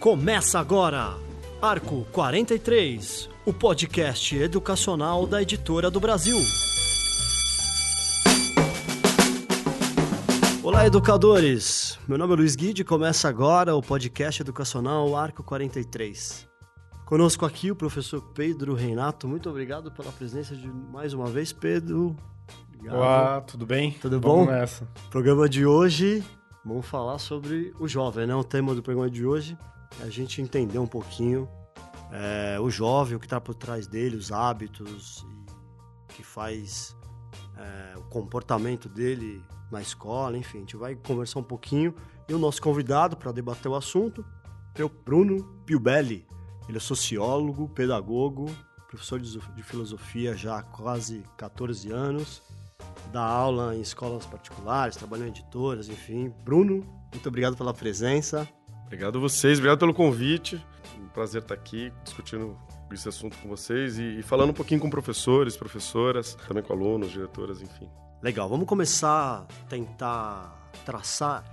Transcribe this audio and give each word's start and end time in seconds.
Começa 0.00 0.58
agora, 0.58 1.16
Arco 1.60 2.04
43, 2.10 3.30
o 3.46 3.52
podcast 3.52 4.36
educacional 4.36 5.26
da 5.26 5.40
Editora 5.40 5.90
do 5.90 6.00
Brasil. 6.00 6.36
Olá, 10.62 10.86
educadores! 10.86 11.98
Meu 12.08 12.18
nome 12.18 12.32
é 12.32 12.36
Luiz 12.36 12.56
Guide 12.56 12.82
e 12.82 12.84
começa 12.84 13.28
agora 13.28 13.76
o 13.76 13.82
podcast 13.82 14.42
educacional 14.42 15.16
Arco 15.16 15.44
43. 15.44 16.48
Conosco 17.06 17.44
aqui 17.44 17.70
o 17.70 17.76
professor 17.76 18.20
Pedro 18.34 18.74
Reinato. 18.74 19.28
Muito 19.28 19.48
obrigado 19.48 19.92
pela 19.92 20.10
presença 20.10 20.56
de 20.56 20.66
mais 20.66 21.12
uma 21.12 21.26
vez, 21.26 21.52
Pedro. 21.52 22.16
Obrigado. 22.82 22.98
Olá, 22.98 23.40
tudo 23.42 23.64
bem? 23.64 23.92
Tudo 23.92 24.18
bom? 24.18 24.44
Vamos 24.44 24.52
nessa. 24.54 24.88
Programa 25.08 25.48
de 25.48 25.64
hoje, 25.64 26.24
vamos 26.64 26.84
falar 26.84 27.18
sobre 27.20 27.72
o 27.78 27.86
jovem, 27.86 28.26
né? 28.26 28.34
O 28.34 28.42
tema 28.42 28.74
do 28.74 28.82
programa 28.82 29.08
de 29.08 29.24
hoje 29.24 29.56
é 30.00 30.04
a 30.04 30.10
gente 30.10 30.42
entender 30.42 30.80
um 30.80 30.86
pouquinho 30.86 31.48
é, 32.10 32.58
o 32.58 32.68
jovem, 32.70 33.14
o 33.14 33.20
que 33.20 33.26
está 33.26 33.40
por 33.40 33.54
trás 33.54 33.86
dele, 33.86 34.16
os 34.16 34.32
hábitos 34.32 35.24
que 36.08 36.24
faz 36.24 36.96
é, 37.56 37.96
o 37.98 38.02
comportamento 38.02 38.88
dele 38.88 39.40
na 39.70 39.80
escola, 39.80 40.36
enfim, 40.36 40.58
a 40.58 40.60
gente 40.62 40.76
vai 40.76 40.96
conversar 40.96 41.38
um 41.38 41.44
pouquinho. 41.44 41.94
E 42.28 42.34
o 42.34 42.38
nosso 42.38 42.60
convidado 42.60 43.16
para 43.16 43.30
debater 43.30 43.70
o 43.70 43.76
assunto 43.76 44.24
é 44.74 44.82
o 44.82 44.88
Bruno 44.88 45.44
Piubelli. 45.64 46.26
Ele 46.68 46.78
é 46.78 46.80
sociólogo, 46.80 47.68
pedagogo, 47.68 48.50
professor 48.88 49.20
de 49.20 49.62
filosofia 49.62 50.36
já 50.36 50.58
há 50.58 50.62
quase 50.64 51.22
14 51.36 51.92
anos, 51.92 52.42
dá 53.12 53.22
aula 53.22 53.74
em 53.74 53.80
escolas 53.80 54.26
particulares, 54.26 54.96
trabalha 54.96 55.24
em 55.24 55.28
editoras, 55.28 55.88
enfim. 55.88 56.32
Bruno, 56.44 56.86
muito 57.12 57.28
obrigado 57.28 57.56
pela 57.56 57.74
presença. 57.74 58.48
Obrigado 58.86 59.18
a 59.18 59.20
vocês, 59.20 59.58
obrigado 59.58 59.78
pelo 59.78 59.94
convite. 59.94 60.64
Um 60.98 61.08
prazer 61.08 61.42
estar 61.42 61.54
aqui 61.54 61.92
discutindo 62.04 62.56
esse 62.92 63.08
assunto 63.08 63.36
com 63.38 63.48
vocês 63.48 63.98
e, 63.98 64.18
e 64.18 64.22
falando 64.22 64.50
um 64.50 64.54
pouquinho 64.54 64.80
com 64.80 64.90
professores, 64.90 65.56
professoras, 65.56 66.34
também 66.46 66.62
com 66.62 66.72
alunos, 66.72 67.10
diretoras, 67.10 67.62
enfim. 67.62 67.88
Legal, 68.22 68.48
vamos 68.48 68.66
começar 68.66 69.46
a 69.48 69.66
tentar 69.68 70.70
traçar 70.84 71.44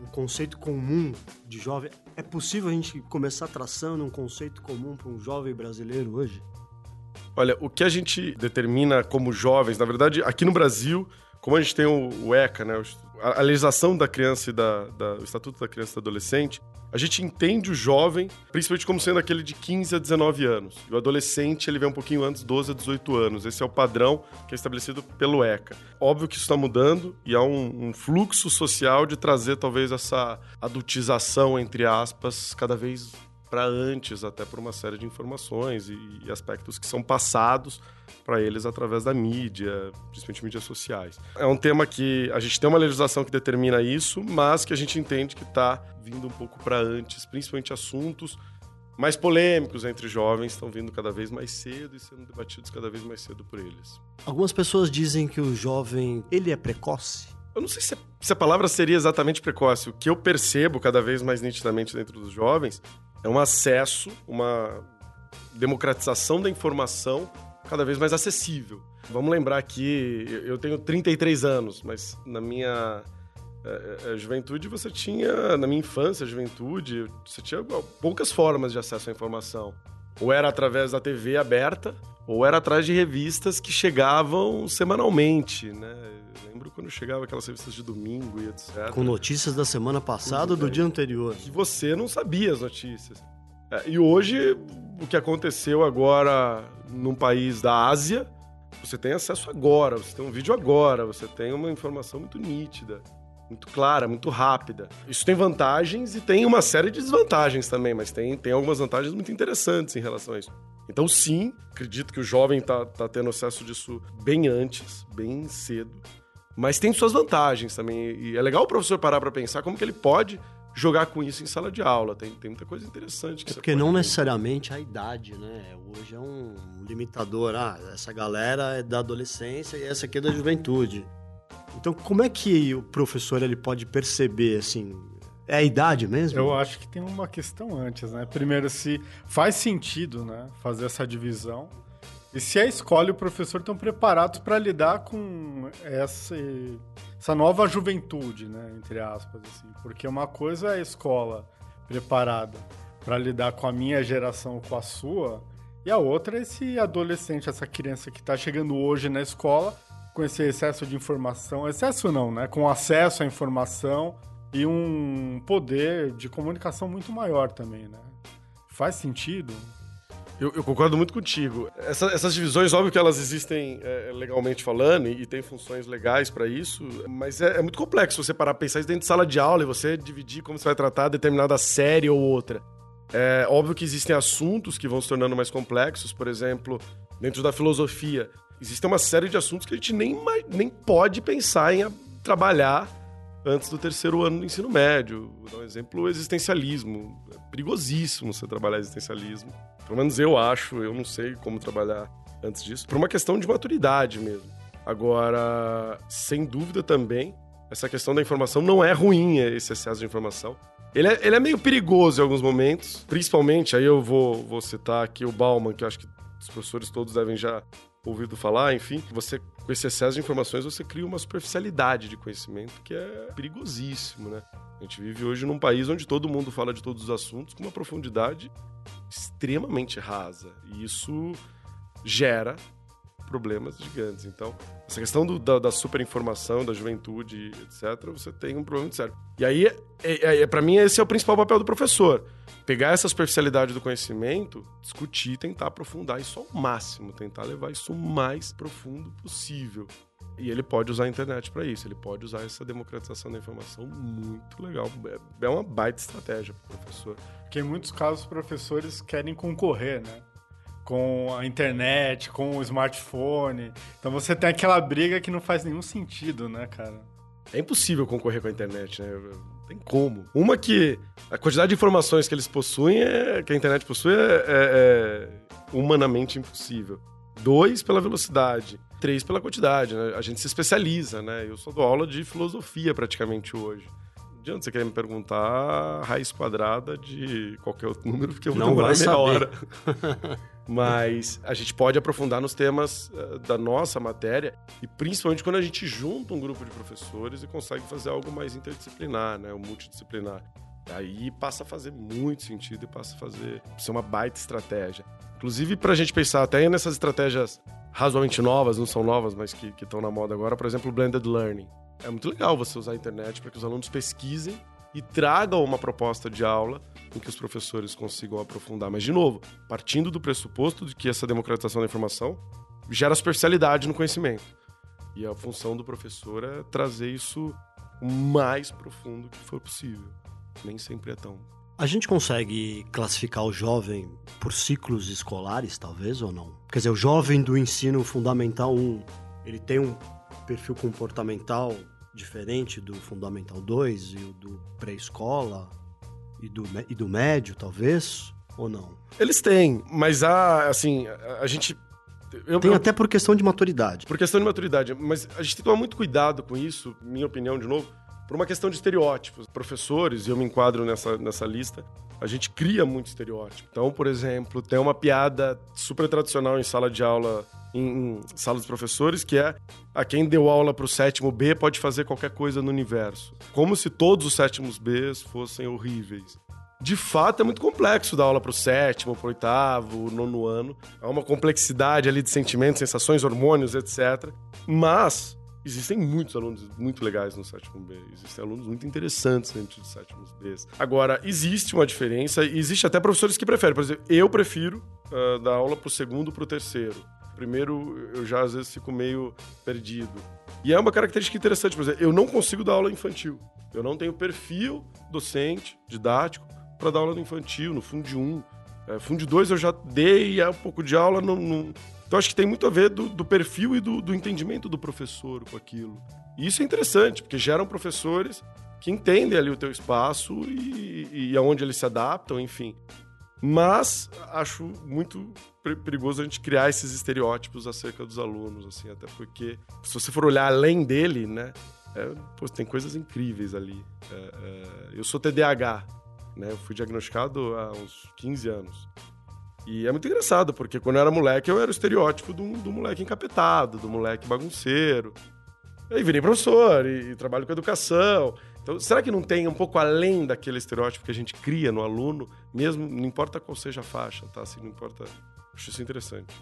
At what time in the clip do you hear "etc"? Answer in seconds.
88.46-88.90, 237.62-238.06, 383.74-384.30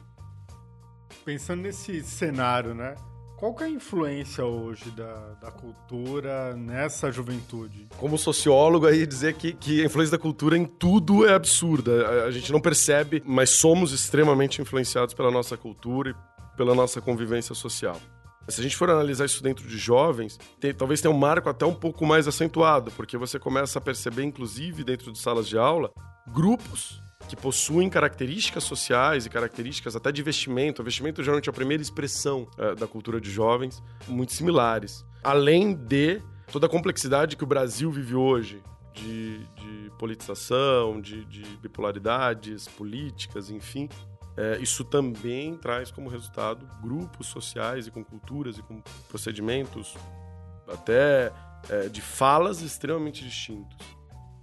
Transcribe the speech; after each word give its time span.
Pensando 1.24 1.62
nesse 1.62 2.02
cenário, 2.02 2.74
né? 2.74 2.96
Qual 3.38 3.54
que 3.54 3.64
é 3.64 3.66
a 3.66 3.70
influência 3.70 4.44
hoje 4.46 4.90
da, 4.92 5.34
da 5.42 5.50
cultura 5.50 6.56
nessa 6.56 7.12
juventude? 7.12 7.86
Como 7.98 8.16
sociólogo, 8.16 8.86
aí 8.86 9.06
dizer 9.06 9.34
que, 9.34 9.52
que 9.52 9.82
a 9.82 9.84
influência 9.84 10.16
da 10.16 10.22
cultura 10.22 10.56
em 10.56 10.64
tudo 10.64 11.26
é 11.26 11.34
absurda. 11.34 12.06
A, 12.06 12.24
a 12.24 12.30
gente 12.30 12.50
não 12.50 12.60
percebe, 12.60 13.22
mas 13.26 13.50
somos 13.50 13.92
extremamente 13.92 14.62
influenciados 14.62 15.12
pela 15.12 15.30
nossa 15.30 15.54
cultura 15.54 16.10
e 16.12 16.56
pela 16.56 16.74
nossa 16.74 16.98
convivência 17.02 17.54
social. 17.54 18.00
Se 18.48 18.60
a 18.60 18.62
gente 18.62 18.76
for 18.76 18.88
analisar 18.88 19.26
isso 19.26 19.42
dentro 19.42 19.68
de 19.68 19.76
jovens, 19.76 20.38
tem- 20.58 20.72
talvez 20.72 21.02
tenha 21.02 21.12
um 21.12 21.18
marco 21.18 21.50
até 21.50 21.66
um 21.66 21.74
pouco 21.74 22.06
mais 22.06 22.26
acentuado, 22.26 22.90
porque 22.92 23.18
você 23.18 23.38
começa 23.38 23.78
a 23.78 23.82
perceber, 23.82 24.22
inclusive 24.22 24.82
dentro 24.82 25.12
de 25.12 25.18
salas 25.18 25.46
de 25.46 25.58
aula, 25.58 25.90
grupos 26.32 27.02
que 27.26 27.36
possuem 27.36 27.90
características 27.90 28.64
sociais 28.64 29.26
e 29.26 29.30
características 29.30 29.96
até 29.96 30.12
de 30.12 30.22
vestimento. 30.22 30.80
O 30.80 30.84
vestimento 30.84 31.22
geralmente 31.22 31.48
é 31.48 31.50
a 31.50 31.54
primeira 31.54 31.82
expressão 31.82 32.48
eh, 32.56 32.74
da 32.74 32.86
cultura 32.86 33.20
de 33.20 33.30
jovens, 33.30 33.82
muito 34.06 34.32
similares. 34.32 35.04
Além 35.22 35.74
de 35.74 36.22
toda 36.52 36.66
a 36.66 36.68
complexidade 36.68 37.36
que 37.36 37.44
o 37.44 37.46
Brasil 37.46 37.90
vive 37.90 38.14
hoje, 38.14 38.62
de, 38.96 39.38
de 39.38 39.90
politização, 39.98 41.00
de, 41.00 41.24
de 41.26 41.42
bipolaridades 41.58 42.66
políticas, 42.66 43.50
enfim. 43.50 43.88
É, 44.36 44.58
isso 44.60 44.84
também 44.84 45.56
traz 45.56 45.90
como 45.90 46.10
resultado 46.10 46.68
grupos 46.82 47.26
sociais 47.26 47.86
e 47.86 47.90
com 47.90 48.04
culturas 48.04 48.58
e 48.58 48.62
com 48.62 48.82
procedimentos 49.08 49.94
até 50.68 51.32
é, 51.70 51.88
de 51.88 52.02
falas 52.02 52.60
extremamente 52.60 53.24
distintos. 53.24 53.76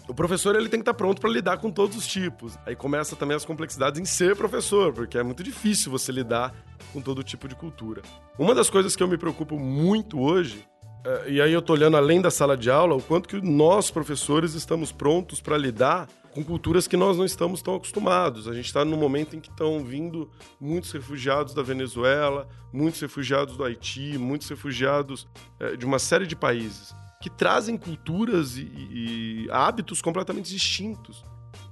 O 0.07 0.13
professor 0.13 0.55
ele 0.55 0.67
tem 0.67 0.79
que 0.79 0.81
estar 0.81 0.93
pronto 0.93 1.21
para 1.21 1.29
lidar 1.29 1.57
com 1.57 1.71
todos 1.71 1.95
os 1.95 2.05
tipos. 2.05 2.57
Aí 2.65 2.75
começa 2.75 3.15
também 3.15 3.35
as 3.35 3.45
complexidades 3.45 3.99
em 3.99 4.05
ser 4.05 4.35
professor, 4.35 4.91
porque 4.91 5.17
é 5.17 5.23
muito 5.23 5.41
difícil 5.41 5.91
você 5.91 6.11
lidar 6.11 6.53
com 6.91 7.01
todo 7.01 7.23
tipo 7.23 7.47
de 7.47 7.55
cultura. 7.55 8.01
Uma 8.37 8.53
das 8.53 8.69
coisas 8.69 8.95
que 8.95 9.03
eu 9.03 9.07
me 9.07 9.17
preocupo 9.17 9.57
muito 9.57 10.19
hoje, 10.19 10.67
é, 11.05 11.31
e 11.31 11.41
aí 11.41 11.53
eu 11.53 11.61
tô 11.61 11.73
olhando 11.73 11.95
além 11.95 12.21
da 12.21 12.29
sala 12.29 12.57
de 12.57 12.69
aula, 12.69 12.95
o 12.95 13.01
quanto 13.01 13.29
que 13.29 13.41
nós 13.41 13.89
professores 13.89 14.53
estamos 14.53 14.91
prontos 14.91 15.39
para 15.39 15.57
lidar 15.57 16.07
com 16.31 16.43
culturas 16.43 16.87
que 16.87 16.97
nós 16.97 17.17
não 17.17 17.25
estamos 17.25 17.61
tão 17.61 17.75
acostumados. 17.75 18.47
A 18.47 18.53
gente 18.53 18.65
está 18.65 18.83
num 18.83 18.97
momento 18.97 19.35
em 19.35 19.39
que 19.39 19.49
estão 19.49 19.85
vindo 19.85 20.29
muitos 20.59 20.91
refugiados 20.91 21.53
da 21.53 21.61
Venezuela, 21.61 22.47
muitos 22.73 22.99
refugiados 22.99 23.55
do 23.55 23.63
Haiti, 23.63 24.17
muitos 24.17 24.49
refugiados 24.49 25.27
é, 25.59 25.77
de 25.77 25.85
uma 25.85 25.99
série 25.99 26.27
de 26.27 26.35
países 26.35 26.93
que 27.23 27.29
trazem 27.29 27.77
culturas 27.77 28.57
e, 28.57 28.63
e 28.63 29.47
hábitos 29.49 30.01
completamente 30.01 30.49
distintos. 30.49 31.23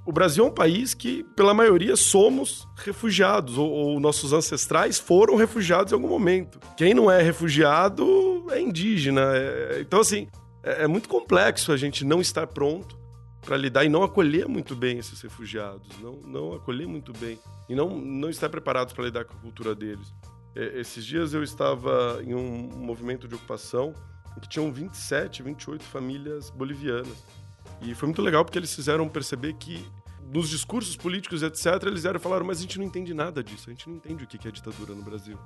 O 0.06 0.12
Brasil 0.14 0.46
é 0.46 0.48
um 0.48 0.54
país 0.54 0.94
que, 0.94 1.26
pela 1.36 1.54
maioria, 1.54 1.98
somos 1.98 2.66
refugiados, 2.78 3.58
ou, 3.58 3.70
ou, 3.70 4.00
nossos 4.00 4.32
ancestrais 4.32 4.98
foram 4.98 5.36
refugiados 5.36 5.92
em 5.92 5.96
algum 5.96 6.08
momento. 6.08 6.58
Quem 6.78 6.94
não 6.94 7.12
é 7.12 7.22
refugiado 7.22 8.46
é 8.50 8.62
indígena. 8.62 9.24
É, 9.36 9.82
então, 9.82 10.00
assim, 10.00 10.30
é, 10.64 10.84
é, 10.84 10.88
muito 10.88 11.10
complexo 11.10 11.74
a 11.74 11.78
gente 11.78 12.06
não 12.06 12.22
estar 12.22 12.48
pronto 12.48 12.98
para 13.42 13.58
lidar 13.58 13.84
e 13.84 13.90
não 13.90 14.04
acolher 14.04 14.48
muito 14.48 14.74
bem 14.74 15.00
esses 15.00 15.20
refugiados, 15.20 15.90
não, 16.00 16.14
não 16.26 16.54
acolher 16.54 16.88
muito 16.88 17.12
bem 17.12 17.38
e 17.68 17.76
não, 17.76 17.90
não 17.90 18.30
estar 18.30 18.48
preparados 18.48 18.94
para 18.94 19.04
lidar 19.04 19.26
com 19.26 19.34
a 19.34 19.42
cultura 19.42 19.76
deles. 19.76 20.14
É, 20.56 20.80
esses 20.80 21.06
dias 21.06 21.34
eu 21.34 21.44
estava 21.44 22.22
em 22.24 22.34
um 22.34 22.70
movimento 22.74 23.28
de 23.28 23.36
ocupação 23.36 23.94
que 24.40 24.48
tinham 24.48 24.72
27, 24.72 25.44
28 25.44 25.84
famílias 25.84 26.50
bolivianas. 26.50 27.26
E 27.82 27.94
foi 27.96 28.08
muito 28.08 28.22
legal 28.22 28.46
porque 28.46 28.58
eles 28.58 28.74
fizeram 28.74 29.10
perceber 29.10 29.54
que 29.54 29.86
nos 30.32 30.48
discursos 30.48 30.96
políticos, 30.96 31.44
etc., 31.44 31.84
eles 31.88 32.04
vieram 32.04 32.18
e 32.18 32.22
falaram, 32.22 32.46
mas 32.46 32.60
a 32.60 32.62
gente 32.62 32.78
não 32.78 32.86
entende 32.86 33.14
nada 33.14 33.44
disso, 33.44 33.70
a 33.70 33.74
gente 33.74 33.90
não 33.90 33.98
entende 33.98 34.24
o 34.24 34.28
que 34.28 34.48
é 34.48 34.52
ditadura 34.52 34.96
no 34.96 35.04
Brasil. 35.04 35.38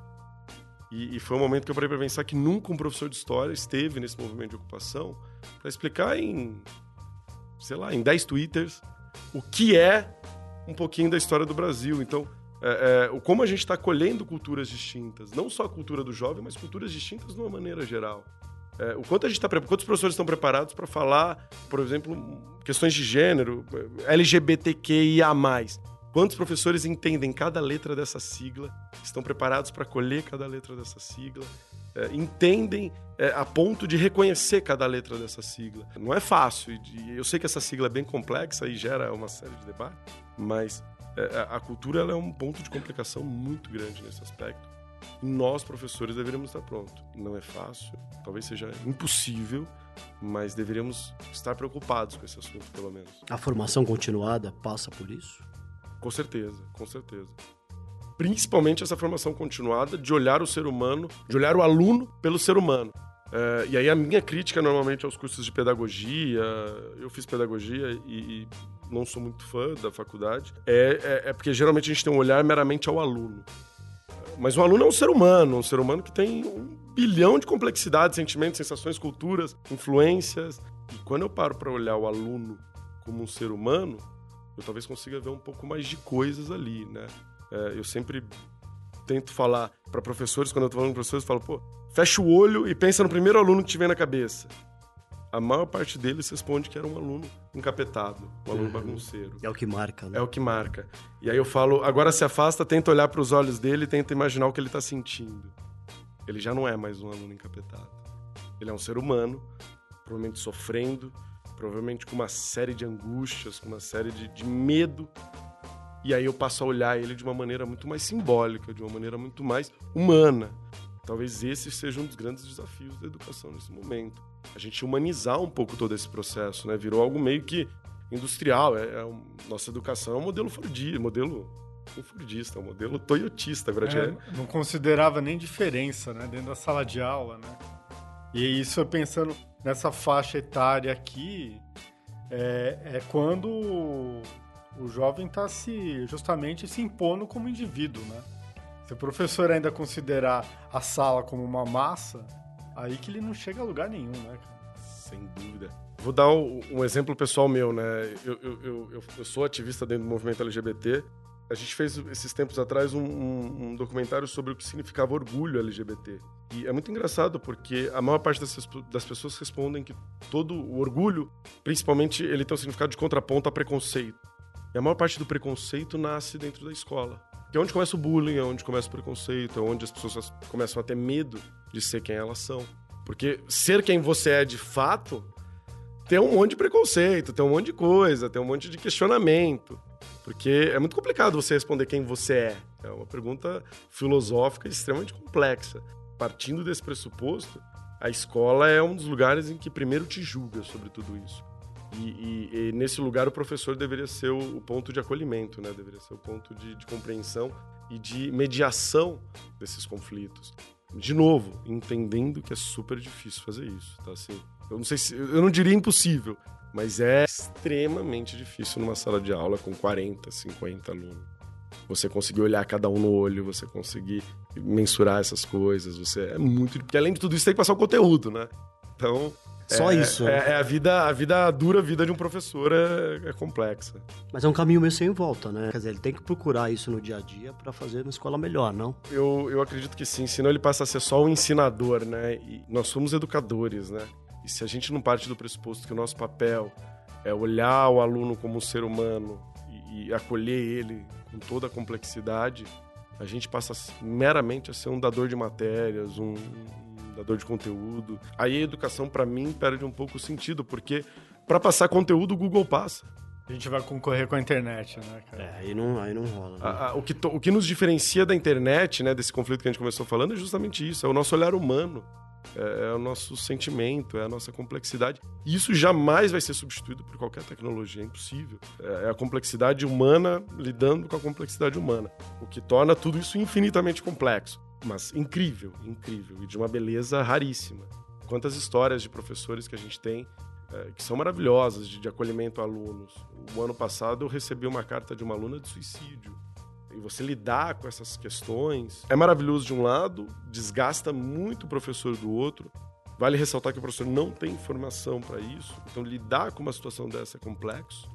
E, 0.92 1.16
e 1.16 1.20
foi 1.20 1.36
um 1.38 1.40
momento 1.40 1.66
que 1.66 1.72
eu 1.72 1.76
parei 1.76 1.90
para 1.90 1.98
pensar 1.98 2.24
que 2.24 2.36
nunca 2.36 2.72
um 2.72 2.78
professor 2.78 3.10
de 3.10 3.16
história 3.16 3.52
esteve 3.52 4.00
nesse 4.00 4.20
movimento 4.20 4.52
de 4.52 4.56
ocupação 4.58 5.18
para 5.60 5.68
explicar 5.68 6.18
em, 6.20 6.62
sei 7.60 7.76
lá, 7.76 7.94
em 7.94 8.02
10 8.02 8.26
twitters 8.26 8.82
o 9.34 9.42
que 9.42 9.76
é 9.76 10.16
um 10.68 10.74
pouquinho 10.74 11.10
da 11.10 11.18
história 11.18 11.46
do 11.46 11.54
Brasil. 11.54 12.02
Então, 12.02 12.28
é, 12.62 13.10
é, 13.14 13.20
como 13.22 13.44
a 13.44 13.46
gente 13.46 13.60
está 13.60 13.76
colhendo 13.76 14.26
culturas 14.26 14.70
distintas, 14.70 15.32
não 15.32 15.50
só 15.50 15.64
a 15.64 15.70
cultura 15.70 16.04
do 16.04 16.14
jovem, 16.14 16.44
mas 16.44 16.56
culturas 16.56 16.92
distintas 16.92 17.34
de 17.34 17.40
uma 17.40 17.50
maneira 17.50 17.86
geral. 17.86 18.24
É, 18.78 18.96
o 18.96 19.02
quanto 19.02 19.26
a 19.26 19.30
gente 19.30 19.38
está 19.38 19.50
quantos 19.62 19.86
professores 19.86 20.14
estão 20.14 20.26
preparados 20.26 20.74
para 20.74 20.86
falar, 20.86 21.50
por 21.70 21.80
exemplo, 21.80 22.16
questões 22.64 22.94
de 22.94 23.04
gênero, 23.04 23.66
LGBTQIA+. 24.06 25.34
Quantos 26.12 26.36
professores 26.36 26.86
entendem 26.86 27.34
cada 27.34 27.60
letra 27.60 27.96
dessa 27.96 28.20
sigla, 28.20 28.74
estão 29.04 29.22
preparados 29.22 29.70
para 29.70 29.84
colher 29.84 30.24
cada 30.24 30.48
letra 30.48 30.74
dessa 30.76 30.98
sigla, 30.98 31.44
é, 31.94 32.08
entendem 32.14 32.92
é, 33.18 33.34
a 33.36 33.44
ponto 33.44 33.86
de 33.86 33.98
reconhecer 33.98 34.62
cada 34.62 34.86
letra 34.86 35.18
dessa 35.18 35.42
sigla. 35.42 35.86
Não 35.98 36.14
é 36.14 36.22
fácil, 36.22 36.74
e 36.94 37.18
eu 37.18 37.24
sei 37.24 37.38
que 37.38 37.46
essa 37.46 37.60
sigla 37.60 37.88
é 37.88 37.90
bem 37.90 38.04
complexa 38.04 38.66
e 38.66 38.76
gera 38.76 39.14
uma 39.14 39.28
série 39.28 39.56
de 39.56 39.66
debates, 39.66 39.98
mas 40.38 40.84
é, 41.18 41.48
a 41.50 41.60
cultura 41.60 42.02
é 42.02 42.16
um 42.16 42.32
ponto 42.32 42.64
de 42.64 42.70
complicação 42.70 43.22
muito 43.22 43.70
grande 43.70 44.02
nesse 44.02 44.22
aspecto 44.22 44.75
nós, 45.22 45.64
professores, 45.64 46.16
deveríamos 46.16 46.50
estar 46.50 46.62
prontos. 46.62 47.04
Não 47.16 47.36
é 47.36 47.42
fácil, 47.42 47.92
talvez 48.24 48.46
seja 48.46 48.70
impossível, 48.86 49.68
mas 50.22 50.54
deveríamos 50.54 51.14
estar 51.32 51.56
preocupados 51.56 52.18
com 52.18 52.26
esse 52.26 52.38
assunto, 52.40 52.66
pelo 52.72 52.92
menos. 52.92 53.10
A 53.30 53.38
formação 53.38 53.86
continuada 53.86 54.52
passa 54.64 54.90
por 54.92 55.10
isso? 55.10 55.44
Com 56.02 56.12
certeza, 56.12 56.64
com 56.74 56.86
certeza. 56.86 57.28
Principalmente 58.18 58.84
essa 58.84 58.96
formação 58.96 59.34
continuada 59.34 59.98
de 59.98 60.14
olhar 60.14 60.42
o 60.42 60.48
ser 60.48 60.68
humano, 60.68 61.08
de 61.28 61.36
olhar 61.36 61.56
o 61.56 61.62
aluno 61.62 62.08
pelo 62.22 62.40
ser 62.40 62.58
humano. 62.58 62.94
É, 63.32 63.68
e 63.70 63.78
aí 63.78 63.90
a 63.90 63.96
minha 63.96 64.22
crítica 64.22 64.62
normalmente 64.62 65.04
aos 65.04 65.18
cursos 65.18 65.44
de 65.44 65.52
pedagogia, 65.52 66.42
eu 66.98 67.10
fiz 67.10 67.26
pedagogia 67.26 68.00
e, 68.06 68.44
e 68.44 68.48
não 68.90 69.06
sou 69.06 69.22
muito 69.22 69.44
fã 69.46 69.74
da 69.74 69.92
faculdade, 69.92 70.54
é, 70.66 71.22
é, 71.26 71.30
é 71.30 71.34
porque 71.34 71.54
geralmente 71.54 71.92
a 71.92 71.94
gente 71.94 72.04
tem 72.04 72.14
um 72.14 72.18
olhar 72.18 72.44
meramente 72.44 72.88
ao 72.88 73.00
aluno. 73.00 73.44
Mas 74.38 74.58
o 74.58 74.62
aluno 74.62 74.84
é 74.84 74.88
um 74.88 74.92
ser 74.92 75.10
humano, 75.10 75.58
um 75.58 75.64
ser 75.64 75.80
humano 75.80 76.04
que 76.04 76.12
tem 76.12 76.46
um 76.46 76.78
bilhão 76.94 77.40
de 77.40 77.46
complexidades, 77.46 78.16
sentimentos, 78.16 78.58
sensações, 78.58 78.98
culturas, 78.98 79.56
influências. 79.72 80.62
E 80.94 80.98
quando 81.00 81.24
eu 81.24 81.30
paro 81.30 81.56
para 81.56 81.72
olhar 81.72 81.96
o 81.98 82.06
aluno 82.06 82.58
como 83.04 83.24
um 83.24 83.28
ser 83.28 83.52
humano, 83.52 83.98
eu 84.58 84.64
talvez 84.64 84.86
consiga 84.86 85.20
ver 85.20 85.30
um 85.30 85.38
pouco 85.38 85.66
mais 85.66 85.86
de 85.86 85.98
coisas 85.98 86.52
ali, 86.52 86.86
né? 86.86 87.08
É, 87.52 87.74
eu 87.78 87.84
sempre 87.84 88.24
tento 89.06 89.32
falar 89.32 89.72
para 89.92 90.02
professores, 90.02 90.52
quando 90.52 90.64
eu 90.64 90.70
tô 90.70 90.78
falando 90.78 90.90
com 90.90 90.96
professores, 90.96 91.24
eu 91.24 91.28
falo, 91.28 91.40
pô, 91.40 91.62
fecha 91.94 92.22
o 92.22 92.32
olho 92.32 92.68
e 92.68 92.74
pensa 92.74 93.04
no 93.04 93.10
primeiro 93.10 93.38
aluno 93.38 93.64
que 93.64 93.70
te 93.70 93.78
vem 93.78 93.88
na 93.88 93.96
cabeça 93.96 94.48
a 95.36 95.42
maior 95.42 95.66
parte 95.66 95.98
deles 95.98 96.30
responde 96.30 96.70
que 96.70 96.78
era 96.78 96.88
um 96.88 96.96
aluno 96.96 97.26
encapetado, 97.54 98.24
um 98.48 98.52
aluno 98.52 98.68
uhum. 98.68 98.72
bagunceiro. 98.72 99.36
É 99.44 99.50
o 99.50 99.54
que 99.54 99.66
marca, 99.66 100.08
né? 100.08 100.18
É 100.18 100.22
o 100.22 100.28
que 100.30 100.40
marca. 100.40 100.88
E 101.22 101.30
aí 101.30 101.36
eu 101.36 101.44
falo, 101.44 101.84
agora 101.84 102.10
se 102.14 102.24
afasta, 102.24 102.66
tenta 102.66 102.90
olhar 102.90 103.10
para 103.10 103.20
os 103.20 103.34
olhos 103.34 103.60
dele, 103.60 103.86
tenta 103.86 104.14
imaginar 104.14 104.48
o 104.48 104.54
que 104.54 104.62
ele 104.62 104.68
está 104.68 104.80
sentindo. 104.80 105.52
Ele 106.26 106.40
já 106.40 106.54
não 106.54 106.66
é 106.66 106.78
mais 106.78 107.02
um 107.02 107.12
aluno 107.12 107.34
encapetado. 107.34 107.90
Ele 108.62 108.70
é 108.70 108.74
um 108.74 108.78
ser 108.78 108.98
humano, 108.98 109.44
provavelmente 110.06 110.40
sofrendo, 110.40 111.12
provavelmente 111.58 112.06
com 112.06 112.16
uma 112.16 112.30
série 112.30 112.74
de 112.74 112.86
angústias, 112.86 113.60
com 113.60 113.68
uma 113.68 113.82
série 113.82 114.12
de, 114.12 114.30
de 114.30 114.46
medo. 114.46 115.10
E 116.06 116.14
aí 116.14 116.24
eu 116.24 116.34
passo 116.34 116.64
a 116.64 116.68
olhar 116.68 116.98
ele 116.98 117.14
de 117.14 117.26
uma 117.26 117.34
maneira 117.34 117.66
muito 117.66 117.90
mais 117.90 118.04
simbólica, 118.04 118.74
de 118.74 118.82
uma 118.82 118.94
maneira 118.94 119.18
muito 119.18 119.44
mais 119.44 119.70
humana. 119.94 120.50
Talvez 121.06 121.44
esse 121.44 121.70
seja 121.70 122.00
um 122.00 122.06
dos 122.06 122.16
grandes 122.16 122.48
desafios 122.48 122.98
da 123.00 123.08
educação 123.08 123.52
nesse 123.52 123.70
momento 123.70 124.24
a 124.56 124.60
gente 124.60 124.84
humanizar 124.84 125.42
um 125.42 125.50
pouco 125.50 125.76
todo 125.78 125.96
esse 125.96 126.08
processo, 126.08 126.68
né? 126.68 126.78
Virou 126.78 127.02
algo 127.02 127.20
meio 127.20 127.44
que 127.44 127.68
industrial. 128.12 128.78
É, 128.78 128.84
é 128.84 129.14
nossa 129.48 129.70
educação 129.70 130.16
é 130.16 130.18
um 130.18 130.22
modelo 130.22 130.50
Fordista, 130.50 131.00
modelo 131.00 131.50
um 131.98 132.04
Fordista, 132.04 132.60
um 132.60 132.64
modelo 132.64 133.00
toyotista. 133.00 133.72
É, 133.72 134.36
não 134.36 134.46
considerava 134.46 135.22
nem 135.22 135.38
diferença, 135.38 136.14
né? 136.14 136.28
Dentro 136.28 136.48
da 136.48 136.56
sala 136.56 136.84
de 136.84 137.02
aula, 137.02 137.38
né? 137.38 137.58
E 138.34 138.60
isso 138.60 138.80
eu 138.80 138.86
pensando 138.86 139.36
nessa 139.64 139.92
faixa 139.92 140.38
etária 140.38 140.92
aqui, 140.92 141.60
é, 142.30 142.80
é 142.86 143.02
quando 143.10 143.50
o 144.78 144.88
jovem 144.88 145.28
está 145.28 145.48
se 145.48 146.06
justamente 146.06 146.68
se 146.68 146.82
impondo 146.82 147.26
como 147.26 147.48
indivíduo, 147.48 148.04
né? 148.06 148.22
Se 148.86 148.94
o 148.94 148.96
professor 148.96 149.52
ainda 149.52 149.72
considerar 149.72 150.46
a 150.72 150.82
sala 150.82 151.24
como 151.24 151.44
uma 151.44 151.66
massa, 151.66 152.26
Aí 152.76 152.98
que 152.98 153.10
ele 153.10 153.22
não 153.22 153.34
chega 153.34 153.62
a 153.62 153.64
lugar 153.64 153.90
nenhum, 153.90 154.12
né, 154.12 154.38
cara? 154.38 154.76
Sem 154.78 155.26
dúvida. 155.36 155.70
Vou 156.00 156.12
dar 156.12 156.30
um, 156.30 156.84
exemplo 156.84 157.16
pessoal 157.16 157.48
meu, 157.48 157.72
né? 157.72 158.14
Eu, 158.26 158.40
eu, 158.42 158.64
eu, 158.64 159.04
eu, 159.18 159.26
sou 159.26 159.46
ativista 159.46 159.86
dentro 159.86 160.04
do 160.04 160.10
movimento 160.10 160.44
LGBT. 160.44 161.04
A 161.50 161.54
gente 161.54 161.74
fez, 161.76 161.98
esses 161.98 162.34
tempos 162.34 162.58
atrás, 162.60 162.94
um, 162.94 163.02
um, 163.02 163.64
um, 163.64 163.76
documentário 163.76 164.28
sobre 164.28 164.52
o 164.52 164.56
que 164.56 164.64
significava 164.64 165.14
orgulho 165.14 165.60
LGBT. 165.60 166.20
E 166.54 166.68
é 166.68 166.72
muito 166.72 166.92
engraçado 166.92 167.40
porque 167.40 167.90
a 167.94 168.02
maior 168.02 168.20
parte 168.20 168.40
dessas, 168.40 168.68
das 168.92 169.06
pessoas 169.06 169.38
respondem 169.38 169.84
que 169.84 169.96
todo 170.30 170.56
o 170.56 170.80
orgulho, 170.80 171.32
principalmente, 171.64 172.24
ele 172.24 172.44
tem 172.44 172.56
um 172.56 172.58
significado 172.58 172.92
de 172.92 172.98
contraponto 172.98 173.48
a 173.48 173.52
preconceito. 173.52 174.20
E 174.74 174.78
a 174.78 174.82
maior 174.82 174.96
parte 174.96 175.18
do 175.18 175.26
preconceito 175.26 175.98
nasce 175.98 176.38
dentro 176.38 176.66
da 176.66 176.72
escola. 176.72 177.22
É 177.56 177.60
onde 177.60 177.72
começa 177.72 177.96
o 177.96 178.00
bullying, 178.00 178.36
é 178.36 178.44
onde 178.44 178.64
começa 178.64 178.88
o 178.88 178.92
preconceito, 178.92 179.60
é 179.60 179.62
onde 179.62 179.86
as 179.86 179.92
pessoas 179.92 180.34
começam 180.50 180.82
a 180.82 180.84
ter 180.84 180.96
medo 180.96 181.40
de 181.74 181.82
ser 181.82 182.02
quem 182.02 182.16
elas 182.16 182.40
são. 182.40 182.66
Porque 183.06 183.40
ser 183.48 183.82
quem 183.82 184.02
você 184.02 184.32
é 184.32 184.46
de 184.46 184.58
fato 184.58 185.24
tem 186.08 186.20
um 186.20 186.34
monte 186.34 186.52
de 186.52 186.56
preconceito, 186.58 187.34
tem 187.34 187.46
um 187.46 187.50
monte 187.50 187.68
de 187.68 187.74
coisa, 187.74 188.30
tem 188.30 188.42
um 188.42 188.46
monte 188.46 188.70
de 188.70 188.78
questionamento. 188.78 189.80
Porque 190.24 190.72
é 190.74 190.80
muito 190.80 190.96
complicado 190.96 191.42
você 191.42 191.54
responder 191.54 191.86
quem 191.86 192.04
você 192.04 192.34
é. 192.34 192.58
É 192.84 192.90
uma 192.90 193.06
pergunta 193.06 193.64
filosófica 193.90 194.68
extremamente 194.68 195.14
complexa. 195.14 195.82
Partindo 196.18 196.64
desse 196.64 196.84
pressuposto, 196.84 197.62
a 198.02 198.10
escola 198.10 198.70
é 198.70 198.82
um 198.82 198.96
dos 198.96 199.06
lugares 199.06 199.50
em 199.50 199.58
que 199.58 199.70
primeiro 199.70 200.06
te 200.06 200.22
julga 200.22 200.62
sobre 200.64 200.90
tudo 200.90 201.18
isso. 201.26 201.44
E, 201.98 202.50
e, 202.52 202.70
e 202.70 202.72
nesse 202.72 203.00
lugar 203.00 203.28
o 203.28 203.32
professor 203.32 203.76
deveria 203.76 204.08
ser 204.08 204.30
o, 204.30 204.58
o, 204.58 204.62
ponto 204.62 204.92
de 204.92 205.00
acolhimento, 205.00 205.62
né? 205.62 205.72
Deveria 205.72 206.00
ser 206.00 206.14
o 206.14 206.18
ponto 206.18 206.54
de, 206.56 206.76
de 206.76 206.86
compreensão 206.86 207.52
e 207.90 208.00
de 208.00 208.32
mediação 208.32 209.20
desses 209.60 209.86
conflitos 209.86 210.54
de 210.94 211.14
novo, 211.14 211.60
entendendo 211.66 212.42
que 212.42 212.54
é 212.54 212.56
super 212.56 213.00
difícil 213.00 213.44
fazer 213.44 213.66
isso, 213.66 213.98
tá? 214.04 214.12
Assim, 214.12 214.40
eu 214.70 214.78
não 214.78 214.84
sei 214.84 214.98
se. 214.98 215.16
Eu 215.16 215.42
não 215.42 215.50
diria 215.50 215.74
impossível, 215.74 216.38
mas 216.74 217.00
é 217.00 217.26
extremamente 217.26 218.38
difícil 218.38 218.82
numa 218.82 218.96
sala 218.96 219.20
de 219.20 219.34
aula 219.34 219.58
com 219.58 219.74
40, 219.74 220.32
50 220.32 220.92
alunos. 220.92 221.36
Você 221.90 222.08
conseguir 222.08 222.42
olhar 222.42 222.66
cada 222.66 222.88
um 222.88 222.98
no 222.98 223.12
olho, 223.12 223.44
você 223.44 223.66
conseguir 223.66 224.24
mensurar 224.56 225.20
essas 225.20 225.44
coisas, 225.44 225.98
você 225.98 226.28
é 226.28 226.38
muito. 226.38 226.80
Porque 226.80 226.98
além 226.98 227.14
de 227.14 227.20
tudo 227.20 227.36
isso, 227.36 227.46
tem 227.46 227.54
que 227.54 227.58
passar 227.58 227.74
o 227.74 227.78
conteúdo, 227.78 228.32
né? 228.32 228.48
Então, 228.96 229.34
Só 229.68 229.92
é, 229.92 229.96
isso. 229.96 230.28
É, 230.28 230.52
é 230.52 230.56
a 230.56 230.62
vida, 230.62 231.04
a 231.04 231.12
vida 231.12 231.46
a 231.46 231.52
dura 231.52 231.82
vida 231.82 232.06
de 232.06 232.12
um 232.12 232.16
professor 232.16 232.72
é, 232.72 233.30
é 233.30 233.34
complexa. 233.34 234.02
Mas 234.32 234.44
é 234.44 234.48
um 234.48 234.54
caminho 234.54 234.80
meio 234.80 234.92
sem 234.92 235.10
volta, 235.10 235.52
né? 235.52 235.70
Quer 235.72 235.78
dizer, 235.78 235.90
ele 235.90 236.00
tem 236.00 236.14
que 236.14 236.22
procurar 236.22 236.72
isso 236.72 236.92
no 236.92 237.02
dia 237.02 237.18
a 237.18 237.22
dia 237.22 237.52
para 237.54 237.72
fazer 237.72 238.02
uma 238.02 238.10
escola 238.10 238.38
melhor, 238.38 238.72
não? 238.72 238.96
Eu, 239.12 239.50
eu 239.50 239.62
acredito 239.62 239.98
que 239.98 240.06
sim, 240.06 240.28
senão 240.28 240.50
ele 240.50 240.60
passa 240.60 240.84
a 240.84 240.86
ser 240.86 241.00
só 241.00 241.24
um 241.24 241.30
ensinador, 241.30 242.06
né? 242.06 242.36
E 242.36 242.64
nós 242.70 242.88
somos 242.88 243.14
educadores, 243.14 243.90
né? 243.90 244.02
E 244.44 244.52
se 244.52 244.64
a 244.64 244.68
gente 244.68 244.94
não 244.94 245.02
parte 245.02 245.28
do 245.28 245.36
pressuposto 245.36 245.88
que 245.88 245.94
o 245.94 245.96
nosso 245.96 246.16
papel 246.16 246.72
é 247.24 247.34
olhar 247.34 247.90
o 247.90 248.00
aluno 248.00 248.36
como 248.36 248.58
um 248.58 248.62
ser 248.62 248.84
humano 248.84 249.42
e, 249.68 250.10
e 250.10 250.14
acolher 250.14 250.62
ele 250.62 251.04
com 251.32 251.40
toda 251.40 251.66
a 251.66 251.70
complexidade, 251.70 252.66
a 253.20 253.26
gente 253.26 253.50
passa 253.50 253.74
meramente 254.02 254.70
a 254.70 254.74
ser 254.74 254.90
um 254.90 255.00
dador 255.00 255.28
de 255.28 255.36
matérias, 255.36 256.20
um, 256.20 256.36
dador 257.16 257.38
de 257.38 257.46
conteúdo. 257.46 258.20
Aí 258.38 258.58
a 258.58 258.62
educação, 258.62 259.08
para 259.08 259.26
mim, 259.26 259.52
perde 259.52 259.86
um 259.86 259.92
pouco 259.92 260.18
o 260.18 260.20
sentido, 260.20 260.64
porque 260.64 261.04
para 261.48 261.60
passar 261.60 261.88
conteúdo, 261.88 262.34
o 262.34 262.38
Google 262.38 262.66
passa. 262.66 263.06
A 263.48 263.54
gente 263.54 263.70
vai 263.70 263.80
concorrer 263.80 264.28
com 264.28 264.36
a 264.36 264.40
internet, 264.40 265.00
né, 265.00 265.22
cara? 265.30 265.44
É, 265.44 265.60
aí 265.60 265.76
não, 265.76 266.00
aí 266.00 266.14
não 266.14 266.26
rola. 266.26 266.58
Né? 266.58 266.60
A, 266.64 266.90
a, 266.90 266.94
o, 266.96 267.04
que 267.04 267.14
to, 267.14 267.28
o 267.28 267.40
que 267.40 267.52
nos 267.52 267.66
diferencia 267.66 268.26
da 268.26 268.34
internet, 268.34 269.04
né, 269.04 269.14
desse 269.14 269.32
conflito 269.32 269.62
que 269.62 269.68
a 269.68 269.72
gente 269.72 269.78
começou 269.78 270.04
falando, 270.04 270.34
é 270.34 270.36
justamente 270.36 270.88
isso: 270.88 271.06
é 271.06 271.10
o 271.10 271.14
nosso 271.14 271.36
olhar 271.36 271.54
humano. 271.54 272.04
É, 272.56 272.90
é, 272.90 272.94
o 272.94 273.00
nosso 273.00 273.36
sentimento, 273.36 274.18
é 274.18 274.24
a 274.24 274.30
nossa 274.30 274.52
complexidade. 274.52 275.20
E 275.46 275.56
isso 275.56 275.74
jamais 275.74 276.32
vai 276.32 276.40
ser 276.40 276.54
substituído 276.54 277.04
por 277.04 277.18
qualquer 277.18 277.44
tecnologia, 277.44 278.04
é 278.04 278.06
impossível. 278.06 278.60
É, 278.80 279.06
é 279.06 279.10
a 279.10 279.14
complexidade 279.16 279.86
humana 279.86 280.44
lidando 280.58 281.08
com 281.08 281.16
a 281.16 281.20
complexidade 281.20 281.78
humana, 281.80 282.12
o 282.42 282.46
que 282.46 282.62
torna 282.62 282.96
tudo 282.96 283.18
isso 283.18 283.38
infinitamente 283.38 284.04
complexo, 284.04 284.62
mas 284.86 285.14
incrível, 285.14 285.74
incrível 285.84 286.42
e 286.44 286.48
de 286.48 286.58
uma 286.58 286.68
beleza 286.68 287.22
raríssima. 287.22 287.86
Quantas 288.28 288.56
histórias 288.56 289.02
de 289.02 289.10
professores 289.10 289.68
que 289.68 289.76
a 289.76 289.78
gente 289.78 290.00
tem 290.00 290.28
é, 290.72 290.92
que 290.92 291.04
são 291.04 291.16
maravilhosas 291.16 291.88
de, 291.88 292.00
de 292.00 292.08
acolhimento 292.08 292.60
a 292.60 292.64
alunos. 292.64 293.14
O 293.56 293.62
ano 293.62 293.74
passado 293.74 294.26
eu 294.26 294.30
recebi 294.30 294.66
uma 294.66 294.84
carta 294.84 295.16
de 295.16 295.24
uma 295.24 295.36
aluna 295.36 295.60
de 295.60 295.68
suicídio 295.68 296.36
e 296.92 296.98
você 296.98 297.24
lidar 297.24 297.76
com 297.76 297.88
essas 297.88 298.18
questões 298.18 299.06
é 299.10 299.16
maravilhoso 299.16 299.66
de 299.66 299.74
um 299.74 299.84
lado, 299.84 300.28
desgasta 300.50 301.14
muito 301.14 301.66
o 301.66 301.70
professor 301.70 302.16
do 302.18 302.32
outro. 302.32 302.72
Vale 303.18 303.38
ressaltar 303.38 303.72
que 303.72 303.80
o 303.80 303.82
professor 303.82 304.06
não 304.06 304.32
tem 304.32 304.58
formação 304.58 305.22
para 305.22 305.40
isso, 305.40 305.74
então 305.90 306.04
lidar 306.04 306.52
com 306.52 306.62
uma 306.62 306.74
situação 306.74 307.08
dessa 307.08 307.38
é 307.38 307.40
complexo. 307.40 308.10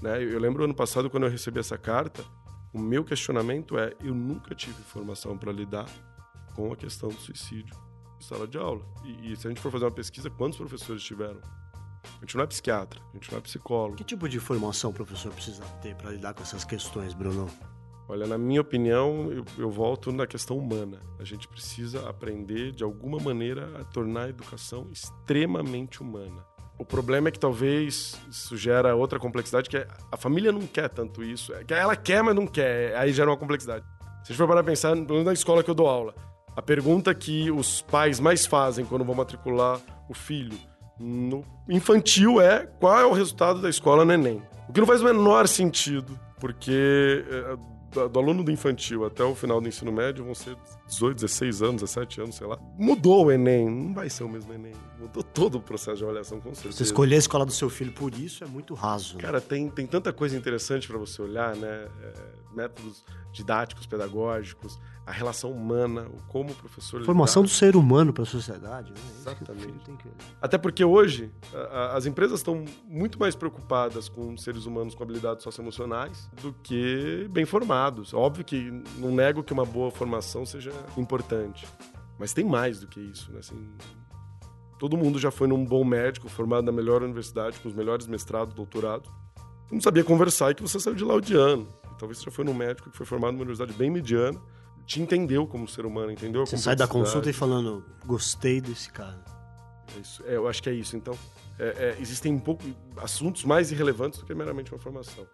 Né? 0.00 0.22
Eu 0.22 0.38
lembro 0.38 0.64
ano 0.64 0.74
passado, 0.74 1.10
quando 1.10 1.24
eu 1.24 1.30
recebi 1.30 1.58
essa 1.58 1.76
carta, 1.76 2.24
o 2.72 2.78
meu 2.78 3.04
questionamento 3.04 3.78
é: 3.78 3.94
eu 4.02 4.14
nunca 4.14 4.54
tive 4.54 4.82
formação 4.82 5.36
para 5.36 5.52
lidar 5.52 5.88
com 6.54 6.72
a 6.72 6.76
questão 6.76 7.08
do 7.08 7.20
suicídio 7.20 7.74
em 8.18 8.22
sala 8.22 8.46
de 8.46 8.58
aula. 8.58 8.84
E, 9.04 9.32
e, 9.32 9.36
se 9.36 9.46
a 9.46 9.50
gente 9.50 9.60
for 9.60 9.70
fazer 9.70 9.84
uma 9.84 9.90
pesquisa, 9.90 10.28
quantos 10.28 10.58
professores 10.58 11.02
tiveram? 11.02 11.40
A 12.16 12.20
gente 12.20 12.36
não 12.36 12.44
é 12.44 12.46
psiquiatra, 12.46 13.00
a 13.10 13.16
gente 13.16 13.30
não 13.30 13.38
é 13.38 13.40
psicólogo. 13.40 13.96
Que 13.96 14.04
tipo 14.04 14.28
de 14.28 14.40
formação 14.40 14.90
o 14.90 14.94
professor 14.94 15.32
precisa 15.32 15.62
ter 15.82 15.94
para 15.94 16.10
lidar 16.10 16.34
com 16.34 16.42
essas 16.42 16.64
questões, 16.64 17.14
Bruno? 17.14 17.48
Olha, 18.08 18.26
na 18.26 18.38
minha 18.38 18.62
opinião, 18.62 19.30
eu, 19.30 19.44
eu, 19.58 19.70
volto 19.70 20.10
na 20.10 20.26
questão 20.26 20.56
humana. 20.56 20.98
A 21.18 21.24
gente 21.24 21.46
precisa 21.46 22.08
aprender, 22.08 22.72
de 22.72 22.82
alguma 22.82 23.18
maneira, 23.18 23.78
a 23.78 23.84
tornar 23.84 24.24
a 24.24 24.28
educação 24.30 24.88
extremamente 24.90 26.00
humana. 26.00 26.42
O 26.78 26.84
problema 26.84 27.28
é 27.28 27.30
que 27.32 27.38
talvez 27.38 28.16
isso 28.30 28.56
gera 28.56 28.94
outra 28.94 29.18
complexidade, 29.18 29.68
que 29.68 29.76
é 29.76 29.88
a 30.12 30.16
família 30.16 30.52
não 30.52 30.66
quer 30.66 30.88
tanto 30.88 31.24
isso. 31.24 31.52
É 31.52 31.64
ela 31.70 31.96
quer, 31.96 32.22
mas 32.22 32.34
não 32.34 32.46
quer. 32.46 32.96
Aí 32.96 33.12
gera 33.12 33.30
uma 33.30 33.36
complexidade. 33.36 33.84
Se 34.22 34.32
a 34.32 34.34
gente 34.34 34.36
for 34.36 34.46
parar 34.46 34.62
pensar, 34.62 34.92
pelo 34.92 35.08
menos 35.08 35.24
na 35.24 35.32
escola 35.32 35.64
que 35.64 35.70
eu 35.70 35.74
dou 35.74 35.88
aula, 35.88 36.14
a 36.54 36.62
pergunta 36.62 37.14
que 37.14 37.50
os 37.50 37.82
pais 37.82 38.20
mais 38.20 38.46
fazem 38.46 38.84
quando 38.84 39.04
vão 39.04 39.14
matricular 39.14 39.80
o 40.08 40.14
filho 40.14 40.56
no 40.98 41.44
infantil 41.68 42.40
é 42.40 42.66
qual 42.66 42.98
é 42.98 43.06
o 43.06 43.12
resultado 43.12 43.60
da 43.60 43.70
escola 43.70 44.04
no 44.04 44.12
Enem. 44.12 44.42
O 44.68 44.72
que 44.72 44.80
não 44.80 44.86
faz 44.86 45.00
o 45.00 45.04
menor 45.04 45.48
sentido, 45.48 46.18
porque 46.40 47.24
eh, 47.30 47.56
do, 47.90 48.18
aluno 48.18 48.44
do 48.44 48.50
infantil 48.50 49.04
até 49.04 49.24
o 49.24 49.34
final 49.34 49.60
do 49.60 49.68
ensino 49.68 49.90
médio 49.90 50.24
vão 50.24 50.34
ser 50.34 50.56
18, 50.86 51.16
16 51.16 51.62
anos, 51.62 51.82
17 51.82 52.20
anos, 52.20 52.34
sei 52.36 52.46
lá. 52.46 52.58
Mudou 52.78 53.26
o 53.26 53.32
Enem, 53.32 53.68
não 53.68 53.94
vai 53.94 54.10
ser 54.10 54.24
o 54.24 54.28
mesmo 54.28 54.52
Enem. 54.52 54.74
Mudou 54.98 55.22
todo 55.22 55.56
o 55.56 55.60
processo 55.60 55.98
de 55.98 56.04
avaliação, 56.04 56.40
com 56.40 56.54
certeza. 56.54 56.76
Você 56.76 56.82
escolher 56.82 57.16
a 57.16 57.18
escola 57.18 57.46
do 57.46 57.52
seu 57.52 57.70
filho 57.70 57.92
por 57.92 58.14
isso 58.14 58.44
é 58.44 58.46
muito 58.46 58.74
raso. 58.74 59.16
Né? 59.16 59.22
Cara, 59.22 59.40
tem, 59.40 59.68
tem 59.70 59.86
tanta 59.86 60.12
coisa 60.12 60.36
interessante 60.36 60.86
para 60.86 60.98
você 60.98 61.22
olhar, 61.22 61.56
né? 61.56 61.88
É, 62.02 62.38
métodos 62.54 63.04
didáticos, 63.32 63.86
pedagógicos, 63.86 64.78
a 65.08 65.10
relação 65.10 65.50
humana, 65.50 66.06
como 66.28 66.50
o 66.50 66.54
professor. 66.54 67.02
Formação 67.02 67.42
lidar. 67.42 67.50
do 67.50 67.56
ser 67.56 67.76
humano 67.76 68.12
para 68.12 68.24
a 68.24 68.26
sociedade. 68.26 68.92
Né? 68.92 68.98
É 69.00 69.20
Exatamente. 69.20 69.90
Que 69.96 70.08
Até 70.40 70.58
porque 70.58 70.84
hoje 70.84 71.32
a, 71.54 71.58
a, 71.58 71.96
as 71.96 72.04
empresas 72.04 72.40
estão 72.40 72.62
muito 72.86 73.18
mais 73.18 73.34
preocupadas 73.34 74.06
com 74.06 74.36
seres 74.36 74.66
humanos 74.66 74.94
com 74.94 75.02
habilidades 75.02 75.42
socioemocionais 75.42 76.28
do 76.42 76.52
que 76.52 77.26
bem 77.30 77.46
formados. 77.46 78.12
Óbvio 78.12 78.44
que 78.44 78.70
não 78.98 79.10
nego 79.10 79.42
que 79.42 79.50
uma 79.50 79.64
boa 79.64 79.90
formação 79.90 80.44
seja 80.44 80.72
importante, 80.94 81.66
mas 82.18 82.34
tem 82.34 82.44
mais 82.44 82.80
do 82.80 82.86
que 82.86 83.00
isso. 83.00 83.32
Né? 83.32 83.38
Assim, 83.38 83.66
todo 84.78 84.94
mundo 84.94 85.18
já 85.18 85.30
foi 85.30 85.48
num 85.48 85.64
bom 85.64 85.84
médico, 85.84 86.28
formado 86.28 86.66
na 86.66 86.72
melhor 86.72 87.02
universidade, 87.02 87.58
com 87.60 87.68
os 87.70 87.74
melhores 87.74 88.06
mestrados, 88.06 88.52
doutorados. 88.52 89.10
Não 89.72 89.80
sabia 89.80 90.04
conversar 90.04 90.50
e 90.50 90.54
que 90.54 90.62
você 90.62 90.78
saiu 90.78 90.94
de 90.94 91.04
lá 91.04 91.14
odiando. 91.14 91.66
Talvez 91.98 92.18
você 92.18 92.26
já 92.26 92.30
foi 92.30 92.44
num 92.44 92.54
médico 92.54 92.90
que 92.90 92.96
foi 92.96 93.06
formado 93.06 93.32
numa 93.32 93.40
universidade 93.40 93.72
bem 93.72 93.90
mediana, 93.90 94.38
te 94.88 95.02
entendeu 95.02 95.46
como 95.46 95.68
ser 95.68 95.84
humano, 95.84 96.10
entendeu? 96.10 96.46
Você 96.46 96.56
sai 96.56 96.74
da 96.74 96.88
consulta 96.88 97.28
e 97.28 97.32
falando, 97.32 97.84
gostei 98.06 98.58
desse 98.58 98.90
cara. 98.90 99.22
É 99.94 100.00
isso, 100.00 100.24
é, 100.26 100.36
eu 100.36 100.48
acho 100.48 100.62
que 100.62 100.70
é 100.70 100.72
isso. 100.72 100.96
Então, 100.96 101.16
é, 101.58 101.66
é, 101.66 101.96
existem 102.00 102.32
um 102.32 102.38
pouco 102.38 102.64
assuntos 102.96 103.44
mais 103.44 103.70
irrelevantes 103.70 104.18
do 104.18 104.24
que 104.24 104.34
meramente 104.34 104.72
uma 104.72 104.78
formação. 104.78 105.26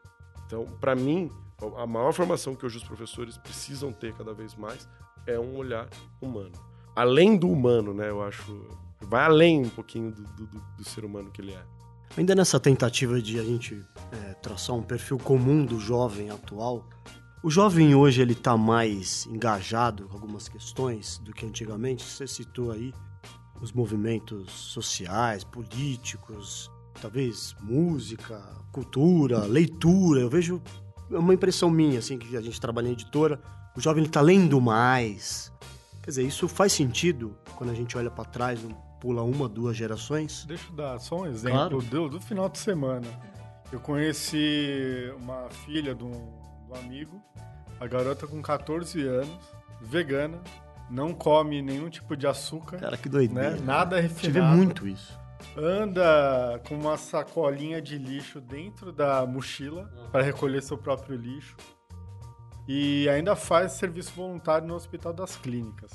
Então, 0.44 0.66
para 0.80 0.96
mim, 0.96 1.30
a 1.76 1.86
maior 1.86 2.12
formação 2.12 2.56
que 2.56 2.66
hoje 2.66 2.78
os 2.78 2.84
professores 2.84 3.38
precisam 3.38 3.92
ter 3.92 4.12
cada 4.14 4.34
vez 4.34 4.56
mais 4.56 4.88
é 5.24 5.38
um 5.38 5.56
olhar 5.56 5.88
humano. 6.20 6.52
Além 6.96 7.36
do 7.36 7.48
humano, 7.48 7.94
né? 7.94 8.10
Eu 8.10 8.22
acho. 8.22 8.60
Vai 9.02 9.24
além 9.24 9.62
um 9.62 9.68
pouquinho 9.68 10.10
do, 10.10 10.22
do, 10.22 10.46
do 10.46 10.84
ser 10.84 11.04
humano 11.04 11.30
que 11.30 11.40
ele 11.40 11.52
é. 11.52 11.62
Ainda 12.16 12.34
nessa 12.34 12.58
tentativa 12.58 13.22
de 13.22 13.38
a 13.38 13.44
gente 13.44 13.80
é, 14.12 14.34
traçar 14.34 14.74
um 14.74 14.82
perfil 14.82 15.18
comum 15.18 15.64
do 15.64 15.78
jovem 15.78 16.30
atual, 16.30 16.88
o 17.44 17.50
jovem 17.50 17.94
hoje 17.94 18.22
ele 18.22 18.32
está 18.32 18.56
mais 18.56 19.26
engajado 19.26 20.08
com 20.08 20.14
algumas 20.14 20.48
questões 20.48 21.18
do 21.18 21.30
que 21.30 21.44
antigamente. 21.44 22.02
Você 22.02 22.26
citou 22.26 22.72
aí 22.72 22.90
os 23.60 23.70
movimentos 23.70 24.50
sociais, 24.50 25.44
políticos, 25.44 26.70
talvez 27.02 27.54
música, 27.60 28.40
cultura, 28.72 29.44
leitura. 29.44 30.22
Eu 30.22 30.30
vejo 30.30 30.62
é 31.12 31.18
uma 31.18 31.34
impressão 31.34 31.68
minha 31.68 31.98
assim 31.98 32.16
que 32.16 32.34
a 32.34 32.40
gente 32.40 32.58
trabalha 32.58 32.88
em 32.88 32.92
editora, 32.92 33.38
o 33.76 33.80
jovem 33.80 34.04
está 34.04 34.22
lendo 34.22 34.58
mais. 34.58 35.52
Quer 36.02 36.12
dizer, 36.12 36.22
isso 36.22 36.48
faz 36.48 36.72
sentido 36.72 37.36
quando 37.56 37.68
a 37.68 37.74
gente 37.74 37.94
olha 37.98 38.10
para 38.10 38.24
trás, 38.24 38.58
pula 38.98 39.22
uma, 39.22 39.50
duas 39.50 39.76
gerações? 39.76 40.46
Deixa 40.46 40.70
eu 40.70 40.76
dar 40.76 40.98
só 40.98 41.20
um 41.20 41.26
exemplo 41.26 41.58
claro. 41.58 41.82
do, 41.82 42.08
do 42.08 42.20
final 42.22 42.48
de 42.48 42.56
semana. 42.56 43.06
Eu 43.70 43.80
conheci 43.80 45.12
uma 45.20 45.50
filha 45.50 45.94
de 45.94 46.04
um, 46.04 46.43
um 46.74 46.78
amigo, 46.78 47.22
a 47.80 47.86
garota 47.86 48.26
com 48.26 48.40
14 48.42 49.06
anos, 49.06 49.38
vegana, 49.80 50.40
não 50.90 51.12
come 51.12 51.62
nenhum 51.62 51.88
tipo 51.88 52.16
de 52.16 52.26
açúcar. 52.26 52.78
Cara, 52.78 52.96
que 52.96 53.08
doideira. 53.08 53.50
Né? 53.52 53.60
Nada 53.64 54.00
refinado. 54.00 54.20
Tive 54.20 54.40
muito 54.40 54.86
isso. 54.88 55.18
Anda 55.56 56.60
com 56.66 56.74
uma 56.74 56.96
sacolinha 56.96 57.80
de 57.80 57.98
lixo 57.98 58.40
dentro 58.40 58.92
da 58.92 59.26
mochila 59.26 59.90
uhum. 59.94 60.10
para 60.10 60.22
recolher 60.22 60.62
seu 60.62 60.78
próprio 60.78 61.16
lixo. 61.16 61.56
E 62.66 63.08
ainda 63.08 63.36
faz 63.36 63.72
serviço 63.72 64.12
voluntário 64.14 64.66
no 64.66 64.74
Hospital 64.74 65.12
das 65.12 65.36
Clínicas. 65.36 65.92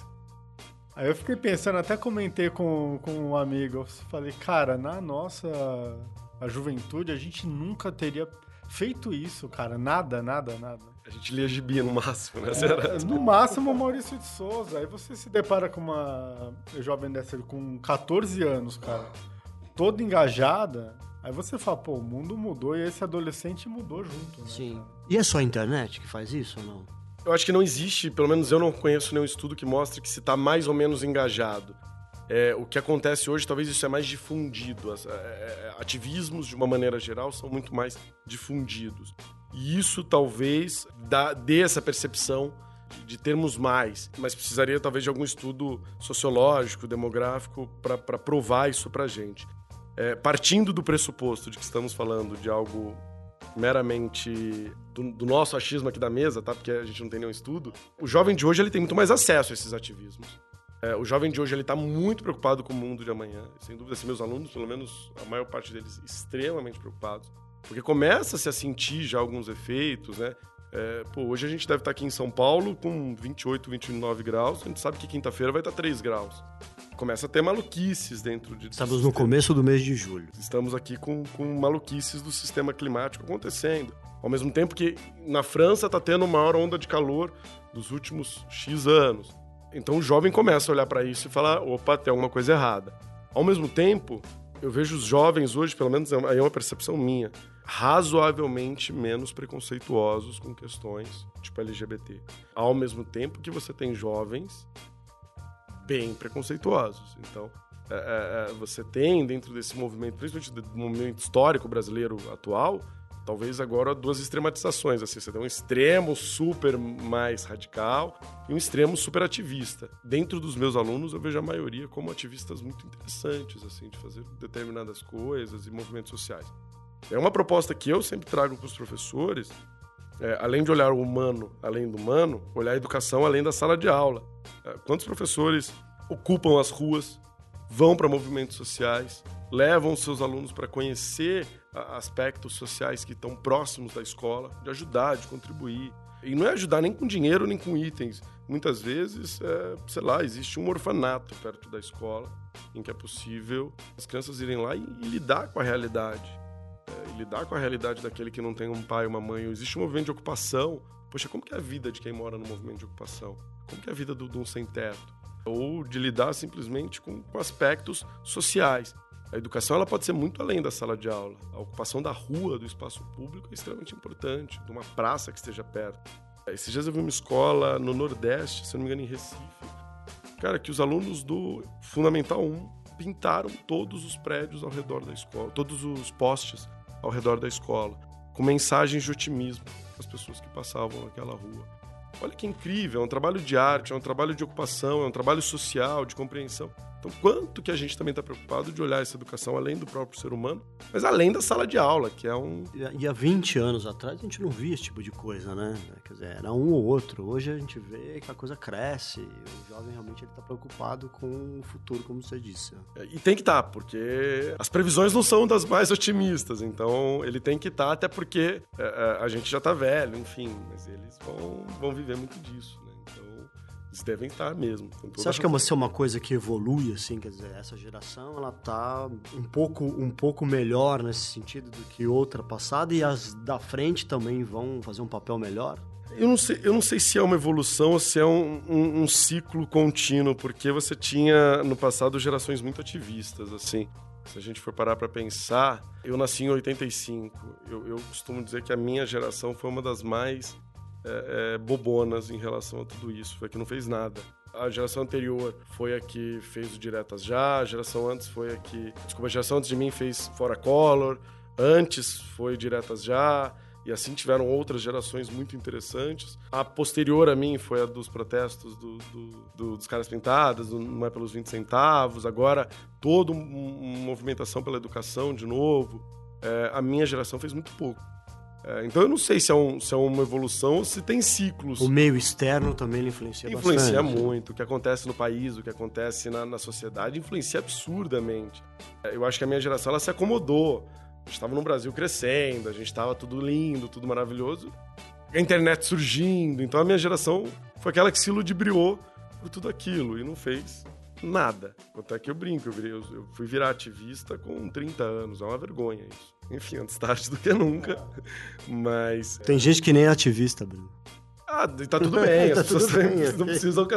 Aí 0.95 1.07
eu 1.07 1.15
fiquei 1.15 1.35
pensando, 1.35 1.77
até 1.77 1.97
comentei 1.97 2.49
com, 2.49 2.99
com 3.01 3.11
um 3.11 3.35
amigo, 3.35 3.77
eu 3.77 3.85
falei, 3.85 4.33
cara, 4.33 4.77
na 4.77 4.99
nossa 4.99 5.47
a 6.39 6.47
juventude 6.47 7.11
a 7.11 7.15
gente 7.15 7.45
nunca 7.45 7.91
teria 7.91 8.27
feito 8.69 9.11
isso, 9.11 9.49
cara. 9.49 9.77
Nada, 9.77 10.23
nada, 10.23 10.57
nada. 10.57 10.79
A 11.05 11.09
gente 11.09 11.33
lia 11.33 11.47
gibia 11.47 11.83
no 11.83 11.91
máximo, 11.91 12.45
né? 12.45 12.51
É, 12.51 13.03
no 13.03 13.19
máximo 13.19 13.73
Maurício 13.73 14.17
de 14.17 14.25
Souza. 14.25 14.77
Aí 14.77 14.85
você 14.85 15.15
se 15.15 15.29
depara 15.29 15.67
com 15.67 15.81
uma 15.81 16.53
jovem 16.79 17.11
dessa 17.11 17.37
com 17.39 17.79
14 17.79 18.43
anos, 18.43 18.77
cara, 18.77 19.05
toda 19.75 20.03
engajada. 20.03 20.95
Aí 21.23 21.31
você 21.33 21.57
fala, 21.57 21.77
pô, 21.77 21.95
o 21.95 22.01
mundo 22.01 22.37
mudou 22.37 22.77
e 22.77 22.81
esse 22.81 23.03
adolescente 23.03 23.67
mudou 23.67 24.03
junto, 24.05 24.41
né? 24.41 24.47
Sim. 24.47 24.81
E 25.09 25.17
é 25.17 25.23
só 25.23 25.39
a 25.39 25.43
internet 25.43 25.99
que 25.99 26.07
faz 26.07 26.31
isso 26.31 26.59
ou 26.59 26.65
não? 26.65 26.99
Eu 27.25 27.33
acho 27.33 27.45
que 27.45 27.51
não 27.51 27.61
existe, 27.61 28.09
pelo 28.09 28.27
menos 28.27 28.51
eu 28.51 28.59
não 28.59 28.71
conheço 28.71 29.13
nenhum 29.13 29.25
estudo 29.25 29.55
que 29.55 29.65
mostre 29.65 29.99
que 29.99 30.07
se 30.07 30.19
está 30.19 30.37
mais 30.37 30.67
ou 30.67 30.73
menos 30.73 31.03
engajado. 31.03 31.75
É, 32.29 32.53
o 32.53 32.63
que 32.65 32.77
acontece 32.77 33.27
hoje, 33.29 33.47
talvez 33.47 33.67
isso 33.67 33.83
é 33.85 33.89
mais 33.89 34.05
difundido. 34.05 34.91
As, 34.91 35.05
é, 35.05 35.09
é, 35.09 35.73
ativismos, 35.79 36.45
de 36.47 36.55
uma 36.55 36.67
maneira 36.67 36.99
geral, 36.99 37.31
são 37.31 37.49
muito 37.49 37.73
mais 37.73 37.97
difundidos. 38.25 39.15
E 39.53 39.79
isso 39.79 40.03
talvez 40.03 40.87
dá, 41.07 41.33
dê 41.33 41.61
essa 41.61 41.81
percepção 41.81 42.53
de, 43.05 43.17
termos 43.17 43.57
mais, 43.57 44.09
mas 44.17 44.33
precisaria 44.33 44.79
talvez 44.79 45.03
de 45.03 45.09
algum 45.09 45.23
estudo 45.23 45.81
sociológico, 45.99 46.87
demográfico, 46.87 47.67
para 47.81 48.17
provar 48.17 48.69
isso 48.69 48.89
para 48.89 49.07
gente. 49.07 49.47
é, 49.97 50.15
partindo 50.15 50.71
do 50.71 50.81
pressuposto 50.81 51.51
de 51.51 51.57
que 51.57 51.63
estamos 51.63 51.93
falando 51.93 52.37
de 52.37 52.49
algo 52.49 52.95
meramente 53.55 54.71
do, 54.93 55.11
do, 55.11 55.25
nosso 55.25 55.57
achismo 55.57 55.89
aqui 55.89 55.99
da 55.99 56.09
mesa, 56.09 56.41
tá? 56.41 56.53
Porque 56.53 56.71
a 56.71 56.85
gente 56.85 57.01
não 57.01 57.09
tem 57.09 57.19
nenhum 57.19 57.31
estudo. 57.31 57.73
O 57.99 58.07
jovem 58.07 58.35
de 58.35 58.45
hoje 58.45 58.61
ele 58.61 58.69
tem 58.69 58.79
muito 58.79 58.95
mais 58.95 59.11
acesso 59.11 59.51
a 59.51 59.53
esses 59.53 59.73
ativismos. 59.73 60.39
É, 60.81 60.95
o 60.95 61.03
jovem 61.03 61.29
de 61.29 61.41
hoje 61.41 61.53
ele 61.53 61.61
está 61.61 61.75
muito 61.75 62.23
preocupado 62.23 62.63
com 62.63 62.71
o 62.71 62.75
mundo 62.75 63.03
de 63.03 63.11
amanhã. 63.11 63.43
Sem 63.59 63.75
dúvida, 63.75 63.93
assim, 63.93 64.07
meus 64.07 64.21
alunos, 64.21 64.51
pelo 64.51 64.67
menos 64.67 65.11
a 65.21 65.25
maior 65.29 65.45
parte 65.45 65.73
deles, 65.73 66.01
extremamente 66.05 66.79
preocupados. 66.79 67.31
Porque 67.63 67.81
começa-se 67.81 68.47
a 68.47 68.51
sentir 68.51 69.03
já 69.03 69.19
alguns 69.19 69.49
efeitos, 69.49 70.17
né? 70.17 70.33
É, 70.71 71.03
pô, 71.13 71.23
hoje 71.23 71.47
a 71.47 71.49
gente 71.49 71.67
deve 71.67 71.81
estar 71.81 71.85
tá 71.85 71.91
aqui 71.91 72.05
em 72.05 72.09
São 72.09 72.29
Paulo 72.29 72.75
com 72.75 73.15
28, 73.15 73.69
29 73.69 74.23
graus. 74.23 74.61
A 74.61 74.65
gente 74.65 74.79
sabe 74.79 74.97
que 74.97 75.07
quinta-feira 75.07 75.51
vai 75.51 75.61
estar 75.61 75.71
tá 75.71 75.77
3 75.77 75.99
graus. 75.99 76.43
Começa 76.95 77.25
a 77.25 77.29
ter 77.29 77.41
maluquices 77.41 78.21
dentro 78.21 78.55
de. 78.55 78.69
Estamos 78.69 79.03
no 79.03 79.11
começo 79.11 79.53
do 79.53 79.63
mês 79.63 79.81
de 79.81 79.95
julho. 79.95 80.27
Estamos 80.37 80.75
aqui 80.75 80.95
com, 80.97 81.23
com 81.35 81.59
maluquices 81.59 82.21
do 82.21 82.31
sistema 82.31 82.73
climático 82.73 83.23
acontecendo. 83.23 83.93
Ao 84.21 84.29
mesmo 84.29 84.51
tempo 84.51 84.75
que 84.75 84.95
na 85.25 85.41
França 85.41 85.85
está 85.85 85.99
tendo 85.99 86.25
a 86.25 86.27
maior 86.27 86.55
onda 86.55 86.77
de 86.77 86.87
calor 86.87 87.33
dos 87.73 87.91
últimos 87.91 88.45
X 88.49 88.85
anos. 88.85 89.38
Então 89.73 89.97
o 89.97 90.01
jovem 90.01 90.31
começa 90.31 90.71
a 90.71 90.73
olhar 90.73 90.85
para 90.85 91.03
isso 91.03 91.27
e 91.27 91.31
falar: 91.31 91.61
opa, 91.61 91.97
tem 91.97 92.11
alguma 92.11 92.29
coisa 92.29 92.53
errada. 92.53 92.93
Ao 93.33 93.43
mesmo 93.43 93.67
tempo, 93.67 94.21
eu 94.61 94.71
vejo 94.71 94.95
os 94.95 95.03
jovens 95.03 95.55
hoje, 95.55 95.75
pelo 95.75 95.89
menos 95.89 96.11
aí 96.11 96.37
é 96.37 96.41
uma 96.41 96.49
percepção 96.49 96.97
minha, 96.97 97.31
razoavelmente 97.63 98.91
menos 98.91 99.31
preconceituosos 99.31 100.39
com 100.39 100.53
questões 100.53 101.25
tipo 101.41 101.61
LGBT. 101.61 102.21
Ao 102.55 102.73
mesmo 102.73 103.03
tempo 103.03 103.39
que 103.39 103.51
você 103.51 103.71
tem 103.71 103.93
jovens 103.93 104.67
bem 105.85 106.13
preconceituosos. 106.13 107.17
Então, 107.19 107.49
é, 107.89 107.95
é, 108.47 108.51
é 108.51 108.53
você 108.53 108.83
tem 108.83 109.25
dentro 109.25 109.53
desse 109.53 109.77
movimento, 109.77 110.15
principalmente 110.15 110.51
do 110.51 110.77
movimento 110.77 111.19
histórico 111.19 111.67
brasileiro 111.67 112.17
atual, 112.31 112.81
talvez 113.29 113.61
agora 113.61 113.93
duas 113.93 114.17
extrematizações. 114.17 115.03
Assim, 115.03 115.19
você 115.19 115.31
tem 115.31 115.39
um 115.39 115.45
extremo 115.45 116.15
super 116.15 116.75
mais 116.75 117.43
radical 117.43 118.19
e 118.49 118.53
um 118.55 118.57
extremo 118.57 118.97
super 118.97 119.21
ativista. 119.21 119.87
Dentro 120.03 120.39
dos 120.39 120.55
meus 120.55 120.75
alunos, 120.75 121.13
eu 121.13 121.19
vejo 121.19 121.37
a 121.37 121.41
maioria 121.41 121.87
como 121.87 122.09
ativistas 122.09 122.59
muito 122.59 122.87
interessantes, 122.87 123.63
assim, 123.63 123.87
de 123.87 123.99
fazer 123.99 124.23
determinadas 124.39 125.03
coisas 125.03 125.67
e 125.67 125.69
movimentos 125.69 126.09
sociais. 126.09 126.51
É 127.11 127.19
uma 127.19 127.29
proposta 127.29 127.75
que 127.75 127.91
eu 127.91 128.01
sempre 128.01 128.25
trago 128.25 128.57
para 128.57 128.65
os 128.65 128.75
professores, 128.75 129.51
é, 130.19 130.35
além 130.41 130.63
de 130.63 130.71
olhar 130.71 130.91
o 130.91 130.99
humano 130.99 131.55
além 131.61 131.87
do 131.87 131.97
humano, 131.97 132.41
olhar 132.55 132.71
a 132.71 132.77
educação 132.77 133.27
além 133.27 133.43
da 133.43 133.51
sala 133.51 133.77
de 133.77 133.87
aula. 133.87 134.23
É, 134.65 134.73
quantos 134.87 135.05
professores 135.05 135.71
ocupam 136.09 136.59
as 136.59 136.71
ruas, 136.71 137.19
vão 137.69 137.95
para 137.95 138.09
movimentos 138.09 138.57
sociais, 138.57 139.23
levam 139.51 139.95
seus 139.95 140.19
alunos 140.19 140.51
para 140.51 140.67
conhecer 140.67 141.45
aspectos 141.73 142.53
sociais 142.53 143.05
que 143.05 143.13
estão 143.13 143.35
próximos 143.35 143.93
da 143.93 144.01
escola, 144.01 144.49
de 144.63 144.69
ajudar, 144.69 145.17
de 145.17 145.27
contribuir. 145.27 145.93
E 146.23 146.35
não 146.35 146.47
é 146.47 146.51
ajudar 146.51 146.81
nem 146.81 146.91
com 146.91 147.07
dinheiro, 147.07 147.47
nem 147.47 147.57
com 147.57 147.77
itens. 147.77 148.21
Muitas 148.47 148.81
vezes, 148.81 149.39
é, 149.41 149.75
sei 149.87 150.01
lá, 150.01 150.23
existe 150.23 150.59
um 150.59 150.67
orfanato 150.67 151.35
perto 151.35 151.69
da 151.69 151.79
escola 151.79 152.29
em 152.73 152.81
que 152.81 152.89
é 152.89 152.93
possível 152.93 153.71
as 153.97 154.05
crianças 154.05 154.41
irem 154.41 154.57
lá 154.57 154.75
e, 154.75 154.83
e 155.01 155.07
lidar 155.07 155.49
com 155.49 155.59
a 155.59 155.63
realidade. 155.63 156.29
É, 156.87 157.17
lidar 157.17 157.45
com 157.45 157.55
a 157.55 157.59
realidade 157.59 158.01
daquele 158.01 158.31
que 158.31 158.41
não 158.41 158.53
tem 158.53 158.67
um 158.67 158.81
pai, 158.81 159.05
uma 159.05 159.21
mãe. 159.21 159.43
Existe 159.43 159.77
um 159.77 159.81
movimento 159.81 160.05
de 160.05 160.11
ocupação. 160.11 160.81
Poxa, 161.11 161.29
como 161.29 161.43
que 161.43 161.53
é 161.53 161.57
a 161.57 161.61
vida 161.61 161.91
de 161.91 162.01
quem 162.01 162.11
mora 162.11 162.37
no 162.37 162.47
movimento 162.47 162.79
de 162.79 162.85
ocupação? 162.85 163.37
Como 163.69 163.81
que 163.81 163.89
é 163.89 163.91
a 163.91 163.95
vida 163.95 164.15
de 164.15 164.37
um 164.37 164.45
sem-teto? 164.45 165.13
Ou 165.45 165.83
de 165.83 165.99
lidar 165.99 166.33
simplesmente 166.33 166.99
com, 166.99 167.21
com 167.21 167.37
aspectos 167.37 168.05
sociais. 168.23 168.93
A 169.31 169.37
educação 169.37 169.75
ela 169.75 169.85
pode 169.85 170.05
ser 170.05 170.13
muito 170.13 170.41
além 170.41 170.61
da 170.61 170.71
sala 170.71 170.97
de 170.97 171.07
aula. 171.07 171.35
A 171.53 171.59
ocupação 171.59 172.01
da 172.01 172.11
rua, 172.11 172.57
do 172.57 172.65
espaço 172.65 173.03
público 173.15 173.47
é 173.51 173.53
extremamente 173.53 173.93
importante, 173.93 174.59
de 174.65 174.71
uma 174.71 174.81
praça 174.81 175.31
que 175.31 175.37
esteja 175.37 175.63
perto. 175.63 176.11
Esses 176.47 176.71
dias 176.71 176.87
eu 176.87 176.93
vi 176.93 176.99
uma 176.99 177.09
escola 177.09 177.77
no 177.77 177.93
Nordeste, 177.93 178.65
se 178.65 178.73
não 178.73 178.81
me 178.81 178.87
engano, 178.87 179.03
em 179.03 179.05
Recife, 179.05 179.39
cara, 180.41 180.57
que 180.57 180.71
os 180.71 180.79
alunos 180.81 181.21
do 181.21 181.63
Fundamental 181.81 182.43
1 182.43 182.69
pintaram 182.97 183.49
todos 183.67 184.03
os 184.03 184.17
prédios 184.17 184.63
ao 184.63 184.69
redor 184.69 185.05
da 185.05 185.13
escola, 185.13 185.51
todos 185.51 185.83
os 185.83 186.09
postes 186.11 186.67
ao 187.03 187.11
redor 187.11 187.39
da 187.39 187.47
escola, 187.47 187.95
com 188.33 188.41
mensagens 188.41 189.03
de 189.03 189.11
otimismo 189.11 189.63
para 189.63 189.99
as 189.99 190.05
pessoas 190.07 190.41
que 190.41 190.49
passavam 190.49 191.05
naquela 191.05 191.33
rua. 191.33 191.67
Olha 192.21 192.33
que 192.33 192.47
incrível, 192.47 193.01
é 193.01 193.05
um 193.05 193.07
trabalho 193.07 193.39
de 193.39 193.55
arte, 193.55 193.93
é 193.93 193.95
um 193.95 193.99
trabalho 193.99 194.33
de 194.33 194.43
ocupação, 194.43 195.03
é 195.03 195.05
um 195.05 195.11
trabalho 195.11 195.41
social, 195.41 196.03
de 196.03 196.15
compreensão. 196.15 196.69
Então, 196.99 197.09
quanto 197.21 197.61
que 197.61 197.71
a 197.71 197.75
gente 197.75 197.97
também 197.97 198.11
está 198.11 198.21
preocupado 198.21 198.71
de 198.71 198.81
olhar 198.81 199.01
essa 199.01 199.15
educação 199.15 199.55
além 199.55 199.77
do 199.77 199.85
próprio 199.85 200.19
ser 200.19 200.33
humano, 200.33 200.61
mas 200.91 201.05
além 201.05 201.31
da 201.31 201.41
sala 201.41 201.65
de 201.65 201.77
aula, 201.77 202.09
que 202.09 202.27
é 202.27 202.35
um. 202.35 202.65
E 202.97 203.07
há 203.07 203.13
20 203.13 203.57
anos 203.57 203.85
atrás 203.85 204.19
a 204.19 204.21
gente 204.21 204.41
não 204.41 204.49
via 204.49 204.73
esse 204.73 204.83
tipo 204.83 205.01
de 205.01 205.11
coisa, 205.11 205.55
né? 205.55 205.77
Quer 206.03 206.13
dizer, 206.13 206.35
era 206.37 206.51
um 206.51 206.73
ou 206.73 206.83
outro. 206.83 207.25
Hoje 207.29 207.51
a 207.51 207.57
gente 207.57 207.79
vê 207.79 208.19
que 208.19 208.29
a 208.29 208.33
coisa 208.33 208.55
cresce. 208.55 209.21
O 209.21 209.69
jovem 209.69 209.93
realmente 209.93 210.25
está 210.25 210.41
preocupado 210.41 211.09
com 211.09 211.59
o 211.59 211.63
futuro, 211.63 212.03
como 212.03 212.21
você 212.21 212.39
disse. 212.39 212.75
É, 212.95 213.05
e 213.05 213.19
tem 213.19 213.35
que 213.35 213.41
estar, 213.41 213.63
tá, 213.63 213.69
porque 213.69 214.55
as 214.59 214.67
previsões 214.67 215.13
não 215.13 215.23
são 215.23 215.47
das 215.47 215.63
mais 215.63 215.91
otimistas. 215.91 216.61
Então, 216.61 217.23
ele 217.23 217.39
tem 217.39 217.57
que 217.57 217.69
estar, 217.69 217.87
tá, 217.87 217.91
até 217.93 218.07
porque 218.07 218.61
é, 218.77 218.83
é, 218.83 219.23
a 219.23 219.27
gente 219.29 219.49
já 219.49 219.59
está 219.59 219.73
velho, 219.73 220.17
enfim. 220.17 220.53
Mas 220.69 220.87
eles 220.87 221.17
vão, 221.23 221.65
vão 221.79 221.93
viver 221.93 222.17
muito 222.17 222.37
disso, 222.39 222.77
né? 222.85 222.88
Eles 223.99 224.03
devem 224.03 224.27
estar 224.27 224.55
mesmo. 224.55 224.89
Você 225.15 225.27
acha 225.27 225.39
que 225.39 225.45
é 225.45 225.49
uma, 225.49 225.59
ser 225.59 225.73
uma 225.73 225.89
coisa 225.89 226.19
que 226.19 226.33
evolui, 226.33 226.93
assim? 226.93 227.19
Quer 227.19 227.29
dizer, 227.29 227.51
essa 227.57 227.75
geração, 227.75 228.37
ela 228.37 228.51
tá 228.51 229.09
um 229.35 229.43
pouco, 229.43 229.83
um 229.83 230.09
pouco 230.09 230.45
melhor 230.45 231.03
nesse 231.03 231.19
sentido 231.19 231.69
do 231.69 231.83
que 231.89 232.07
outra 232.07 232.41
passada 232.41 232.93
e 232.93 233.03
as 233.03 233.33
da 233.33 233.59
frente 233.59 234.05
também 234.05 234.43
vão 234.43 234.81
fazer 234.81 235.01
um 235.01 235.07
papel 235.07 235.37
melhor? 235.37 235.79
Eu 236.11 236.27
não 236.27 236.37
sei, 236.37 236.59
eu 236.63 236.73
não 236.73 236.81
sei 236.81 236.99
se 236.99 237.17
é 237.17 237.21
uma 237.21 237.35
evolução 237.35 237.91
ou 237.91 237.99
se 237.99 238.19
é 238.19 238.25
um, 238.25 238.61
um, 238.67 239.03
um 239.03 239.07
ciclo 239.07 239.67
contínuo, 239.67 240.33
porque 240.33 240.71
você 240.71 240.95
tinha 240.95 241.63
no 241.63 241.75
passado 241.75 242.17
gerações 242.19 242.61
muito 242.61 242.81
ativistas, 242.81 243.53
assim. 243.53 243.87
Se 244.25 244.37
a 244.37 244.41
gente 244.41 244.59
for 244.59 244.73
parar 244.73 244.95
para 244.95 245.09
pensar, 245.09 245.83
eu 246.03 246.15
nasci 246.15 246.45
em 246.45 246.49
85. 246.49 247.37
Eu, 247.69 247.87
eu 247.87 247.95
costumo 248.07 248.43
dizer 248.43 248.63
que 248.63 248.71
a 248.71 248.77
minha 248.77 249.05
geração 249.05 249.53
foi 249.53 249.69
uma 249.69 249.81
das 249.81 250.03
mais 250.03 250.57
é, 251.03 251.53
é, 251.53 251.57
bobonas 251.57 252.29
em 252.29 252.37
relação 252.37 252.81
a 252.81 252.85
tudo 252.85 253.11
isso, 253.11 253.37
foi 253.37 253.47
a 253.47 253.49
que 253.49 253.57
não 253.57 253.65
fez 253.65 253.87
nada. 253.87 254.21
A 254.53 254.69
geração 254.69 255.03
anterior 255.03 255.55
foi 255.77 255.95
a 255.95 256.01
que 256.01 256.39
fez 256.41 256.75
o 256.75 256.79
Diretas 256.79 257.23
Já, 257.23 257.59
a 257.59 257.65
geração 257.65 258.09
antes 258.09 258.27
foi 258.27 258.53
a 258.53 258.57
que. 258.57 258.91
Desculpa, 259.05 259.27
a 259.27 259.29
geração 259.29 259.57
antes 259.57 259.69
de 259.69 259.75
mim 259.75 259.91
fez 259.91 260.27
Fora 260.35 260.55
Color, 260.55 261.19
antes 261.57 262.19
foi 262.19 262.57
Diretas 262.57 263.03
Já, 263.03 263.53
e 263.85 263.91
assim 263.91 264.13
tiveram 264.13 264.47
outras 264.47 264.81
gerações 264.81 265.29
muito 265.29 265.55
interessantes. 265.55 266.37
A 266.51 266.65
posterior 266.65 267.29
a 267.29 267.35
mim 267.35 267.57
foi 267.57 267.81
a 267.81 267.85
dos 267.85 268.09
protestos 268.09 268.75
do, 268.75 268.97
do, 268.97 269.29
do, 269.55 269.77
dos 269.77 269.87
caras 269.87 270.07
pintadas, 270.07 270.71
Não 270.71 271.05
é 271.05 271.09
pelos 271.09 271.31
20 271.31 271.47
centavos, 271.47 272.25
agora 272.25 272.67
toda 272.99 273.31
uma 273.31 273.97
movimentação 273.99 274.61
pela 274.61 274.77
educação 274.77 275.33
de 275.33 275.45
novo. 275.45 276.03
É, 276.41 276.71
a 276.73 276.81
minha 276.81 277.05
geração 277.05 277.39
fez 277.39 277.53
muito 277.53 277.71
pouco. 277.73 278.01
É, 278.63 278.85
então 278.85 279.01
eu 279.01 279.07
não 279.07 279.17
sei 279.17 279.39
se 279.39 279.51
é, 279.51 279.55
um, 279.55 279.79
se 279.79 279.93
é 279.93 279.97
uma 279.97 280.21
evolução 280.21 280.75
ou 280.75 280.85
se 280.85 281.01
tem 281.01 281.21
ciclos. 281.21 281.79
O 281.79 281.89
meio 281.89 282.15
externo 282.15 282.73
também 282.73 283.07
influencia, 283.07 283.49
influencia 283.49 284.03
bastante. 284.03 284.21
muito. 284.21 284.51
O 284.51 284.53
que 284.53 284.61
acontece 284.61 285.07
no 285.07 285.13
país, 285.13 285.57
o 285.57 285.63
que 285.63 285.69
acontece 285.69 286.29
na, 286.29 286.45
na 286.45 286.57
sociedade, 286.57 287.19
influencia 287.19 287.59
absurdamente. 287.59 288.61
É, 289.03 289.15
eu 289.15 289.25
acho 289.25 289.37
que 289.37 289.43
a 289.43 289.47
minha 289.47 289.61
geração 289.61 289.91
ela 289.91 289.99
se 289.99 290.09
acomodou. 290.09 290.87
A 291.25 291.29
gente 291.29 291.33
estava 291.33 291.55
no 291.55 291.61
Brasil 291.61 291.91
crescendo, 291.93 292.69
a 292.69 292.73
gente 292.73 292.87
estava 292.87 293.15
tudo 293.15 293.39
lindo, 293.39 293.87
tudo 293.87 294.07
maravilhoso. 294.07 294.73
A 295.33 295.39
internet 295.39 295.85
surgindo. 295.85 296.61
Então 296.61 296.79
a 296.81 296.83
minha 296.83 296.97
geração 296.97 297.45
foi 297.77 297.91
aquela 297.91 298.11
que 298.11 298.19
se 298.19 298.29
ludibriou 298.29 298.99
por 299.39 299.49
tudo 299.49 299.69
aquilo 299.69 300.19
e 300.19 300.23
não 300.23 300.35
fez 300.35 300.83
nada. 301.23 301.75
Até 301.97 302.19
que 302.19 302.29
eu 302.29 302.35
brinco, 302.35 302.67
eu, 302.67 302.73
virei, 302.73 302.91
eu 302.91 303.25
fui 303.33 303.45
virar 303.45 303.69
ativista 303.69 304.37
com 304.37 304.67
30 304.69 305.03
anos. 305.03 305.41
É 305.41 305.45
uma 305.45 305.57
vergonha 305.57 306.05
isso. 306.09 306.38
Enfim, 306.55 306.77
antes 306.77 306.97
tarde 306.97 307.29
do 307.29 307.37
que 307.37 307.53
nunca. 307.53 308.03
Mas. 308.67 309.37
Tem 309.39 309.59
gente 309.59 309.81
que 309.81 309.93
nem 309.93 310.03
é 310.03 310.07
ativista, 310.07 310.65
Bruno. 310.65 310.89
Ah, 311.51 311.67
tá 311.67 311.99
tudo 311.99 312.21
bem, 312.21 312.49
tá 312.53 312.61
as 312.61 312.67
pessoas 312.67 312.91
bem, 312.91 313.33
não 313.35 313.47
precisam. 313.47 313.87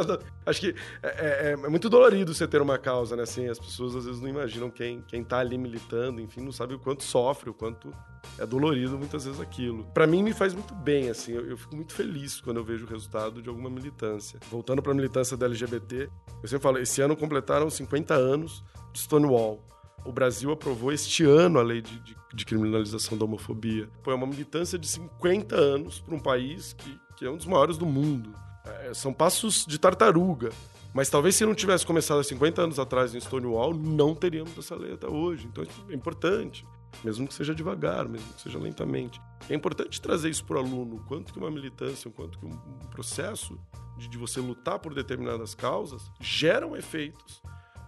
Acho 0.43 0.59
que 0.59 0.75
é, 1.03 1.07
é, 1.07 1.51
é, 1.51 1.55
muito 1.55 1.87
dolorido 1.87 2.33
você 2.33 2.47
ter 2.47 2.59
uma 2.59 2.79
causa, 2.79 3.15
né? 3.15 3.23
Assim, 3.23 3.47
as 3.47 3.59
pessoas 3.59 3.95
às 3.95 4.05
vezes 4.05 4.19
não 4.19 4.27
imaginam 4.27 4.71
quem, 4.71 5.03
quem 5.03 5.23
tá 5.23 5.37
ali 5.37 5.55
militando, 5.55 6.19
enfim, 6.19 6.41
não 6.41 6.51
sabe 6.51 6.73
o 6.73 6.79
quanto 6.79 7.03
sofre, 7.03 7.51
o 7.51 7.53
quanto 7.53 7.93
é 8.39 8.45
dolorido 8.45 8.97
muitas 8.97 9.25
vezes 9.25 9.39
aquilo. 9.39 9.83
Para 9.93 10.07
mim, 10.07 10.23
me 10.23 10.33
faz 10.33 10.55
muito 10.55 10.73
bem, 10.73 11.09
assim, 11.09 11.33
eu, 11.33 11.45
eu, 11.45 11.55
fico 11.55 11.75
muito 11.75 11.93
feliz 11.93 12.41
quando 12.41 12.57
eu 12.57 12.63
vejo 12.63 12.87
o 12.87 12.89
resultado 12.89 13.39
de 13.39 13.49
alguma 13.49 13.69
militância. 13.69 14.39
Voltando 14.49 14.81
pra 14.81 14.91
militância 14.91 15.37
da 15.37 15.45
LGBT, 15.45 16.09
eu 16.41 16.47
sempre 16.47 16.63
falo, 16.63 16.79
esse 16.79 17.01
ano 17.01 17.15
completaram 17.15 17.69
50 17.69 18.15
anos 18.15 18.63
de 18.91 18.99
Stonewall 18.99 19.63
o 20.05 20.11
Brasil 20.11 20.51
aprovou 20.51 20.91
este 20.91 21.23
ano 21.23 21.59
a 21.59 21.63
lei 21.63 21.81
de, 21.81 21.99
de, 21.99 22.15
de 22.33 22.45
criminalização 22.45 23.17
da 23.17 23.25
homofobia. 23.25 23.89
É 24.05 24.13
uma 24.13 24.27
militância 24.27 24.77
de 24.77 24.87
50 24.87 25.55
anos 25.55 25.99
para 25.99 26.15
um 26.15 26.19
país 26.19 26.73
que, 26.73 26.99
que 27.17 27.25
é 27.25 27.29
um 27.29 27.37
dos 27.37 27.45
maiores 27.45 27.77
do 27.77 27.85
mundo. 27.85 28.33
É, 28.65 28.93
são 28.93 29.13
passos 29.13 29.65
de 29.65 29.77
tartaruga. 29.77 30.49
Mas 30.93 31.09
talvez 31.09 31.35
se 31.35 31.45
não 31.45 31.55
tivesse 31.55 31.85
começado 31.85 32.19
há 32.19 32.23
50 32.23 32.61
anos 32.61 32.79
atrás 32.79 33.15
em 33.15 33.19
Stonewall, 33.19 33.73
não 33.73 34.13
teríamos 34.13 34.55
essa 34.57 34.75
lei 34.75 34.93
até 34.93 35.07
hoje. 35.07 35.47
Então 35.47 35.63
é 35.89 35.93
importante, 35.93 36.65
mesmo 37.03 37.27
que 37.27 37.33
seja 37.33 37.55
devagar, 37.55 38.07
mesmo 38.07 38.31
que 38.33 38.41
seja 38.41 38.59
lentamente. 38.59 39.19
É 39.49 39.55
importante 39.55 39.99
trazer 39.99 40.29
isso 40.29 40.45
para 40.45 40.57
o 40.57 40.59
aluno, 40.59 41.03
quanto 41.07 41.33
que 41.33 41.39
uma 41.39 41.49
militância, 41.49 42.11
quanto 42.11 42.37
que 42.37 42.45
um 42.45 42.55
processo 42.91 43.59
de, 43.97 44.07
de 44.07 44.17
você 44.19 44.39
lutar 44.39 44.77
por 44.77 44.93
determinadas 44.93 45.55
causas 45.55 46.11
geram 46.21 46.77
efeitos 46.77 47.41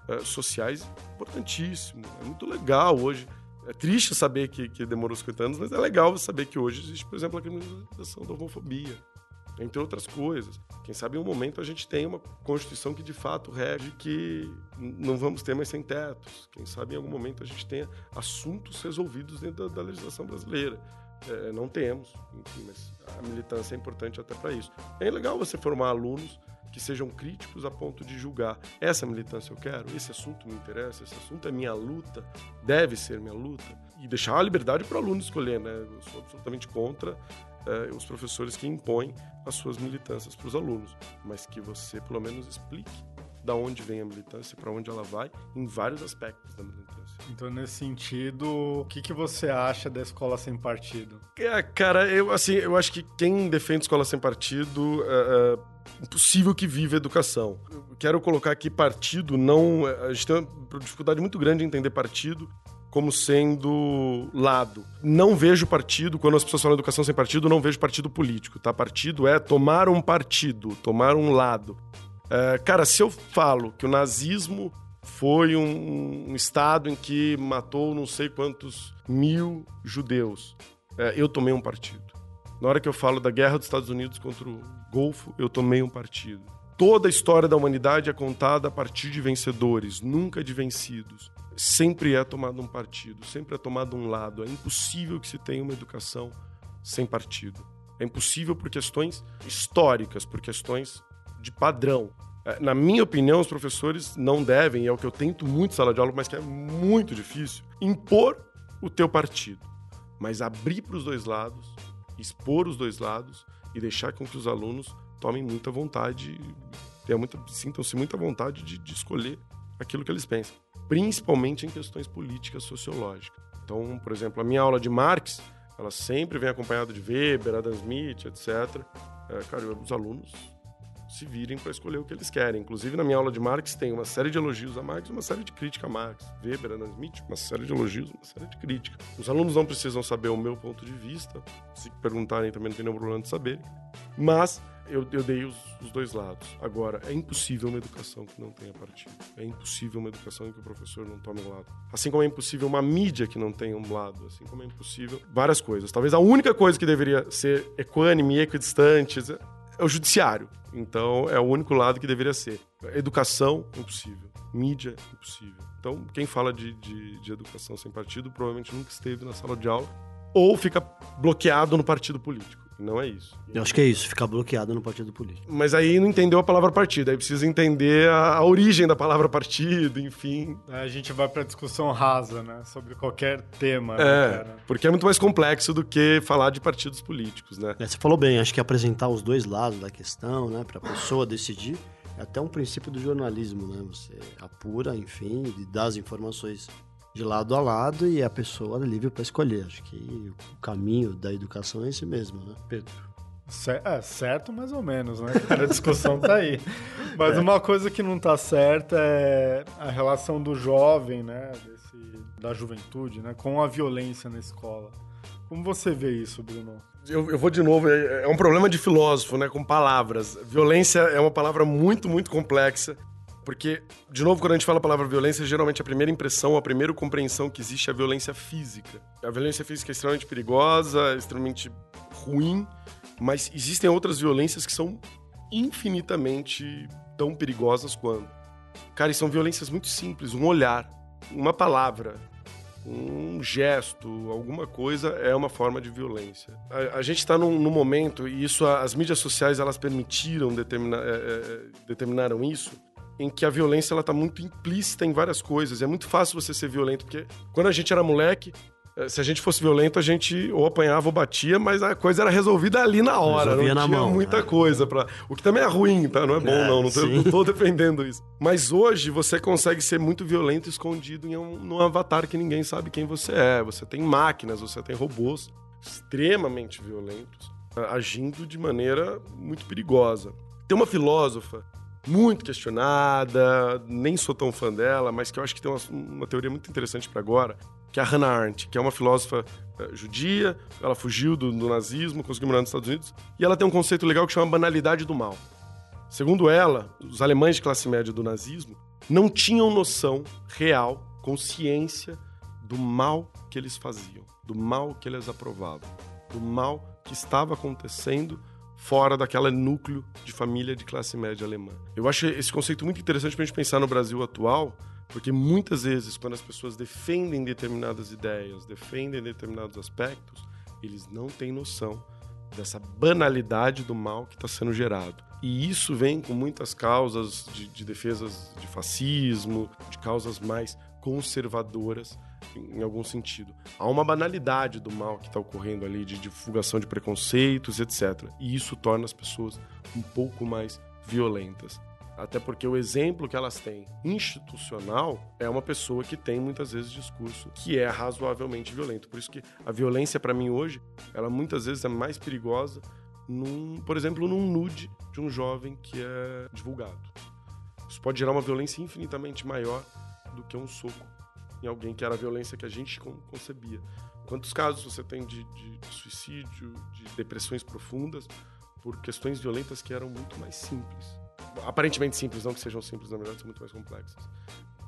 uh, 0.07 0.25
sociais 0.25 0.87
importantíssimos. 1.15 2.07
É 2.21 2.25
muito 2.25 2.45
legal 2.45 2.97
hoje. 2.99 3.27
É 3.67 3.73
triste 3.73 4.13
saber 4.13 4.47
que, 4.49 4.69
que 4.69 4.85
demorou 4.85 5.15
50 5.15 5.43
anos, 5.43 5.57
mas 5.57 5.71
é 5.71 5.77
legal 5.77 6.15
saber 6.17 6.45
que 6.45 6.59
hoje 6.59 6.81
existe, 6.81 7.05
por 7.05 7.15
exemplo, 7.15 7.39
a 7.39 7.41
criminalização 7.41 8.23
da 8.23 8.33
homofobia 8.33 8.95
entre 9.59 9.79
outras 9.79 10.05
coisas. 10.05 10.59
Quem 10.83 10.93
sabe 10.93 11.17
em 11.17 11.21
um 11.21 11.23
momento 11.23 11.61
a 11.61 11.63
gente 11.63 11.87
tem 11.87 12.05
uma 12.05 12.19
Constituição 12.43 12.93
que 12.93 13.01
de 13.01 13.13
fato 13.13 13.51
rege 13.51 13.91
que 13.91 14.51
não 14.77 15.17
vamos 15.17 15.41
ter 15.41 15.55
mais 15.55 15.69
sem 15.69 15.81
tetos. 15.81 16.47
Quem 16.51 16.65
sabe 16.65 16.93
em 16.93 16.97
algum 16.97 17.09
momento 17.09 17.43
a 17.43 17.45
gente 17.45 17.65
tenha 17.65 17.89
assuntos 18.15 18.81
resolvidos 18.81 19.39
dentro 19.39 19.69
da, 19.69 19.75
da 19.75 19.81
legislação 19.81 20.25
brasileira. 20.25 20.79
É, 21.27 21.51
não 21.51 21.67
temos, 21.67 22.13
enfim, 22.33 22.65
mas 22.67 22.93
a 23.17 23.21
militância 23.27 23.73
é 23.73 23.77
importante 23.77 24.19
até 24.19 24.35
para 24.35 24.51
isso. 24.51 24.71
É 24.99 25.09
legal 25.09 25.37
você 25.37 25.57
formar 25.57 25.89
alunos 25.89 26.39
que 26.75 26.81
sejam 26.81 27.07
críticos 27.07 27.63
a 27.63 27.71
ponto 27.71 28.03
de 28.03 28.19
julgar 28.19 28.59
essa 28.81 29.05
militância 29.05 29.53
eu 29.53 29.55
quero, 29.55 29.85
esse 29.95 30.11
assunto 30.11 30.45
me 30.45 30.55
interessa, 30.55 31.05
esse 31.05 31.15
assunto 31.15 31.47
é 31.47 31.51
minha 31.51 31.73
luta, 31.73 32.21
deve 32.63 32.97
ser 32.97 33.17
minha 33.17 33.33
luta 33.33 33.63
e 34.01 34.07
deixar 34.09 34.37
a 34.37 34.43
liberdade 34.43 34.83
para 34.83 34.95
o 34.95 35.01
aluno 35.01 35.21
escolher, 35.21 35.57
né? 35.57 35.71
Eu 35.71 36.01
sou 36.01 36.19
absolutamente 36.19 36.67
contra 36.67 37.17
eh, 37.65 37.91
os 37.95 38.03
professores 38.03 38.57
que 38.57 38.67
impõem 38.67 39.15
as 39.45 39.55
suas 39.55 39.77
militâncias 39.77 40.35
para 40.35 40.47
os 40.47 40.53
alunos, 40.53 40.97
mas 41.23 41.45
que 41.45 41.61
você 41.61 42.01
pelo 42.01 42.19
menos 42.19 42.45
explique 42.45 42.91
da 43.41 43.55
onde 43.55 43.81
vem 43.81 44.01
a 44.01 44.05
militância, 44.05 44.57
para 44.57 44.69
onde 44.69 44.89
ela 44.89 45.03
vai, 45.03 45.31
em 45.55 45.65
vários 45.65 46.03
aspectos 46.03 46.55
da 46.55 46.63
militância. 46.63 47.04
Então, 47.29 47.49
nesse 47.49 47.73
sentido, 47.73 48.81
o 48.81 48.85
que, 48.85 49.01
que 49.01 49.13
você 49.13 49.49
acha 49.49 49.89
da 49.89 50.01
escola 50.01 50.37
sem 50.37 50.55
partido? 50.55 51.19
É, 51.37 51.61
cara, 51.61 52.07
eu 52.07 52.31
assim, 52.31 52.53
eu 52.53 52.77
acho 52.77 52.91
que 52.91 53.03
quem 53.17 53.49
defende 53.49 53.83
escola 53.83 54.05
sem 54.05 54.19
partido 54.19 55.03
é, 55.03 55.57
é 55.99 56.03
impossível 56.03 56.53
que 56.53 56.67
viva 56.67 56.95
educação. 56.95 57.59
Eu 57.71 57.95
quero 57.97 58.21
colocar 58.21 58.51
aqui 58.51 58.69
partido, 58.69 59.37
não. 59.37 59.85
A 59.85 60.13
gente 60.13 60.27
tem 60.27 60.35
uma 60.35 60.79
dificuldade 60.79 61.19
muito 61.19 61.39
grande 61.39 61.63
em 61.63 61.67
entender 61.67 61.89
partido 61.89 62.49
como 62.95 63.11
sendo 63.11 64.29
lado. 64.33 64.85
Não 65.03 65.35
vejo 65.35 65.67
partido, 65.67 66.17
quando 66.17 66.37
as 66.37 66.45
pessoas 66.45 66.61
falam 66.61 66.75
educação 66.77 67.03
sem 67.03 67.13
partido, 67.13 67.49
não 67.49 67.59
vejo 67.59 67.77
partido 67.77 68.09
político, 68.09 68.57
tá? 68.57 68.73
Partido 68.73 69.27
é 69.27 69.37
tomar 69.37 69.89
um 69.89 70.01
partido, 70.01 70.75
tomar 70.77 71.13
um 71.13 71.31
lado. 71.31 71.75
É, 72.29 72.57
cara, 72.57 72.85
se 72.85 73.03
eu 73.03 73.11
falo 73.11 73.73
que 73.77 73.85
o 73.85 73.89
nazismo 73.89 74.71
foi 75.05 75.55
um, 75.55 76.29
um, 76.29 76.35
estado 76.35 76.89
em 76.89 76.95
que 76.95 77.37
matou 77.37 77.95
não 77.95 78.05
sei 78.05 78.27
quantos 78.27 78.93
mil 79.07 79.65
judeus, 79.83 80.57
é, 80.97 81.13
eu 81.15 81.29
tomei 81.29 81.53
um 81.53 81.61
partido. 81.61 82.03
Na 82.61 82.67
hora 82.67 82.79
que 82.79 82.89
eu 82.89 82.93
falo 82.93 83.19
da 83.19 83.31
guerra 83.31 83.57
dos 83.57 83.67
Estados 83.67 83.89
Unidos 83.89 84.19
contra 84.19 84.49
o 84.49 84.59
Golfo, 84.91 85.33
eu 85.37 85.47
tomei 85.47 85.81
um 85.81 85.89
partido. 85.89 86.43
Toda 86.77 87.07
a 87.07 87.09
história 87.09 87.47
da 87.47 87.55
humanidade 87.55 88.09
é 88.09 88.13
contada 88.13 88.67
a 88.67 88.71
partir 88.71 89.09
de 89.09 89.21
vencedores, 89.21 90.01
nunca 90.01 90.43
de 90.43 90.53
vencidos 90.53 91.31
sempre 91.57 92.15
é 92.15 92.23
tomado 92.23 92.61
um 92.61 92.67
partido, 92.67 93.25
sempre 93.25 93.55
é 93.55 93.57
tomado 93.57 93.95
um 93.95 94.07
lado. 94.07 94.43
É 94.43 94.47
impossível 94.47 95.19
que 95.19 95.27
se 95.27 95.37
tenha 95.37 95.63
uma 95.63 95.73
educação 95.73 96.31
sem 96.83 97.05
partido. 97.05 97.65
É 97.99 98.03
impossível 98.03 98.55
por 98.55 98.69
questões 98.69 99.23
históricas, 99.45 100.25
por 100.25 100.41
questões 100.41 101.01
de 101.41 101.51
padrão. 101.51 102.09
É, 102.45 102.59
na 102.59 102.75
minha 102.75 103.03
opinião, 103.03 103.39
os 103.39 103.47
professores 103.47 104.15
não 104.15 104.43
devem, 104.43 104.83
e 104.83 104.87
é 104.87 104.91
o 104.91 104.97
que 104.97 105.05
eu 105.05 105.11
tento 105.11 105.45
muito 105.45 105.71
em 105.71 105.75
sala 105.75 105.93
de 105.93 105.99
aula, 105.99 106.13
mas 106.15 106.27
que 106.27 106.35
é 106.35 106.39
muito 106.39 107.15
difícil, 107.15 107.63
impor 107.81 108.37
o 108.81 108.89
teu 108.89 109.09
partido. 109.09 109.59
Mas 110.19 110.41
abrir 110.41 110.81
para 110.81 110.95
os 110.95 111.03
dois 111.03 111.25
lados, 111.25 111.67
expor 112.17 112.67
os 112.67 112.77
dois 112.77 112.99
lados 112.99 113.45
e 113.73 113.81
deixar 113.81 114.13
com 114.13 114.25
que 114.25 114.37
os 114.37 114.47
alunos 114.47 114.95
tomem 115.19 115.43
muita 115.43 115.71
vontade, 115.71 116.39
sintam-se 117.47 117.95
muita 117.95 118.15
vontade 118.15 118.63
de, 118.63 118.77
de 118.77 118.93
escolher 118.93 119.37
aquilo 119.79 120.05
que 120.05 120.11
eles 120.11 120.25
pensam 120.25 120.55
principalmente 120.87 121.65
em 121.65 121.69
questões 121.69 122.07
políticas 122.07 122.63
sociológicas. 122.63 123.43
Então, 123.63 123.99
por 124.03 124.11
exemplo, 124.11 124.41
a 124.41 124.43
minha 124.43 124.61
aula 124.61 124.79
de 124.79 124.89
Marx, 124.89 125.41
ela 125.77 125.91
sempre 125.91 126.37
vem 126.37 126.49
acompanhada 126.49 126.93
de 126.93 126.99
Weber, 126.99 127.55
Adam 127.55 127.73
Smith, 127.73 128.25
etc. 128.25 128.47
É, 129.29 129.39
cara, 129.49 129.65
os 129.65 129.91
alunos 129.91 130.31
se 131.07 131.25
virem 131.25 131.57
para 131.57 131.71
escolher 131.71 131.97
o 131.97 132.03
que 132.03 132.13
eles 132.13 132.29
querem. 132.29 132.61
Inclusive, 132.61 132.97
na 132.97 133.03
minha 133.03 133.17
aula 133.17 133.31
de 133.31 133.39
Marx 133.39 133.75
tem 133.75 133.91
uma 133.91 134.05
série 134.05 134.29
de 134.29 134.37
elogios 134.37 134.77
a 134.77 134.83
Marx 134.83 135.09
uma 135.09 135.21
série 135.21 135.43
de 135.43 135.51
crítica 135.51 135.87
a 135.87 135.89
Marx. 135.89 136.25
Weber, 136.43 136.73
Adam 136.73 136.89
Smith, 136.89 137.21
uma 137.27 137.35
série 137.35 137.65
de 137.65 137.73
elogios, 137.73 138.09
uma 138.09 138.23
série 138.23 138.47
de 138.47 138.57
crítica. 138.57 138.97
Os 139.17 139.29
alunos 139.29 139.55
não 139.55 139.65
precisam 139.65 140.01
saber 140.01 140.29
o 140.29 140.37
meu 140.37 140.57
ponto 140.57 140.85
de 140.85 140.93
vista, 140.93 141.41
se 141.73 141.89
perguntarem 142.01 142.51
também 142.51 142.69
não 142.69 142.75
tem 142.75 142.85
nenhum 142.85 142.97
problema 142.97 143.21
de 143.21 143.27
saber. 143.27 143.59
Mas 144.17 144.61
eu, 144.87 145.05
eu 145.11 145.23
dei 145.23 145.43
os, 145.43 145.55
os, 145.81 145.91
dois 145.91 146.13
lados. 146.13 146.47
Agora, 146.61 147.01
é 147.07 147.13
impossível 147.13 147.69
uma 147.69 147.77
educação 147.77 148.25
que 148.25 148.39
não 148.39 148.51
tenha 148.51 148.71
partido. 148.73 149.11
É 149.37 149.43
impossível 149.43 149.99
uma 149.99 150.09
educação 150.09 150.47
em 150.47 150.51
que 150.51 150.59
o 150.59 150.63
professor 150.63 151.05
não 151.07 151.17
tome 151.19 151.41
um 151.41 151.49
lado. 151.49 151.65
Assim 151.91 152.11
como 152.11 152.23
é 152.23 152.25
impossível 152.25 152.67
uma 152.67 152.81
mídia 152.81 153.27
que 153.27 153.39
não 153.39 153.51
tenha 153.51 153.75
um 153.75 153.91
lado. 153.91 154.25
Assim 154.27 154.43
como 154.45 154.63
é 154.63 154.65
impossível 154.65 155.19
várias 155.33 155.59
coisas. 155.59 155.91
Talvez 155.91 156.13
a 156.13 156.19
única 156.19 156.53
coisa 156.53 156.77
que 156.77 156.85
deveria 156.85 157.29
ser 157.31 157.67
equânime, 157.77 158.39
equidistante, 158.39 159.19
é 159.77 159.83
o 159.83 159.87
judiciário. 159.87 160.49
Então, 160.73 161.29
é 161.29 161.39
o 161.39 161.43
único 161.43 161.73
lado 161.73 161.99
que 161.99 162.07
deveria 162.07 162.33
ser. 162.33 162.59
Educação, 162.93 163.65
impossível. 163.77 164.29
Mídia, 164.53 164.95
impossível. 165.13 165.63
Então, 165.79 166.05
quem 166.13 166.25
fala 166.25 166.51
de, 166.51 166.73
de, 166.73 167.21
de 167.21 167.31
educação 167.31 167.77
sem 167.77 167.91
partido 167.91 168.31
provavelmente 168.31 168.73
nunca 168.73 168.89
esteve 168.89 169.23
na 169.23 169.33
sala 169.33 169.55
de 169.55 169.67
aula 169.67 169.87
ou 170.33 170.57
fica 170.57 170.81
bloqueado 171.19 171.77
no 171.77 171.83
partido 171.83 172.19
político. 172.19 172.64
Não 172.77 173.01
é 173.01 173.07
isso. 173.07 173.37
Eu 173.53 173.61
acho 173.61 173.73
que 173.73 173.81
é 173.81 173.85
isso, 173.85 174.07
ficar 174.07 174.27
bloqueado 174.27 174.73
no 174.75 174.81
partido 174.81 175.11
político. 175.13 175.47
Mas 175.49 175.73
aí 175.73 175.99
não 175.99 176.07
entendeu 176.07 176.37
a 176.39 176.43
palavra 176.43 176.71
partido, 176.71 177.09
aí 177.09 177.17
precisa 177.17 177.47
entender 177.47 178.09
a, 178.09 178.35
a 178.35 178.43
origem 178.43 178.85
da 178.85 178.95
palavra 178.95 179.29
partido, 179.29 179.99
enfim. 179.99 180.57
A 180.67 180.87
gente 180.87 181.13
vai 181.13 181.27
pra 181.27 181.43
discussão 181.43 181.91
rasa, 181.91 182.43
né? 182.43 182.63
Sobre 182.65 182.93
qualquer 182.95 183.41
tema. 183.59 183.95
Né, 183.95 184.03
é, 184.03 184.43
né, 184.43 184.55
porque 184.67 184.87
é 184.87 184.89
muito 184.89 185.05
mais 185.05 185.17
complexo 185.17 185.73
do 185.73 185.83
que 185.83 186.21
falar 186.23 186.49
de 186.49 186.59
partidos 186.59 187.01
políticos, 187.01 187.57
né? 187.57 187.75
É, 187.79 187.87
você 187.87 187.97
falou 187.97 188.17
bem, 188.17 188.39
acho 188.39 188.53
que 188.53 188.59
apresentar 188.59 189.07
os 189.07 189.21
dois 189.21 189.45
lados 189.45 189.79
da 189.79 189.89
questão, 189.89 190.49
né? 190.49 190.63
Pra 190.65 190.79
pessoa 190.81 191.25
decidir, 191.25 191.77
é 192.17 192.23
até 192.23 192.41
um 192.41 192.47
princípio 192.47 192.91
do 192.91 192.99
jornalismo, 192.99 193.67
né? 193.67 193.83
Você 193.87 194.17
apura, 194.41 194.95
enfim, 194.95 195.43
e 195.57 195.65
dá 195.65 195.85
as 195.85 195.95
informações 195.95 196.67
de 197.15 197.23
lado 197.23 197.55
a 197.55 197.61
lado 197.61 198.05
e 198.05 198.21
a 198.21 198.29
pessoa 198.29 198.83
é 198.83 198.85
livre 198.85 199.09
para 199.09 199.21
escolher. 199.21 199.63
Acho 199.65 199.81
que 199.83 199.95
o 200.51 200.57
caminho 200.57 201.13
da 201.13 201.33
educação 201.33 201.85
é 201.85 201.89
esse 201.89 202.05
mesmo, 202.05 202.41
né, 202.45 202.53
Pedro? 202.67 202.93
É, 203.85 204.01
certo 204.01 204.51
mais 204.51 204.73
ou 204.73 204.81
menos, 204.81 205.21
né? 205.21 205.31
A 205.49 205.65
discussão 205.65 206.19
tá 206.19 206.35
aí. 206.35 206.59
Mas 207.17 207.37
é. 207.37 207.39
uma 207.39 207.57
coisa 207.59 207.89
que 207.89 208.03
não 208.03 208.19
tá 208.19 208.35
certa 208.35 208.97
é 208.99 209.63
a 209.79 209.89
relação 209.89 210.41
do 210.41 210.55
jovem, 210.55 211.23
né? 211.23 211.53
Desse, 211.53 212.21
da 212.41 212.53
juventude, 212.53 213.21
né? 213.21 213.33
Com 213.33 213.61
a 213.61 213.67
violência 213.67 214.29
na 214.29 214.39
escola. 214.39 214.91
Como 215.47 215.63
você 215.63 215.91
vê 215.91 216.11
isso, 216.11 216.43
Bruno? 216.43 216.81
Eu, 217.07 217.29
eu 217.29 217.37
vou 217.37 217.49
de 217.49 217.63
novo, 217.63 217.87
é, 217.87 218.23
é 218.23 218.27
um 218.27 218.35
problema 218.35 218.67
de 218.67 218.77
filósofo, 218.77 219.37
né? 219.37 219.47
Com 219.47 219.63
palavras. 219.63 220.37
Violência 220.43 220.99
é 220.99 221.19
uma 221.19 221.31
palavra 221.31 221.63
muito, 221.63 222.09
muito 222.09 222.29
complexa. 222.29 222.97
Porque, 223.45 223.83
de 224.11 224.23
novo, 224.23 224.41
quando 224.41 224.53
a 224.53 224.55
gente 224.55 224.65
fala 224.65 224.79
a 224.79 224.81
palavra 224.81 225.07
violência, 225.07 225.45
geralmente 225.45 225.79
a 225.79 225.85
primeira 225.85 226.11
impressão, 226.11 226.57
a 226.57 226.61
primeira 226.61 226.91
compreensão 226.93 227.47
que 227.47 227.61
existe 227.61 227.89
é 227.89 227.93
a 227.93 227.95
violência 227.95 228.33
física. 228.33 228.99
A 229.23 229.29
violência 229.29 229.63
física 229.63 229.91
é 229.91 229.93
extremamente 229.93 230.25
perigosa, 230.25 231.13
é 231.13 231.15
extremamente 231.15 231.71
ruim, 232.11 232.67
mas 233.21 233.51
existem 233.53 233.87
outras 233.87 234.19
violências 234.19 234.65
que 234.65 234.73
são 234.73 234.99
infinitamente 235.51 236.89
tão 237.15 237.35
perigosas 237.35 237.95
quanto. 237.95 238.27
Cara, 238.95 239.11
e 239.11 239.13
são 239.13 239.29
violências 239.29 239.69
muito 239.69 239.87
simples. 239.87 240.33
Um 240.33 240.45
olhar, 240.45 240.89
uma 241.31 241.53
palavra, 241.53 242.15
um 242.85 243.41
gesto, 243.41 244.07
alguma 244.31 244.67
coisa 244.67 245.09
é 245.09 245.35
uma 245.35 245.49
forma 245.49 245.81
de 245.81 245.89
violência. 245.89 246.53
A, 246.69 246.97
a 246.97 247.01
gente 247.01 247.19
está 247.19 247.37
num, 247.37 247.59
num, 247.59 247.71
momento, 247.71 248.27
e 248.27 248.43
isso 248.43 248.65
as 248.65 248.93
mídias 248.93 249.19
sociais 249.19 249.59
elas 249.59 249.77
permitiram, 249.77 250.53
determina, 250.53 250.97
é, 250.97 251.01
é, 251.01 251.59
determinaram 251.87 252.43
isso, 252.43 252.71
em 253.19 253.29
que 253.29 253.45
a 253.45 253.49
violência 253.49 253.93
ela 253.93 254.03
tá 254.03 254.13
muito 254.13 254.41
implícita 254.41 255.05
em 255.05 255.13
várias 255.13 255.41
coisas. 255.41 255.81
É 255.81 255.87
muito 255.87 256.07
fácil 256.07 256.39
você 256.39 256.53
ser 256.53 256.69
violento, 256.69 257.05
porque 257.05 257.25
quando 257.53 257.67
a 257.67 257.71
gente 257.71 257.91
era 257.91 258.03
moleque, 258.03 258.51
eh, 258.97 259.09
se 259.09 259.19
a 259.19 259.23
gente 259.23 259.41
fosse 259.41 259.61
violento, 259.61 259.99
a 259.99 260.01
gente 260.01 260.51
ou 260.51 260.65
apanhava 260.65 261.07
ou 261.07 261.11
batia, 261.11 261.57
mas 261.59 261.81
a 261.81 261.95
coisa 261.95 262.23
era 262.23 262.31
resolvida 262.31 262.81
ali 262.81 263.01
na 263.01 263.19
hora. 263.19 263.51
Resolvia 263.51 263.75
não 263.75 263.85
tinha 263.87 263.97
mão, 263.97 264.11
muita 264.11 264.37
né? 264.37 264.43
coisa 264.43 264.87
para. 264.87 265.07
O 265.29 265.35
que 265.35 265.43
também 265.43 265.63
é 265.63 265.67
ruim, 265.67 266.07
tá? 266.07 266.25
Não 266.25 266.35
é 266.35 266.39
bom, 266.39 266.51
é, 266.51 266.67
não. 266.67 266.83
Não 266.83 266.91
tô, 266.91 267.05
não 267.05 267.23
tô, 267.23 267.43
defendendo 267.43 268.05
isso. 268.05 268.21
Mas 268.39 268.71
hoje 268.71 269.09
você 269.09 269.39
consegue 269.39 269.81
ser 269.81 269.99
muito 269.99 270.25
violento 270.25 270.69
escondido 270.69 271.27
em 271.27 271.35
um, 271.35 271.57
num 271.57 271.79
avatar 271.79 272.27
que 272.27 272.37
ninguém 272.37 272.63
sabe 272.63 272.89
quem 272.89 273.05
você 273.05 273.31
é. 273.33 273.63
Você 273.63 273.85
tem 273.85 274.01
máquinas, 274.01 274.61
você 274.61 274.81
tem 274.81 274.95
robôs 274.95 275.49
extremamente 275.81 276.81
violentos, 276.81 277.51
agindo 277.91 278.45
de 278.45 278.57
maneira 278.57 279.19
muito 279.37 279.65
perigosa. 279.65 280.33
Tem 280.67 280.75
uma 280.75 280.87
filósofa 280.87 281.63
muito 282.07 282.45
questionada, 282.45 283.83
nem 283.87 284.15
sou 284.17 284.35
tão 284.35 284.51
fã 284.51 284.71
dela, 284.71 285.11
mas 285.11 285.31
que 285.31 285.39
eu 285.39 285.43
acho 285.43 285.55
que 285.55 285.61
tem 285.61 285.71
uma, 285.71 285.79
uma 285.89 286.27
teoria 286.27 286.49
muito 286.49 286.69
interessante 286.69 287.09
para 287.09 287.19
agora, 287.19 287.57
que 287.91 287.99
é 287.99 288.03
a 288.03 288.05
Hannah 288.05 288.27
Arendt, 288.27 288.67
que 288.67 288.77
é 288.77 288.81
uma 288.81 288.91
filósofa 288.91 289.45
uh, 289.79 289.95
judia, 289.95 290.57
ela 290.81 290.95
fugiu 290.95 291.35
do, 291.35 291.51
do, 291.51 291.69
nazismo, 291.69 292.23
conseguiu 292.23 292.47
morar 292.47 292.61
nos 292.61 292.69
Estados 292.69 292.87
Unidos, 292.87 293.13
e 293.39 293.45
ela 293.45 293.57
tem 293.57 293.67
um 293.67 293.71
conceito 293.71 294.05
legal 294.05 294.27
que 294.27 294.33
chama 294.33 294.51
banalidade 294.51 295.05
do 295.05 295.15
mal. 295.15 295.37
Segundo 296.09 296.49
ela, 296.49 296.95
os 297.03 297.21
alemães 297.21 297.55
de 297.55 297.61
classe 297.61 297.87
média 297.89 298.13
do 298.13 298.23
nazismo 298.23 298.77
não 299.09 299.29
tinham 299.29 299.73
noção 299.73 300.23
real, 300.47 301.19
consciência 301.21 302.17
do 302.63 302.77
mal 302.77 303.31
que 303.49 303.57
eles 303.57 303.77
faziam, 303.77 304.25
do 304.43 304.55
mal 304.55 304.95
que 304.95 305.07
eles 305.09 305.27
aprovavam, 305.27 305.89
do 306.31 306.39
mal 306.39 307.01
que 307.03 307.13
estava 307.13 307.53
acontecendo 307.53 308.39
fora 308.75 309.17
daquela 309.17 309.49
núcleo 309.49 310.03
de 310.23 310.31
família 310.31 310.75
de 310.75 310.83
classe 310.83 311.17
média 311.17 311.45
alemã. 311.45 311.71
Eu 311.95 312.07
acho 312.07 312.27
esse 312.27 312.51
conceito 312.51 312.85
muito 312.85 312.99
interessante 312.99 313.35
para 313.35 313.43
a 313.43 313.45
gente 313.45 313.55
pensar 313.55 313.79
no 313.79 313.87
Brasil 313.87 314.21
atual, 314.21 314.77
porque 315.07 315.31
muitas 315.31 315.83
vezes, 315.83 316.17
quando 316.17 316.33
as 316.33 316.41
pessoas 316.41 316.75
defendem 316.75 317.43
determinadas 317.43 318.11
ideias, 318.11 318.65
defendem 318.65 319.21
determinados 319.21 319.77
aspectos, 319.77 320.47
eles 320.83 321.07
não 321.07 321.27
têm 321.27 321.51
noção 321.51 322.03
dessa 322.55 322.79
banalidade 322.79 323.83
do 323.83 323.95
mal 323.95 324.25
que 324.25 324.35
está 324.35 324.47
sendo 324.47 324.73
gerado. 324.73 325.23
E 325.41 325.69
isso 325.69 325.95
vem 325.95 326.21
com 326.21 326.33
muitas 326.33 326.73
causas 326.73 327.45
de, 327.53 327.67
de 327.67 327.85
defesas 327.85 328.51
de 328.59 328.67
fascismo, 328.67 329.69
de 329.89 329.97
causas 329.99 330.39
mais 330.39 330.77
conservadoras 331.01 332.17
em 332.55 332.81
algum 332.81 333.03
sentido. 333.03 333.53
Há 333.77 333.87
uma 333.87 334.03
banalidade 334.03 334.79
do 334.79 334.91
mal 334.91 335.17
que 335.17 335.27
está 335.27 335.39
ocorrendo 335.39 335.85
ali, 335.85 336.05
de 336.05 336.17
divulgação 336.17 336.79
de 336.79 336.87
preconceitos, 336.87 337.79
etc. 337.79 338.29
E 338.39 338.55
isso 338.55 338.75
torna 338.75 339.05
as 339.05 339.13
pessoas 339.13 339.59
um 339.95 340.01
pouco 340.01 340.45
mais 340.45 340.81
violentas. 341.05 341.79
Até 342.17 342.39
porque 342.39 342.65
o 342.65 342.77
exemplo 342.77 343.27
que 343.27 343.35
elas 343.35 343.59
têm 343.59 343.85
institucional 344.03 345.35
é 345.37 345.49
uma 345.49 345.61
pessoa 345.61 346.03
que 346.03 346.15
tem 346.15 346.39
muitas 346.39 346.71
vezes 346.71 346.89
discurso 346.89 347.49
que 347.53 347.77
é 347.77 347.87
razoavelmente 347.87 348.73
violento. 348.73 349.09
Por 349.09 349.19
isso 349.19 349.29
que 349.29 349.41
a 349.65 349.71
violência 349.71 350.17
para 350.19 350.33
mim 350.33 350.49
hoje, 350.49 350.81
ela 351.13 351.29
muitas 351.29 351.65
vezes 351.65 351.83
é 351.83 351.89
mais 351.89 352.17
perigosa 352.17 352.81
num, 353.27 353.81
por 353.85 353.97
exemplo, 353.97 354.27
num 354.27 354.47
nude 354.47 354.89
de 355.11 355.19
um 355.19 355.29
jovem 355.29 355.77
que 355.81 356.01
é 356.01 356.49
divulgado. 356.53 356.97
Isso 357.89 358.01
pode 358.01 358.17
gerar 358.17 358.31
uma 358.31 358.41
violência 358.41 358.81
infinitamente 358.81 359.45
maior 359.45 359.83
do 360.35 360.43
que 360.43 360.55
um 360.55 360.67
soco 360.67 361.14
em 361.61 361.67
alguém 361.67 361.93
que 361.93 362.03
era 362.03 362.13
a 362.13 362.17
violência 362.17 362.57
que 362.57 362.65
a 362.65 362.69
gente 362.69 362.99
concebia. 362.99 363.81
Quantos 364.25 364.53
casos 364.53 364.83
você 364.83 365.03
tem 365.03 365.25
de, 365.25 365.43
de, 365.43 365.77
de 365.77 365.87
suicídio, 365.87 366.73
de 366.93 367.03
depressões 367.15 367.63
profundas 367.63 368.27
por 368.81 368.99
questões 369.01 369.39
violentas 369.39 369.81
que 369.81 369.93
eram 369.93 370.09
muito 370.09 370.39
mais 370.39 370.55
simples? 370.55 371.05
Aparentemente 371.65 372.15
simples, 372.15 372.43
não 372.43 372.53
que 372.53 372.59
sejam 372.59 372.81
simples, 372.81 373.11
na 373.11 373.17
verdade 373.17 373.39
são 373.39 373.47
muito 373.47 373.59
mais 373.59 373.71
complexas. 373.71 374.17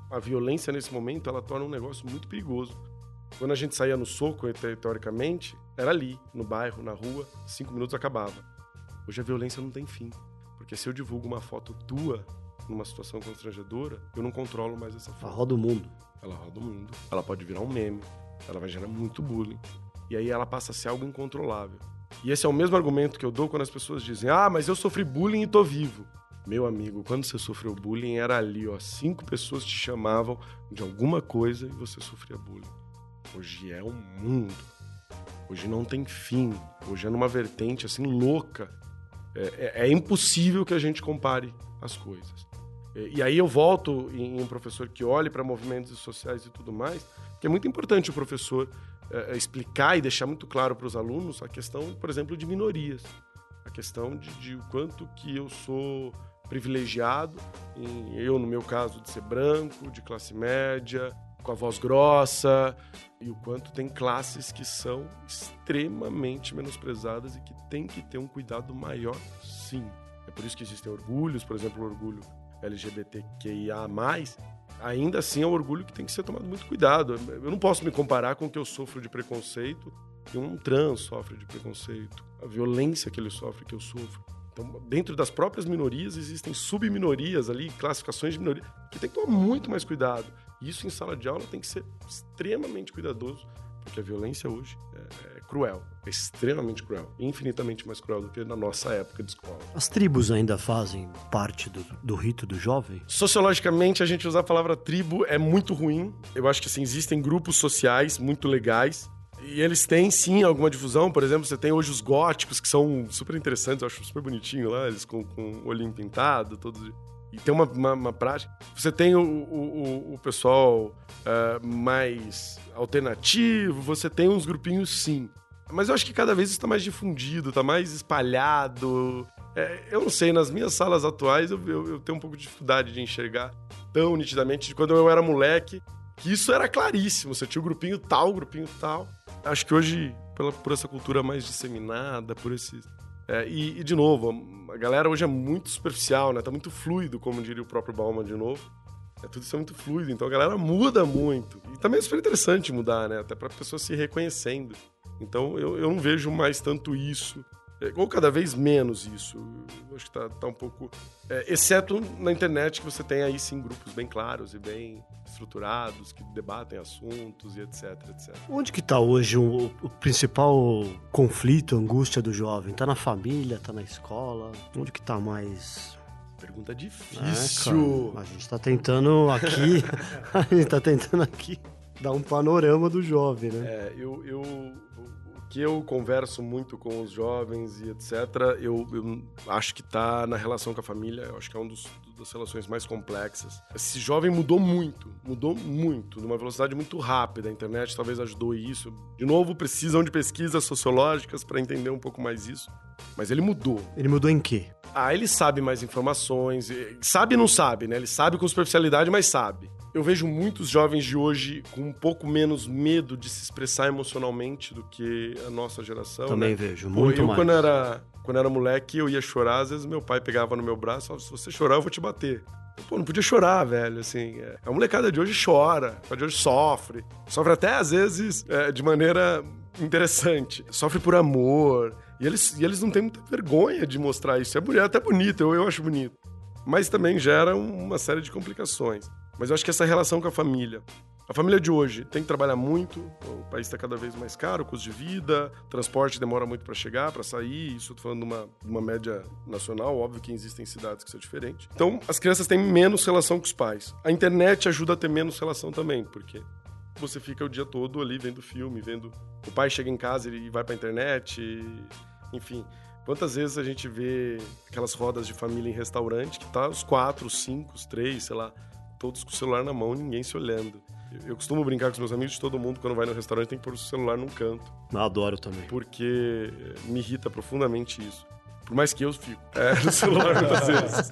A 0.09 0.19
violência 0.19 0.71
nesse 0.71 0.93
momento 0.93 1.29
ela 1.29 1.41
torna 1.41 1.65
um 1.65 1.69
negócio 1.69 2.09
muito 2.09 2.27
perigoso. 2.27 2.77
Quando 3.37 3.51
a 3.51 3.55
gente 3.55 3.75
saía 3.75 3.97
no 3.97 4.05
soco, 4.05 4.47
teoricamente, 4.81 5.57
era 5.75 5.91
ali, 5.91 6.19
no 6.33 6.43
bairro, 6.43 6.81
na 6.81 6.93
rua, 6.93 7.27
cinco 7.45 7.73
minutos 7.73 7.93
acabava. 7.93 8.43
Hoje 9.07 9.21
a 9.21 9.23
violência 9.23 9.61
não 9.61 9.69
tem 9.69 9.85
fim. 9.85 10.09
Porque 10.57 10.75
se 10.75 10.87
eu 10.87 10.93
divulgo 10.93 11.27
uma 11.27 11.41
foto 11.41 11.73
tua 11.85 12.25
numa 12.67 12.83
situação 12.83 13.19
constrangedora, 13.19 14.01
eu 14.15 14.23
não 14.23 14.31
controlo 14.31 14.75
mais 14.75 14.95
essa 14.95 15.11
foto. 15.11 15.25
Ela 15.25 15.35
roda 15.35 15.55
o 15.55 15.57
mundo. 15.57 15.89
Ela 16.21 16.35
roda 16.35 16.59
o 16.59 16.63
mundo. 16.63 16.93
Ela 17.11 17.23
pode 17.23 17.45
virar 17.45 17.61
um 17.61 17.67
meme. 17.67 18.01
Ela 18.47 18.59
vai 18.59 18.69
gerar 18.69 18.87
muito 18.87 19.21
bullying. 19.21 19.59
E 20.09 20.15
aí 20.15 20.29
ela 20.29 20.45
passa 20.45 20.71
a 20.71 20.75
ser 20.75 20.89
algo 20.89 21.05
incontrolável. 21.05 21.79
E 22.23 22.31
esse 22.31 22.45
é 22.45 22.49
o 22.49 22.53
mesmo 22.53 22.75
argumento 22.75 23.19
que 23.19 23.25
eu 23.25 23.31
dou 23.31 23.49
quando 23.49 23.61
as 23.61 23.69
pessoas 23.69 24.03
dizem: 24.03 24.29
Ah, 24.29 24.49
mas 24.49 24.67
eu 24.67 24.75
sofri 24.75 25.03
bullying 25.03 25.41
e 25.41 25.47
tô 25.47 25.63
vivo. 25.63 26.05
Meu 26.45 26.65
amigo, 26.65 27.03
quando 27.03 27.25
você 27.25 27.37
sofreu 27.37 27.75
bullying, 27.75 28.15
era 28.15 28.37
ali, 28.37 28.67
ó. 28.67 28.79
Cinco 28.79 29.25
pessoas 29.25 29.65
te 29.65 29.77
chamavam 29.77 30.39
de 30.71 30.81
alguma 30.81 31.21
coisa 31.21 31.67
e 31.67 31.71
você 31.71 31.99
sofria 31.99 32.37
bullying. 32.37 32.69
Hoje 33.35 33.71
é 33.73 33.83
um 33.83 33.91
mundo. 33.91 34.55
Hoje 35.49 35.67
não 35.67 35.83
tem 35.83 36.05
fim. 36.05 36.53
Hoje 36.87 37.05
é 37.05 37.09
numa 37.09 37.27
vertente 37.27 37.85
assim 37.85 38.03
louca. 38.03 38.73
É, 39.35 39.81
é, 39.81 39.87
é 39.87 39.91
impossível 39.91 40.65
que 40.65 40.73
a 40.73 40.79
gente 40.79 41.01
compare 41.01 41.53
as 41.81 41.97
coisas. 41.97 42.46
E 42.97 43.21
aí 43.21 43.37
eu 43.37 43.45
volto 43.45 44.09
em 44.11 44.41
um 44.41 44.47
professor 44.47 44.89
que 44.89 45.03
olhe 45.03 45.29
para 45.29 45.43
movimentos 45.43 45.95
sociais 45.99 46.45
e 46.45 46.49
tudo 46.49 46.73
mais, 46.73 47.05
que 47.39 47.45
é 47.45 47.49
muito 47.49 47.67
importante 47.67 48.09
o 48.09 48.13
professor 48.13 48.67
é, 49.11 49.37
explicar 49.37 49.97
e 49.97 50.01
deixar 50.01 50.25
muito 50.25 50.47
claro 50.47 50.75
para 50.75 50.87
os 50.87 50.95
alunos 50.95 51.43
a 51.43 51.47
questão, 51.47 51.93
por 51.93 52.09
exemplo, 52.09 52.35
de 52.35 52.45
minorias. 52.47 53.03
A 53.63 53.69
questão 53.69 54.15
de, 54.15 54.31
de 54.39 54.55
o 54.55 54.63
quanto 54.71 55.07
que 55.15 55.35
eu 55.35 55.47
sou 55.47 56.11
privilegiado, 56.49 57.37
em, 57.75 58.17
eu 58.17 58.39
no 58.39 58.47
meu 58.47 58.63
caso 58.63 58.99
de 59.01 59.11
ser 59.11 59.21
branco, 59.21 59.91
de 59.91 60.01
classe 60.01 60.33
média, 60.33 61.15
com 61.43 61.51
a 61.51 61.55
voz 61.55 61.77
grossa, 61.77 62.75
e 63.21 63.29
o 63.29 63.35
quanto 63.35 63.71
tem 63.71 63.87
classes 63.87 64.51
que 64.51 64.65
são 64.65 65.07
extremamente 65.27 66.55
menosprezadas 66.55 67.35
e 67.35 67.41
que 67.41 67.53
tem 67.69 67.85
que 67.85 68.01
ter 68.01 68.17
um 68.17 68.27
cuidado 68.27 68.73
maior, 68.73 69.15
sim. 69.43 69.85
É 70.27 70.31
por 70.31 70.43
isso 70.43 70.57
que 70.57 70.63
existem 70.63 70.91
orgulhos, 70.91 71.43
por 71.43 71.55
exemplo, 71.55 71.83
o 71.83 71.85
orgulho 71.85 72.21
LGBTQIA+, 72.61 73.87
ainda 74.81 75.19
assim 75.19 75.43
é 75.43 75.47
um 75.47 75.51
orgulho 75.51 75.85
que 75.85 75.93
tem 75.93 76.05
que 76.05 76.11
ser 76.11 76.23
tomado 76.23 76.45
muito 76.45 76.65
cuidado. 76.65 77.15
Eu 77.27 77.51
não 77.51 77.59
posso 77.59 77.83
me 77.83 77.91
comparar 77.91 78.35
com 78.35 78.45
o 78.45 78.49
que 78.49 78.57
eu 78.57 78.65
sofro 78.65 79.01
de 79.01 79.09
preconceito 79.09 79.91
que 80.27 80.37
um 80.37 80.57
trans 80.57 81.01
sofre 81.01 81.37
de 81.37 81.45
preconceito, 81.45 82.23
a 82.41 82.45
violência 82.45 83.09
que 83.09 83.19
ele 83.19 83.29
sofre, 83.29 83.65
que 83.65 83.73
eu 83.73 83.79
sofro. 83.79 84.23
Então, 84.51 84.81
dentro 84.87 85.15
das 85.15 85.29
próprias 85.29 85.65
minorias, 85.65 86.17
existem 86.17 86.53
subminorias 86.53 87.49
ali, 87.49 87.69
classificações 87.71 88.33
de 88.33 88.39
minoria, 88.39 88.63
que 88.91 88.99
tem 88.99 89.09
que 89.09 89.15
tomar 89.15 89.31
muito 89.31 89.69
mais 89.69 89.83
cuidado. 89.83 90.25
Isso 90.61 90.85
em 90.87 90.89
sala 90.89 91.15
de 91.15 91.27
aula 91.27 91.43
tem 91.49 91.59
que 91.59 91.67
ser 91.67 91.83
extremamente 92.07 92.91
cuidadoso, 92.91 93.47
porque 93.83 93.99
a 93.99 94.03
violência 94.03 94.49
hoje 94.49 94.77
cruel, 95.47 95.81
extremamente 96.05 96.83
cruel, 96.83 97.11
infinitamente 97.19 97.85
mais 97.85 97.99
cruel 97.99 98.21
do 98.21 98.29
que 98.29 98.43
na 98.43 98.55
nossa 98.55 98.93
época 98.93 99.23
de 99.23 99.31
escola. 99.31 99.57
As 99.73 99.87
tribos 99.87 100.31
ainda 100.31 100.57
fazem 100.57 101.09
parte 101.31 101.69
do, 101.69 101.85
do 102.03 102.15
rito 102.15 102.45
do 102.45 102.59
jovem? 102.59 103.01
Sociologicamente, 103.07 104.03
a 104.03 104.05
gente 104.05 104.27
usar 104.27 104.39
a 104.41 104.43
palavra 104.43 104.75
tribo 104.75 105.25
é 105.25 105.37
muito 105.37 105.73
ruim. 105.73 106.13
Eu 106.35 106.47
acho 106.47 106.61
que 106.61 106.67
assim, 106.67 106.81
existem 106.81 107.21
grupos 107.21 107.55
sociais 107.55 108.17
muito 108.17 108.47
legais, 108.47 109.09
e 109.41 109.61
eles 109.61 109.85
têm 109.85 110.09
sim 110.09 110.43
alguma 110.43 110.69
difusão, 110.69 111.11
por 111.11 111.23
exemplo, 111.23 111.45
você 111.45 111.57
tem 111.57 111.71
hoje 111.71 111.91
os 111.91 112.01
góticos, 112.01 112.59
que 112.59 112.67
são 112.67 113.07
super 113.09 113.35
interessantes, 113.35 113.81
eu 113.81 113.87
acho 113.87 114.03
super 114.03 114.21
bonitinho 114.21 114.69
lá, 114.69 114.87
eles 114.87 115.05
com, 115.05 115.23
com 115.23 115.61
o 115.63 115.67
olhinho 115.67 115.93
pintado, 115.93 116.57
todos 116.57 116.81
e 117.31 117.37
tem 117.37 117.53
uma, 117.53 117.65
uma, 117.65 117.93
uma, 117.93 118.13
prática. 118.13 118.51
Você 118.75 118.91
tem 118.91 119.15
o, 119.15 119.21
o, 119.21 120.13
o 120.13 120.19
pessoal 120.19 120.95
uh, 121.25 121.65
mais 121.65 122.59
alternativo, 122.75 123.81
você 123.81 124.09
tem 124.09 124.29
uns 124.29 124.45
grupinhos 124.45 124.89
sim. 124.89 125.29
Mas 125.69 125.89
eu 125.89 125.95
acho 125.95 126.05
que 126.05 126.13
cada 126.13 126.33
vez 126.33 126.49
está 126.49 126.65
mais 126.65 126.81
difundido, 126.81 127.49
está 127.49 127.61
mais 127.61 127.91
espalhado. 127.91 129.27
É, 129.55 129.83
eu 129.91 130.01
não 130.01 130.09
sei, 130.09 130.31
nas 130.31 130.49
minhas 130.49 130.73
salas 130.73 131.03
atuais 131.03 131.51
eu, 131.51 131.59
eu, 131.67 131.87
eu, 131.89 131.99
tenho 131.99 132.17
um 132.17 132.21
pouco 132.21 132.37
de 132.37 132.43
dificuldade 132.43 132.93
de 132.93 133.01
enxergar 133.01 133.51
tão 133.91 134.15
nitidamente 134.15 134.69
de 134.69 134.75
quando 134.75 134.95
eu 134.95 135.09
era 135.09 135.21
moleque, 135.21 135.81
que 136.15 136.31
isso 136.31 136.53
era 136.53 136.69
claríssimo. 136.69 137.35
Você 137.35 137.45
tinha 137.45 137.61
o 137.61 137.65
um 137.65 137.67
grupinho 137.67 137.97
tal, 137.97 138.27
o 138.27 138.31
um 138.31 138.35
grupinho 138.35 138.67
tal. 138.79 139.07
Acho 139.43 139.65
que 139.65 139.73
hoje, 139.73 140.15
pela, 140.35 140.53
por 140.53 140.71
essa 140.71 140.87
cultura 140.87 141.21
mais 141.21 141.43
disseminada, 141.43 142.33
por 142.33 142.53
esse 142.53 142.79
é, 143.27 143.45
e, 143.47 143.79
e, 143.79 143.83
de 143.83 143.93
novo, 143.93 144.31
a 144.77 144.79
galera 144.79 145.09
hoje 145.09 145.23
é 145.23 145.27
muito 145.27 145.69
superficial, 145.69 146.31
né? 146.31 146.41
Tá 146.41 146.51
muito 146.51 146.69
fluido, 146.69 147.19
como 147.19 147.41
diria 147.41 147.63
o 147.63 147.65
próprio 147.65 147.95
Bauman 147.95 148.23
de 148.23 148.35
novo. 148.35 148.71
É, 149.23 149.27
tudo 149.27 149.41
isso 149.41 149.55
é 149.55 149.57
muito 149.57 149.73
fluido, 149.73 150.11
então 150.11 150.27
a 150.27 150.29
galera 150.29 150.55
muda 150.55 151.03
muito. 151.03 151.59
E 151.73 151.79
também 151.79 151.97
é 151.97 152.01
super 152.01 152.19
interessante 152.19 152.71
mudar, 152.71 153.09
né? 153.09 153.19
Até 153.19 153.33
pra 153.33 153.49
pessoa 153.49 153.79
se 153.79 153.95
reconhecendo. 153.95 154.75
Então 155.19 155.57
eu, 155.57 155.79
eu 155.79 155.89
não 155.89 155.99
vejo 155.99 156.29
mais 156.29 156.61
tanto 156.61 156.95
isso 156.95 157.43
ou 157.95 158.07
cada 158.07 158.31
vez 158.31 158.53
menos 158.53 159.05
isso. 159.05 159.37
Acho 159.95 160.05
que 160.05 160.11
tá, 160.11 160.29
tá 160.29 160.47
um 160.47 160.53
pouco. 160.53 160.89
É, 161.29 161.51
exceto 161.51 162.01
na 162.19 162.31
internet, 162.31 162.81
que 162.81 162.85
você 162.85 163.03
tem 163.03 163.21
aí 163.21 163.39
sim 163.39 163.61
grupos 163.61 163.93
bem 163.93 164.07
claros 164.07 164.53
e 164.53 164.59
bem 164.59 165.03
estruturados, 165.25 166.11
que 166.11 166.23
debatem 166.33 166.79
assuntos 166.79 167.57
e 167.57 167.61
etc, 167.61 167.97
etc. 168.09 168.35
Onde 168.49 168.71
que 168.71 168.81
tá 168.81 168.99
hoje 168.99 169.37
o, 169.37 169.67
o 169.81 169.89
principal 169.89 170.83
conflito, 171.11 171.75
angústia 171.75 172.21
do 172.21 172.33
jovem? 172.33 172.73
Tá 172.73 172.85
na 172.85 172.95
família, 172.95 173.59
tá 173.59 173.71
na 173.71 173.81
escola? 173.81 174.51
Onde 174.75 174.91
que 174.91 175.01
tá 175.01 175.19
mais 175.19 175.97
Pergunta 176.39 176.75
difícil. 176.75 178.13
É, 178.15 178.19
a 178.19 178.23
gente 178.23 178.47
tá 178.47 178.59
tentando 178.59 179.29
aqui. 179.31 179.83
a 180.33 180.41
gente 180.55 180.67
tá 180.67 180.79
tentando 180.79 181.23
aqui 181.23 181.59
dar 181.99 182.11
um 182.11 182.21
panorama 182.21 182.89
do 182.89 183.01
jovem, 183.01 183.51
né? 183.51 183.67
É, 183.67 183.93
eu, 183.97 184.23
eu 184.25 184.43
que 185.57 185.61
eu 185.63 185.81
converso 185.81 186.43
muito 186.43 186.77
com 186.77 187.01
os 187.01 187.09
jovens 187.09 187.81
e 187.81 187.89
etc., 187.89 188.13
eu, 188.61 188.87
eu 188.93 189.23
acho 189.47 189.73
que 189.73 189.81
está 189.81 190.27
na 190.27 190.37
relação 190.37 190.71
com 190.71 190.81
a 190.81 190.83
família, 190.83 191.23
eu 191.23 191.35
acho 191.35 191.49
que 191.49 191.57
é 191.57 191.59
uma 191.59 191.73
das 192.15 192.31
relações 192.31 192.67
mais 192.67 192.85
complexas. 192.85 193.59
Esse 193.73 193.99
jovem 193.99 194.29
mudou 194.29 194.59
muito, 194.59 195.11
mudou 195.23 195.55
muito, 195.55 196.21
numa 196.21 196.37
velocidade 196.37 196.75
muito 196.75 196.99
rápida. 196.99 197.49
A 197.49 197.51
internet 197.51 197.95
talvez 197.95 198.19
ajudou 198.19 198.53
isso. 198.53 198.93
De 199.17 199.25
novo, 199.25 199.55
precisam 199.55 200.03
de 200.03 200.11
pesquisas 200.11 200.63
sociológicas 200.63 201.43
para 201.43 201.59
entender 201.59 201.89
um 201.89 201.99
pouco 201.99 202.21
mais 202.21 202.47
isso. 202.47 202.69
Mas 203.15 203.31
ele 203.31 203.41
mudou. 203.41 203.81
Ele 203.97 204.07
mudou 204.07 204.29
em 204.29 204.39
quê? 204.39 204.67
Ah, 204.93 205.11
ele 205.11 205.27
sabe 205.27 205.59
mais 205.59 205.81
informações. 205.81 206.69
Sabe 207.01 207.33
e 207.33 207.37
não 207.37 207.47
sabe, 207.47 207.87
né? 207.87 207.95
Ele 207.95 208.05
sabe 208.05 208.37
com 208.37 208.47
superficialidade, 208.47 209.09
mas 209.09 209.25
sabe. 209.25 209.71
Eu 209.97 210.03
vejo 210.03 210.27
muitos 210.27 210.69
jovens 210.69 211.03
de 211.03 211.17
hoje 211.17 211.63
com 211.71 211.81
um 211.81 211.91
pouco 211.91 212.27
menos 212.27 212.67
medo 212.67 213.17
de 213.17 213.27
se 213.27 213.41
expressar 213.41 213.87
emocionalmente 213.87 214.71
do 214.71 214.83
que 214.83 215.33
a 215.47 215.49
nossa 215.49 215.83
geração. 215.83 216.27
Também 216.27 216.51
né? 216.51 216.55
vejo, 216.55 216.87
muito 216.87 217.21
eu, 217.21 217.25
mais. 217.25 217.35
Quando 217.35 217.51
era, 217.51 218.03
quando 218.21 218.37
era 218.37 218.47
moleque, 218.47 218.99
eu 218.99 219.09
ia 219.09 219.19
chorar, 219.19 219.61
às 219.61 219.71
vezes 219.71 219.87
meu 219.87 219.99
pai 219.99 220.21
pegava 220.21 220.55
no 220.55 220.61
meu 220.61 220.75
braço 220.75 221.05
e 221.05 221.07
falava, 221.07 221.25
se 221.25 221.31
você 221.31 221.49
chorar, 221.49 221.77
eu 221.77 221.81
vou 221.81 221.89
te 221.89 221.99
bater. 221.99 222.43
Pô, 222.87 222.95
não 222.95 223.03
podia 223.03 223.23
chorar, 223.23 223.63
velho, 223.63 223.99
assim. 223.99 224.39
É, 224.39 224.59
a 224.63 224.71
molecada 224.71 225.11
de 225.11 225.19
hoje 225.19 225.33
chora, 225.43 225.99
a 226.11 226.15
de 226.15 226.25
hoje 226.25 226.37
sofre. 226.37 227.03
Sofre 227.25 227.53
até, 227.53 227.73
às 227.73 227.89
vezes, 227.89 228.45
é, 228.47 228.71
de 228.71 228.83
maneira 228.83 229.43
interessante. 229.81 230.63
Sofre 230.69 230.99
por 230.99 231.15
amor. 231.15 231.95
E 232.19 232.27
eles, 232.27 232.55
e 232.59 232.63
eles 232.63 232.83
não 232.83 232.91
têm 232.91 233.01
muita 233.01 233.19
vergonha 233.21 233.87
de 233.87 233.97
mostrar 233.97 234.37
isso. 234.37 234.59
É, 234.59 234.61
é 234.77 234.79
até 234.79 234.99
bonito, 234.99 235.41
eu, 235.41 235.55
eu 235.55 235.67
acho 235.67 235.81
bonito. 235.81 236.13
Mas 236.67 236.87
também 236.87 237.17
gera 237.17 237.55
uma 237.55 237.97
série 237.97 238.21
de 238.21 238.29
complicações. 238.29 239.09
Mas 239.37 239.49
eu 239.49 239.53
acho 239.53 239.63
que 239.63 239.69
essa 239.69 239.85
relação 239.85 240.19
com 240.19 240.27
a 240.27 240.31
família. 240.31 240.81
A 241.29 241.33
família 241.33 241.59
de 241.59 241.69
hoje 241.69 242.05
tem 242.05 242.21
que 242.21 242.27
trabalhar 242.27 242.55
muito, 242.55 243.01
o 243.25 243.43
país 243.51 243.67
está 243.67 243.77
cada 243.77 243.97
vez 243.97 244.15
mais 244.15 244.33
caro, 244.33 244.63
custo 244.63 244.89
de 244.89 244.95
vida, 244.95 245.51
transporte 245.69 246.21
demora 246.21 246.45
muito 246.45 246.63
para 246.63 246.73
chegar, 246.73 247.11
para 247.11 247.21
sair. 247.21 247.75
Isso 247.75 247.93
tô 247.93 248.01
falando 248.01 248.19
de 248.19 248.25
uma, 248.25 248.49
de 248.63 248.69
uma 248.69 248.81
média 248.81 249.23
nacional, 249.45 249.97
óbvio 249.97 250.21
que 250.21 250.31
existem 250.31 250.65
cidades 250.65 251.03
que 251.03 251.11
são 251.11 251.19
diferentes. 251.19 251.67
Então, 251.75 251.99
as 252.07 252.17
crianças 252.17 252.47
têm 252.47 252.57
menos 252.57 253.05
relação 253.05 253.39
com 253.39 253.45
os 253.45 253.51
pais. 253.51 253.93
A 254.05 254.11
internet 254.11 254.69
ajuda 254.69 254.93
a 254.93 254.95
ter 254.95 255.09
menos 255.09 255.37
relação 255.37 255.69
também, 255.69 256.05
porque 256.05 256.41
você 256.95 257.19
fica 257.19 257.43
o 257.43 257.49
dia 257.49 257.65
todo 257.65 258.01
ali 258.01 258.17
vendo 258.17 258.41
filme, 258.41 258.79
vendo. 258.79 259.11
O 259.45 259.51
pai 259.51 259.69
chega 259.69 259.89
em 259.89 259.97
casa 259.97 260.29
e 260.29 260.49
vai 260.49 260.63
pra 260.63 260.73
internet, 260.73 261.41
e... 261.41 262.35
enfim. 262.35 262.65
Quantas 263.05 263.35
vezes 263.35 263.57
a 263.57 263.63
gente 263.63 263.87
vê 263.87 264.37
aquelas 264.67 264.93
rodas 264.93 265.27
de 265.27 265.33
família 265.33 265.69
em 265.69 265.73
restaurante 265.73 266.39
que 266.39 266.45
tá 266.47 266.69
os 266.69 266.83
quatro, 266.83 267.27
os 267.27 267.41
cinco, 267.41 267.73
os 267.73 267.85
três, 267.85 268.23
sei 268.23 268.35
lá, 268.35 268.53
todos 268.99 269.23
com 269.23 269.29
o 269.29 269.33
celular 269.33 269.63
na 269.63 269.73
mão, 269.73 269.93
ninguém 269.93 270.23
se 270.23 270.35
olhando. 270.37 270.81
Eu 271.25 271.35
costumo 271.35 271.63
brincar 271.63 271.87
com 271.87 271.93
os 271.93 271.99
meus 271.99 272.11
amigos 272.11 272.33
de 272.33 272.39
todo 272.41 272.59
mundo, 272.59 272.79
quando 272.79 272.93
vai 272.95 273.05
no 273.05 273.13
restaurante, 273.13 273.47
tem 273.47 273.57
que 273.57 273.63
pôr 273.63 273.73
o 273.73 273.77
celular 273.77 274.17
num 274.17 274.27
canto. 274.27 274.71
Eu 274.91 274.99
adoro 274.99 275.37
também. 275.37 275.61
Porque 275.67 276.51
me 276.85 276.99
irrita 276.99 277.29
profundamente 277.29 278.05
isso. 278.05 278.25
Por 278.65 278.75
mais 278.75 278.91
que 278.93 279.05
eu 279.05 279.13
fico 279.13 279.41
é, 279.55 279.73
no 279.83 279.91
celular 279.93 280.35
muitas 280.35 280.67
vezes. 280.67 281.11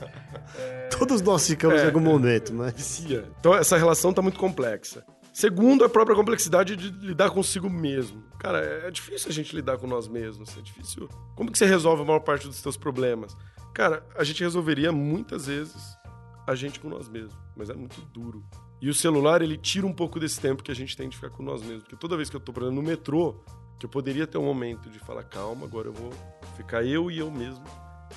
Todos 0.97 1.21
nós 1.21 1.47
ficamos 1.47 1.79
É. 1.79 1.83
em 1.83 1.87
algum 1.87 2.01
momento, 2.01 2.53
mas. 2.53 2.73
Vicia. 2.73 3.25
Então 3.39 3.55
essa 3.55 3.77
relação 3.77 4.11
tá 4.13 4.21
muito 4.21 4.37
complexa. 4.37 5.05
Segundo, 5.31 5.83
a 5.83 5.89
própria 5.89 6.15
complexidade 6.15 6.75
de 6.75 6.89
lidar 7.05 7.29
consigo 7.29 7.69
mesmo. 7.69 8.23
Cara, 8.39 8.59
é 8.59 8.87
é 8.87 8.91
difícil 8.91 9.29
a 9.29 9.33
gente 9.33 9.53
lidar 9.55 9.77
com 9.77 9.87
nós 9.87 10.07
mesmos. 10.07 10.57
É 10.57 10.61
difícil. 10.61 11.09
Como 11.35 11.51
que 11.51 11.57
você 11.57 11.65
resolve 11.65 12.03
a 12.03 12.05
maior 12.05 12.19
parte 12.19 12.47
dos 12.47 12.57
seus 12.57 12.77
problemas? 12.77 13.35
Cara, 13.73 14.05
a 14.17 14.23
gente 14.23 14.41
resolveria 14.43 14.91
muitas 14.91 15.47
vezes 15.47 15.97
a 16.47 16.55
gente 16.55 16.79
com 16.79 16.89
nós 16.89 17.09
mesmos. 17.09 17.35
Mas 17.55 17.69
é 17.69 17.73
muito 17.73 18.01
duro. 18.13 18.43
E 18.81 18.89
o 18.89 18.93
celular, 18.93 19.41
ele 19.41 19.57
tira 19.57 19.87
um 19.87 19.93
pouco 19.93 20.19
desse 20.19 20.39
tempo 20.39 20.61
que 20.61 20.71
a 20.71 20.75
gente 20.75 20.95
tem 20.95 21.09
de 21.09 21.15
ficar 21.15 21.29
com 21.29 21.41
nós 21.41 21.61
mesmos. 21.61 21.83
Porque 21.83 21.95
toda 21.95 22.15
vez 22.15 22.29
que 22.29 22.35
eu 22.35 22.39
tô, 22.39 22.53
por 22.53 22.63
exemplo, 22.63 22.81
no 22.81 22.87
metrô, 22.87 23.35
que 23.79 23.85
eu 23.85 23.89
poderia 23.89 24.27
ter 24.27 24.37
um 24.37 24.43
momento 24.43 24.89
de 24.89 24.99
falar, 24.99 25.23
calma, 25.23 25.65
agora 25.65 25.87
eu 25.87 25.93
vou 25.93 26.11
ficar 26.55 26.83
eu 26.83 27.09
e 27.09 27.17
eu 27.17 27.31
mesmo. 27.31 27.63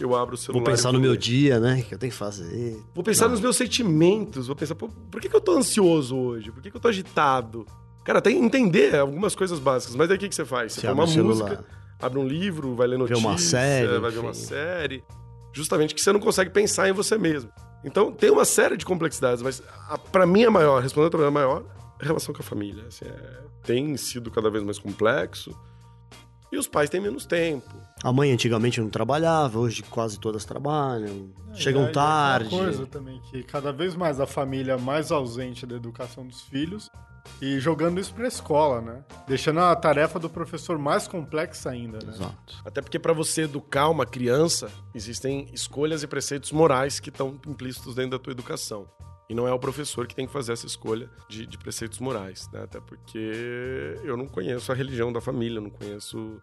Eu 0.01 0.15
abro 0.15 0.35
o 0.35 0.39
celular. 0.39 0.65
Vou 0.65 0.71
pensar 0.71 0.93
no 0.93 1.01
meu 1.01 1.13
ler. 1.13 1.19
dia, 1.19 1.59
né? 1.59 1.81
O 1.81 1.85
que 1.85 1.95
eu 1.95 1.99
tenho 1.99 2.13
que 2.13 2.19
fazer. 2.19 2.81
Vou 2.95 3.03
pensar 3.03 3.29
nos 3.29 3.41
meus 3.41 3.57
sentimentos, 3.57 4.47
vou 4.47 4.55
pensar, 4.55 4.75
por 4.75 5.21
que, 5.21 5.29
que 5.29 5.35
eu 5.35 5.41
tô 5.41 5.57
ansioso 5.57 6.17
hoje? 6.17 6.53
Por 6.53 6.63
que, 6.63 6.71
que 6.71 6.77
eu 6.77 6.81
tô 6.81 6.89
agitado? 6.89 7.67
Cara, 8.05 8.23
tem 8.23 8.39
que 8.39 8.45
entender 8.45 8.95
algumas 8.97 9.35
coisas 9.35 9.59
básicas, 9.59 9.97
mas 9.97 10.09
daí 10.09 10.17
o 10.17 10.21
que, 10.21 10.29
que 10.29 10.35
você 10.35 10.45
faz? 10.45 10.73
Você 10.73 10.81
Você 10.81 10.87
põe 10.87 10.95
uma 10.95 11.07
música, 11.07 11.65
abre 12.01 12.19
um 12.19 12.27
livro, 12.27 12.75
vai 12.75 12.87
ler 12.87 12.97
Vê 12.97 13.03
notícia, 13.03 13.29
uma 13.29 13.39
série, 13.39 13.99
vai 13.99 14.11
ver 14.11 14.19
uma 14.21 14.35
série. 14.35 15.05
Justamente 15.53 15.95
que 15.95 16.01
você 16.01 16.13
não 16.13 16.21
consegue 16.21 16.51
pensar 16.51 16.89
em 16.89 16.93
você 16.93 17.19
mesmo. 17.19 17.51
Então 17.85 18.13
tem 18.13 18.31
uma 18.31 18.45
série 18.45 18.77
de 18.77 18.85
complexidades, 18.85 19.43
mas 19.43 19.63
a, 19.89 19.97
pra 19.99 20.27
mim 20.27 20.45
a 20.45 20.51
maior, 20.51 20.83
respondendo 20.83 21.11
pergunta, 21.13 21.29
a 21.29 21.33
maior, 21.33 21.65
é 22.01 22.05
a 22.05 22.07
relação 22.07 22.35
com 22.35 22.41
a 22.43 22.45
família. 22.45 22.85
Assim, 22.89 23.05
é- 23.07 23.41
tem 23.63 23.97
sido 23.97 24.31
cada 24.31 24.51
vez 24.51 24.65
mais 24.65 24.79
complexo. 24.79 25.57
E 26.51 26.57
os 26.57 26.67
pais 26.67 26.89
têm 26.89 26.99
menos 27.01 27.27
tempo. 27.27 27.69
A 28.03 28.11
mãe 28.11 28.33
antigamente 28.33 28.81
não 28.81 28.89
trabalhava, 28.89 29.59
hoje 29.59 29.83
quase 29.83 30.19
todas 30.19 30.47
trabalham. 30.47 31.31
E 31.53 31.61
chegam 31.61 31.85
aí, 31.85 31.93
tarde. 31.93 32.55
Uma 32.55 32.65
coisa 32.65 32.87
também 32.87 33.21
que 33.31 33.43
cada 33.43 33.71
vez 33.71 33.95
mais 33.95 34.19
a 34.19 34.27
família 34.27 34.73
é 34.73 34.77
mais 34.79 35.13
ausente 35.13 35.67
da 35.67 35.77
educação 35.77 36.27
dos 36.27 36.41
filhos 36.43 36.89
e 37.41 37.61
jogando 37.61 38.01
isso 38.01 38.13
pra 38.13 38.27
escola, 38.27 38.81
né? 38.81 39.05
Deixando 39.27 39.61
a 39.61 39.75
tarefa 39.77 40.19
do 40.19 40.29
professor 40.29 40.79
mais 40.79 41.07
complexa 41.07 41.71
ainda, 41.71 41.99
né? 42.05 42.13
Exato. 42.13 42.63
Até 42.65 42.81
porque 42.81 42.99
para 42.99 43.13
você 43.13 43.43
educar 43.43 43.89
uma 43.89 44.05
criança, 44.07 44.71
existem 44.95 45.49
escolhas 45.53 46.03
e 46.03 46.07
preceitos 46.07 46.53
morais 46.53 46.99
que 46.99 47.11
estão 47.11 47.39
implícitos 47.47 47.95
dentro 47.95 48.13
da 48.13 48.19
tua 48.19 48.33
educação. 48.33 48.89
E 49.29 49.35
não 49.35 49.47
é 49.47 49.53
o 49.53 49.59
professor 49.59 50.07
que 50.07 50.15
tem 50.15 50.27
que 50.27 50.33
fazer 50.33 50.53
essa 50.53 50.67
escolha 50.67 51.11
de, 51.29 51.47
de 51.47 51.59
preceitos 51.59 51.99
morais, 51.99 52.49
né? 52.51 52.63
Até 52.63 52.81
porque 52.81 53.97
eu 54.03 54.17
não 54.17 54.27
conheço 54.27 54.73
a 54.73 54.75
religião 54.75 55.13
da 55.13 55.21
família, 55.21 55.59
eu 55.59 55.63
não 55.63 55.71
conheço 55.71 56.41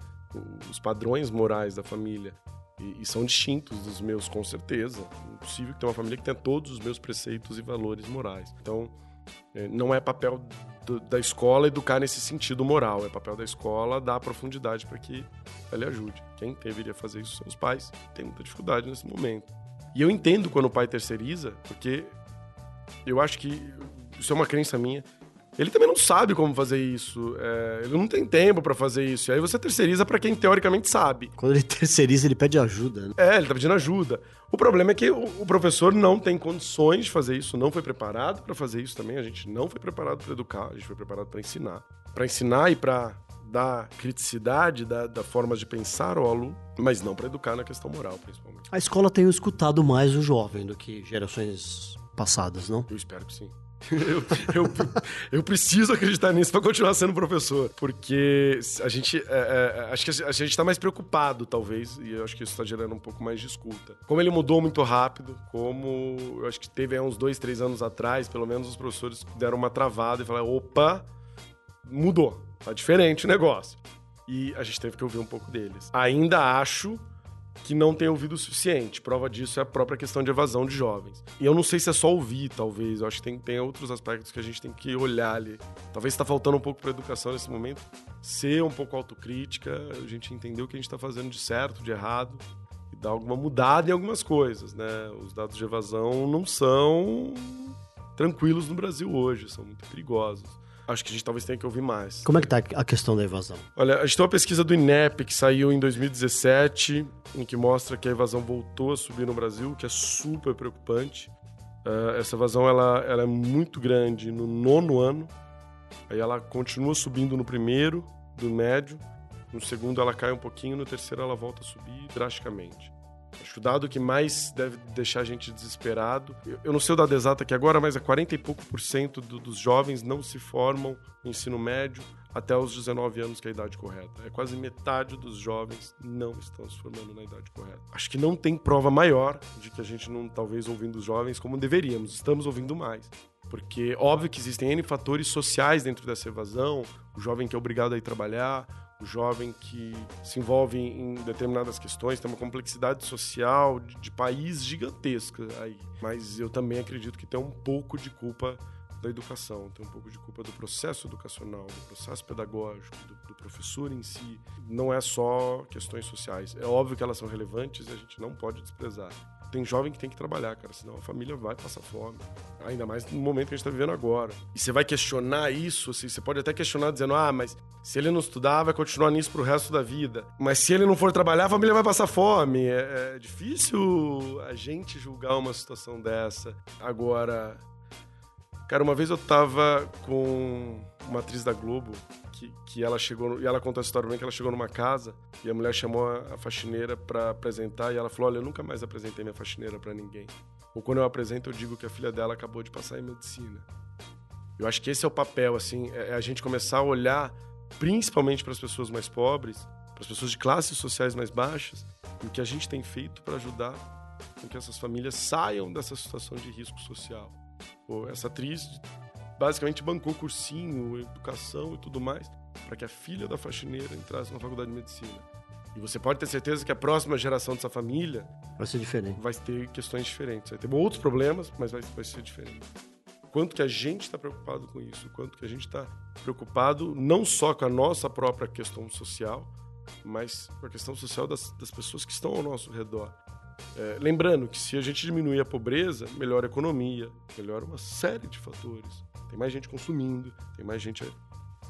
os 0.69 0.80
padrões 0.80 1.32
morais 1.32 1.76
da 1.76 1.84
família. 1.84 2.34
E, 2.80 3.01
e 3.01 3.05
são 3.05 3.26
distintos 3.26 3.80
dos 3.80 4.01
meus, 4.01 4.30
com 4.30 4.43
certeza. 4.43 4.99
É 5.01 5.34
impossível 5.34 5.73
que 5.73 5.80
tenha 5.80 5.89
uma 5.89 5.95
família 5.95 6.17
que 6.17 6.23
tenha 6.23 6.36
todos 6.36 6.71
os 6.71 6.80
meus 6.80 6.99
preceitos 6.99 7.57
e 7.57 7.61
valores 7.61 8.07
morais. 8.07 8.53
Então, 8.61 8.89
não 9.71 9.93
é 9.93 9.99
papel 9.99 10.41
do- 10.86 10.99
da 10.99 11.19
escola 11.19 11.67
educar 11.67 11.99
nesse 11.99 12.19
sentido 12.21 12.63
moral. 12.63 13.05
É 13.05 13.09
papel 13.09 13.36
da 13.36 13.43
escola 13.43 13.99
dar 13.99 14.19
profundidade 14.19 14.86
para 14.86 14.97
que 14.97 15.26
ela 15.71 15.88
ajude. 15.88 16.21
Quem 16.38 16.53
deveria 16.63 16.93
fazer 16.93 17.21
isso 17.21 17.38
são 17.38 17.47
os 17.47 17.55
pais. 17.55 17.91
Tem 18.13 18.23
muita 18.26 18.43
dificuldade 18.43 18.88
nesse 18.89 19.05
momento. 19.07 19.51
E 19.95 20.01
eu 20.01 20.11
entendo 20.11 20.49
quando 20.49 20.65
o 20.65 20.69
pai 20.69 20.88
terceiriza, 20.88 21.51
porque 21.67 22.05
eu 23.05 23.19
acho 23.19 23.39
que 23.39 23.61
isso 24.19 24.32
é 24.32 24.36
uma 24.36 24.45
crença 24.45 24.78
minha. 24.78 25.03
Ele 25.58 25.70
também 25.70 25.88
não 25.88 25.95
sabe 25.95 26.36
como 26.36 26.53
fazer 26.53 26.78
isso. 26.78 27.36
é, 27.39 27.82
ele 27.86 27.97
não 27.97 28.08
tem 28.08 28.26
tempo 28.26 28.62
para 28.62 28.74
fazer 28.74 29.06
isso. 29.06 29.32
E 29.32 29.34
aí 29.34 29.39
você 29.39 29.58
terceiriza 29.58 30.06
para 30.06 30.20
quem 30.20 30.36
teoricamente 30.36 30.89
sabe. 30.89 31.32
Quando 31.36 31.53
ele 31.53 31.64
terceiriza, 31.64 32.28
ele 32.28 32.36
pede 32.36 32.60
ajuda. 32.60 33.08
Né? 33.10 33.14
É, 33.18 33.38
ele 33.38 33.47
tá 33.47 33.53
pedindo 33.53 33.74
ajuda. 33.74 34.22
O 34.51 34.58
problema 34.58 34.91
é 34.91 34.93
que 34.93 35.10
o, 35.10 35.24
o 35.41 35.45
professor 35.45 35.93
não 35.93 36.20
tem 36.20 36.38
condições 36.38 37.06
de 37.06 37.12
fazer 37.12 37.38
isso, 37.38 37.58
não 37.58 37.72
foi 37.72 37.82
preparado 37.82 38.41
para 38.43 38.53
fazer 38.53 38.82
isso 38.82 38.95
também. 38.95 39.18
A 39.18 39.24
gente 39.24 39.49
não 39.49 39.70
foi 39.70 39.80
preparado 39.80 40.24
para 40.24 40.34
educar, 40.34 40.68
a 40.70 40.74
gente 40.74 40.86
foi 40.86 40.95
preparado 40.95 41.28
para 41.28 41.39
ensinar. 41.39 41.84
Para 42.14 42.26
ensinar 42.26 42.72
e 42.72 42.76
para 42.76 43.16
dar 43.51 43.88
criticidade, 43.89 44.86
dar, 44.86 45.08
dar 45.08 45.24
formas 45.24 45.60
de 45.60 45.66
pensar 45.66 46.18
ao 46.18 46.30
aluno, 46.30 46.58
mas 46.78 47.01
não 47.01 47.16
para 47.16 47.28
educar 47.28 47.56
na 47.56 47.64
questão 47.64 47.89
moral, 47.89 48.18
principalmente. 48.18 48.70
A 48.72 48.78
escola 48.78 49.10
tem 49.10 49.28
escutado 49.30 49.84
mais 49.84 50.16
o 50.16 50.22
jovem 50.22 50.66
do 50.66 50.76
que 50.76 51.03
gerações 51.06 51.95
passadas, 52.16 52.70
não? 52.70 52.86
Eu 52.89 52.97
espero 52.97 53.26
que 53.26 53.34
sim. 53.34 53.49
Eu, 53.91 54.23
eu, 54.63 54.73
eu 55.32 55.43
preciso 55.43 55.93
acreditar 55.93 56.34
nisso 56.34 56.51
para 56.51 56.61
continuar 56.61 56.93
sendo 56.93 57.13
professor. 57.13 57.69
Porque 57.76 58.59
a 58.82 58.89
gente. 58.89 59.17
é, 59.28 59.88
é, 59.88 59.93
acho 59.93 60.05
que 60.05 60.23
a 60.23 60.32
gente 60.32 60.55
tá 60.55 60.63
mais 60.63 60.78
preocupado, 60.78 61.45
talvez, 61.45 61.97
e 61.97 62.13
eu 62.13 62.23
acho 62.23 62.36
que 62.36 62.43
isso 62.43 62.55
tá 62.57 62.63
gerando 62.63 62.95
um 62.95 62.99
pouco 62.99 63.23
mais 63.23 63.39
de 63.39 63.47
escuta. 63.47 63.95
Como 64.07 64.19
ele 64.19 64.30
mudou 64.30 64.61
muito 64.61 64.82
rápido, 64.82 65.38
como 65.51 66.17
eu 66.39 66.47
acho 66.47 66.59
que 66.59 66.69
teve 66.69 66.95
há 66.95 67.01
uns 67.01 67.17
dois, 67.17 67.38
três 67.38 67.61
anos 67.61 67.84
atrás, 67.84 68.28
pelo 68.28 68.45
menos 68.45 68.67
os 68.67 68.76
professores 68.76 69.26
deram 69.38 69.57
uma 69.57 69.69
travada 69.69 70.23
e 70.23 70.26
falaram: 70.26 70.49
opa, 70.49 71.05
mudou. 71.89 72.43
Tá 72.63 72.73
diferente 72.73 73.26
o 73.26 73.28
negócio. 73.28 73.78
E 74.28 74.55
a 74.55 74.63
gente 74.63 74.80
teve 74.80 74.97
que 74.97 75.03
ouvir 75.03 75.19
um 75.19 75.26
pouco 75.26 75.51
deles. 75.51 75.91
Ainda 75.93 76.59
acho 76.59 76.99
que 77.64 77.74
não 77.74 77.93
tem 77.93 78.08
ouvido 78.08 78.34
o 78.34 78.38
suficiente. 78.38 79.01
Prova 79.01 79.30
disso 79.30 79.60
é 79.60 79.64
a 79.64 79.66
própria 79.66 79.97
questão 79.97 80.22
de 80.22 80.30
evasão 80.30 80.66
de 80.66 80.76
jovens. 80.76 81.24
E 81.39 81.45
eu 81.45 81.53
não 81.53 81.64
sei 81.64 81.80
se 81.80 81.89
é 81.89 81.93
só 81.93 82.12
ouvir, 82.12 82.49
talvez. 82.49 83.01
Eu 83.01 83.08
acho 83.08 83.18
que 83.18 83.24
tem, 83.24 83.39
tem 83.39 83.60
outros 83.60 83.89
aspectos 83.89 84.32
que 84.32 84.39
a 84.39 84.43
gente 84.43 84.62
tem 84.62 84.72
que 84.72 84.95
olhar 84.95 85.36
ali. 85.36 85.58
Talvez 85.93 86.14
está 86.14 86.26
faltando 86.26 86.58
um 86.58 86.60
pouco 86.60 86.82
para 86.82 86.91
educação 86.91 87.32
nesse 87.32 87.49
momento. 87.49 87.82
Ser 88.22 88.64
um 88.64 88.70
pouco 88.70 88.95
autocrítica, 88.95 89.89
a 89.91 90.08
gente 90.08 90.34
entender 90.34 90.62
o 90.62 90.68
que 90.68 90.76
a 90.76 90.80
gente 90.80 90.88
está 90.88 90.97
fazendo 90.97 91.30
de 91.30 91.39
certo, 91.39 91.84
de 91.84 91.91
errado. 91.91 92.38
E 92.91 92.95
dar 92.95 93.10
alguma 93.10 93.36
mudada 93.36 93.89
em 93.89 93.93
algumas 93.93 94.22
coisas, 94.22 94.74
né? 94.74 95.10
Os 95.22 95.34
dados 95.34 95.58
de 95.58 95.64
evasão 95.64 96.28
não 96.28 96.45
são 96.45 97.34
tranquilos 98.16 98.70
no 98.70 98.76
Brasil 98.76 99.14
hoje, 99.14 99.49
são 99.49 99.66
muito 99.66 99.86
perigosos. 99.89 100.64
Acho 100.88 101.04
que 101.04 101.10
a 101.10 101.14
gente 101.14 101.24
talvez 101.24 101.44
tenha 101.44 101.58
que 101.58 101.66
ouvir 101.66 101.82
mais. 101.82 102.24
Como 102.24 102.38
é 102.38 102.42
que 102.42 102.48
tá 102.48 102.58
a 102.58 102.84
questão 102.84 103.16
da 103.16 103.24
evasão? 103.24 103.58
Olha, 103.76 103.98
a 103.98 104.06
gente 104.06 104.18
tem 104.18 104.24
uma 104.24 104.30
pesquisa 104.30 104.64
do 104.64 104.74
INEP 104.74 105.26
que 105.26 105.34
saiu 105.34 105.72
em 105.72 105.80
2017, 105.80 107.06
em 107.36 107.46
que 107.46 107.58
mostra 107.58 107.98
que 107.98 108.08
a 108.08 108.12
evasão 108.12 108.42
voltou 108.42 108.94
a 108.94 108.98
subir 108.98 109.26
no 109.26 109.34
Brasil, 109.34 109.72
o 109.72 109.76
que 109.76 109.86
é 109.86 109.90
super 109.90 110.54
preocupante. 110.54 111.32
Eh, 111.86 112.20
essa 112.20 112.36
evasão 112.36 112.68
ela, 112.68 113.04
ela 113.08 113.24
é 113.24 113.26
muito 113.26 113.80
grande 113.80 114.32
no 114.32 114.46
nono 114.46 115.00
ano, 115.00 115.28
aí 116.10 116.20
ela 116.20 116.40
continua 116.40 116.94
subindo 116.94 117.36
no 117.36 117.46
primeiro, 117.46 118.06
do 118.38 118.50
médio, 118.50 119.00
no 119.54 119.62
segundo 119.62 120.02
ela 120.02 120.14
cai 120.14 120.32
um 120.32 120.38
pouquinho, 120.38 120.76
no 120.76 120.86
terceiro 120.86 121.24
ela 121.24 121.36
volta 121.36 121.62
a 121.62 121.66
subir 121.66 122.08
drasticamente. 122.14 122.95
Acho 123.42 123.54
que 123.54 123.60
o 123.60 123.62
dado 123.62 123.88
que 123.90 124.00
mais 124.00 124.52
deve 124.52 124.78
deixar 124.94 125.22
a 125.22 125.24
gente 125.24 125.52
desesperado, 125.52 126.36
eu, 126.46 126.60
eu 126.64 126.74
não 126.74 126.80
sei 126.80 126.94
o 126.94 126.96
dado 126.96 127.14
exato 127.14 127.44
aqui 127.44 127.54
agora, 127.54 127.80
mas 127.80 127.96
é 127.96 128.00
40 128.00 128.36
e 128.36 128.38
pouco 128.38 128.66
por 128.66 128.80
cento 128.80 129.22
do, 129.22 129.40
dos 129.40 129.58
jovens 129.58 130.02
não 130.02 130.22
se 130.24 130.40
formam 130.40 130.98
no 131.24 131.30
ensino 131.30 131.58
médio 131.58 132.04
até 132.36 132.56
os 132.56 132.76
19 132.76 133.22
anos, 133.22 133.40
que 133.40 133.48
é 133.48 133.52
a 133.52 133.54
idade 133.54 133.78
correta. 133.78 134.22
É 134.26 134.30
quase 134.30 134.58
metade 134.58 135.16
dos 135.16 135.38
jovens 135.38 135.96
não 136.04 136.32
estão 136.32 136.70
se 136.70 136.78
formando 136.80 137.14
na 137.14 137.24
idade 137.24 137.50
correta. 137.52 137.80
Acho 137.94 138.10
que 138.10 138.18
não 138.18 138.36
tem 138.36 138.58
prova 138.58 138.92
maior 138.92 139.40
de 139.62 139.72
que 139.72 139.80
a 139.80 139.84
gente 139.86 140.12
não 140.12 140.28
talvez 140.28 140.68
ouvindo 140.68 140.98
os 140.98 141.06
jovens 141.06 141.40
como 141.40 141.58
deveríamos. 141.58 142.14
Estamos 142.14 142.46
ouvindo 142.46 142.76
mais. 142.76 143.10
Porque 143.50 143.96
óbvio 143.98 144.30
que 144.30 144.40
existem 144.40 144.72
N 144.74 144.84
fatores 144.84 145.28
sociais 145.28 145.84
dentro 145.84 146.06
dessa 146.06 146.28
evasão, 146.28 146.84
o 147.16 147.22
jovem 147.22 147.48
que 147.48 147.56
é 147.56 147.58
obrigado 147.58 147.94
a 147.94 147.98
ir 147.98 148.02
trabalhar, 148.02 148.68
o 149.02 149.06
jovem 149.06 149.54
que 149.54 149.93
se 150.24 150.39
envolve 150.39 150.78
em 150.78 151.16
determinadas 151.16 151.78
questões, 151.78 152.20
tem 152.20 152.32
uma 152.32 152.38
complexidade 152.38 153.06
social 153.06 153.80
de, 153.80 153.96
de 153.96 154.12
país 154.12 154.64
gigantesca 154.64 155.43
aí. 155.62 155.78
Mas 156.02 156.39
eu 156.39 156.50
também 156.50 156.80
acredito 156.80 157.18
que 157.18 157.26
tem 157.26 157.39
um 157.39 157.52
pouco 157.52 157.98
de 157.98 158.10
culpa 158.10 158.58
da 159.02 159.10
educação, 159.10 159.70
tem 159.70 159.86
um 159.86 159.89
pouco 159.89 160.10
de 160.10 160.18
culpa 160.18 160.41
do 160.41 160.52
processo 160.54 161.08
educacional, 161.08 161.68
do 161.68 161.88
processo 161.88 162.26
pedagógico, 162.26 162.96
do, 163.08 163.16
do, 163.28 163.36
professor 163.36 163.91
em 163.91 164.02
si. 164.02 164.39
Não 164.68 164.91
é 164.91 165.00
só 165.00 165.64
questões 165.70 166.06
sociais. 166.06 166.56
É 166.56 166.66
óbvio 166.66 166.98
que 166.98 167.04
elas 167.04 167.18
são 167.18 167.28
relevantes 167.28 167.88
e 167.88 167.91
a 167.91 167.96
gente 167.96 168.20
não 168.20 168.34
pode 168.34 168.62
desprezar. 168.62 169.12
Tem 169.56 169.64
jovem 169.64 169.89
que 169.89 169.97
tem 169.97 170.10
que 170.10 170.18
trabalhar, 170.18 170.53
cara, 170.58 170.74
senão 170.74 170.97
a 170.97 171.01
família 171.01 171.34
vai 171.34 171.56
passar 171.56 171.80
fome. 171.80 172.18
Ainda 172.66 172.86
mais 172.86 173.10
no 173.10 173.22
momento 173.22 173.47
que 173.47 173.53
a 173.53 173.58
gente 173.58 173.66
está 173.66 173.70
vivendo 173.70 173.93
agora. 173.93 174.34
E 174.53 174.60
você 174.60 174.70
vai 174.70 174.84
questionar 174.84 175.49
isso, 175.49 175.91
assim, 175.91 176.10
você 176.10 176.20
pode 176.20 176.41
até 176.41 176.51
questionar 176.51 176.91
dizendo, 176.91 177.16
ah, 177.16 177.32
mas 177.32 177.56
se 177.82 177.97
ele 177.97 178.12
não 178.12 178.20
estudar, 178.20 178.64
vai 178.64 178.74
continuar 178.74 179.12
nisso 179.12 179.32
pro 179.32 179.43
resto 179.43 179.72
da 179.72 179.82
vida. 179.82 180.26
Mas 180.38 180.60
se 180.60 180.74
ele 180.74 180.86
não 180.86 180.93
for 180.93 181.10
trabalhar, 181.14 181.45
a 181.45 181.49
família 181.49 181.74
vai 181.74 181.84
passar 181.84 182.06
fome. 182.06 182.66
É, 182.66 183.14
é 183.16 183.18
difícil 183.18 184.41
a 184.41 184.53
gente 184.53 184.99
julgar 184.99 185.38
uma 185.38 185.53
situação 185.53 186.01
dessa. 186.01 186.53
Agora, 186.82 187.58
Cara, 188.68 188.82
uma 188.84 188.95
vez 188.95 189.12
eu 189.12 189.18
tava 189.18 189.88
com 190.06 190.84
uma 191.08 191.20
atriz 191.20 191.43
da 191.43 191.53
Globo 191.53 191.91
que, 192.36 192.54
que 192.66 192.84
ela 192.84 193.00
chegou, 193.00 193.40
e 193.40 193.48
ela 193.48 193.62
contou 193.62 193.80
a 193.80 193.84
história 193.84 194.10
bem 194.10 194.18
que 194.18 194.24
ela 194.24 194.32
chegou 194.32 194.52
numa 194.52 194.68
casa 194.68 195.16
e 195.44 195.50
a 195.50 195.54
mulher 195.54 195.74
chamou 195.74 196.08
a, 196.08 196.34
a 196.34 196.38
faxineira 196.38 196.98
para 196.98 197.30
apresentar 197.30 197.94
e 197.94 197.98
ela 197.98 198.10
falou: 198.10 198.30
Olha, 198.30 198.40
eu 198.40 198.42
nunca 198.42 198.62
mais 198.62 198.84
apresentei 198.84 199.24
minha 199.24 199.34
faxineira 199.34 199.80
para 199.80 199.94
ninguém. 199.94 200.28
Ou 200.76 200.82
quando 200.82 200.98
eu 200.98 201.06
apresento, 201.06 201.50
eu 201.50 201.54
digo 201.54 201.78
que 201.78 201.86
a 201.86 201.90
filha 201.90 202.12
dela 202.12 202.34
acabou 202.34 202.62
de 202.62 202.70
passar 202.70 203.00
em 203.00 203.02
medicina. 203.02 203.66
Eu 204.60 204.68
acho 204.68 204.82
que 204.82 204.90
esse 204.90 205.06
é 205.06 205.08
o 205.08 205.12
papel, 205.12 205.56
assim, 205.56 205.90
é, 205.92 206.10
é 206.10 206.14
a 206.14 206.22
gente 206.22 206.44
começar 206.44 206.80
a 206.80 206.84
olhar 206.84 207.34
principalmente 207.80 208.44
para 208.44 208.52
as 208.52 208.60
pessoas 208.60 208.90
mais 208.90 209.08
pobres, 209.08 209.58
para 209.94 210.02
as 210.02 210.08
pessoas 210.08 210.32
de 210.32 210.38
classes 210.38 210.78
sociais 210.78 211.16
mais 211.16 211.30
baixas, 211.30 211.86
o 212.22 212.30
que 212.30 212.42
a 212.42 212.46
gente 212.46 212.68
tem 212.68 212.84
feito 212.84 213.22
para 213.22 213.36
ajudar 213.36 213.74
com 214.42 214.48
que 214.48 214.58
essas 214.58 214.78
famílias 214.78 215.16
saiam 215.16 215.72
dessa 215.72 215.96
situação 215.96 216.38
de 216.38 216.50
risco 216.52 216.80
social. 216.82 217.32
Pô, 217.88 218.08
essa 218.10 218.28
atriz 218.28 218.68
basicamente 219.40 219.84
bancou 219.84 220.14
cursinho, 220.14 221.00
educação 221.00 221.74
e 221.74 221.78
tudo 221.78 222.00
mais 222.00 222.30
para 222.68 222.76
que 222.76 222.86
a 222.86 222.88
filha 222.88 223.28
da 223.28 223.38
faxineira 223.38 223.94
entrasse 223.94 224.34
na 224.34 224.40
faculdade 224.40 224.70
de 224.70 224.76
medicina. 224.76 225.20
E 225.76 225.80
você 225.80 226.00
pode 226.00 226.20
ter 226.20 226.26
certeza 226.26 226.66
que 226.66 226.72
a 226.72 226.76
próxima 226.76 227.18
geração 227.18 227.54
dessa 227.54 227.70
família 227.70 228.26
vai 228.58 228.66
ser 228.66 228.80
diferente. 228.80 229.20
Vai 229.20 229.34
ter 229.34 229.68
questões 229.70 230.06
diferentes, 230.06 230.50
vai 230.52 230.60
ter 230.60 230.74
outros 230.74 231.02
problemas, 231.02 231.52
mas 231.60 231.72
vai, 231.72 231.82
vai 231.82 232.04
ser 232.04 232.22
diferente. 232.22 232.66
Quanto 233.32 233.54
que 233.54 233.62
a 233.62 233.68
gente 233.68 234.04
está 234.04 234.18
preocupado 234.18 234.68
com 234.68 234.80
isso, 234.80 235.10
quanto 235.10 235.38
que 235.38 235.44
a 235.44 235.48
gente 235.48 235.66
está 235.68 235.86
preocupado 236.24 236.96
não 236.96 237.26
só 237.26 237.54
com 237.54 237.66
a 237.66 237.70
nossa 237.70 238.10
própria 238.10 238.48
questão 238.48 238.90
social, 238.90 239.46
mas 240.06 240.48
com 240.62 240.66
a 240.66 240.70
questão 240.70 240.96
social 240.96 241.28
das, 241.28 241.52
das 241.60 241.70
pessoas 241.70 242.06
que 242.06 242.14
estão 242.14 242.32
ao 242.32 242.42
nosso 242.42 242.72
redor. 242.72 243.14
É, 243.78 243.98
lembrando 244.00 244.48
que 244.48 244.58
se 244.58 244.78
a 244.78 244.82
gente 244.82 245.06
diminuir 245.06 245.42
a 245.42 245.46
pobreza, 245.46 246.08
melhora 246.18 246.48
a 246.48 246.50
economia, 246.50 247.10
melhora 247.38 247.66
uma 247.66 247.78
série 247.78 248.28
de 248.28 248.40
fatores. 248.40 249.04
Tem 249.36 249.40
mais 249.42 249.52
gente 249.52 249.68
consumindo, 249.68 250.34
tem 250.56 250.66
mais 250.66 250.82
gente 250.82 251.04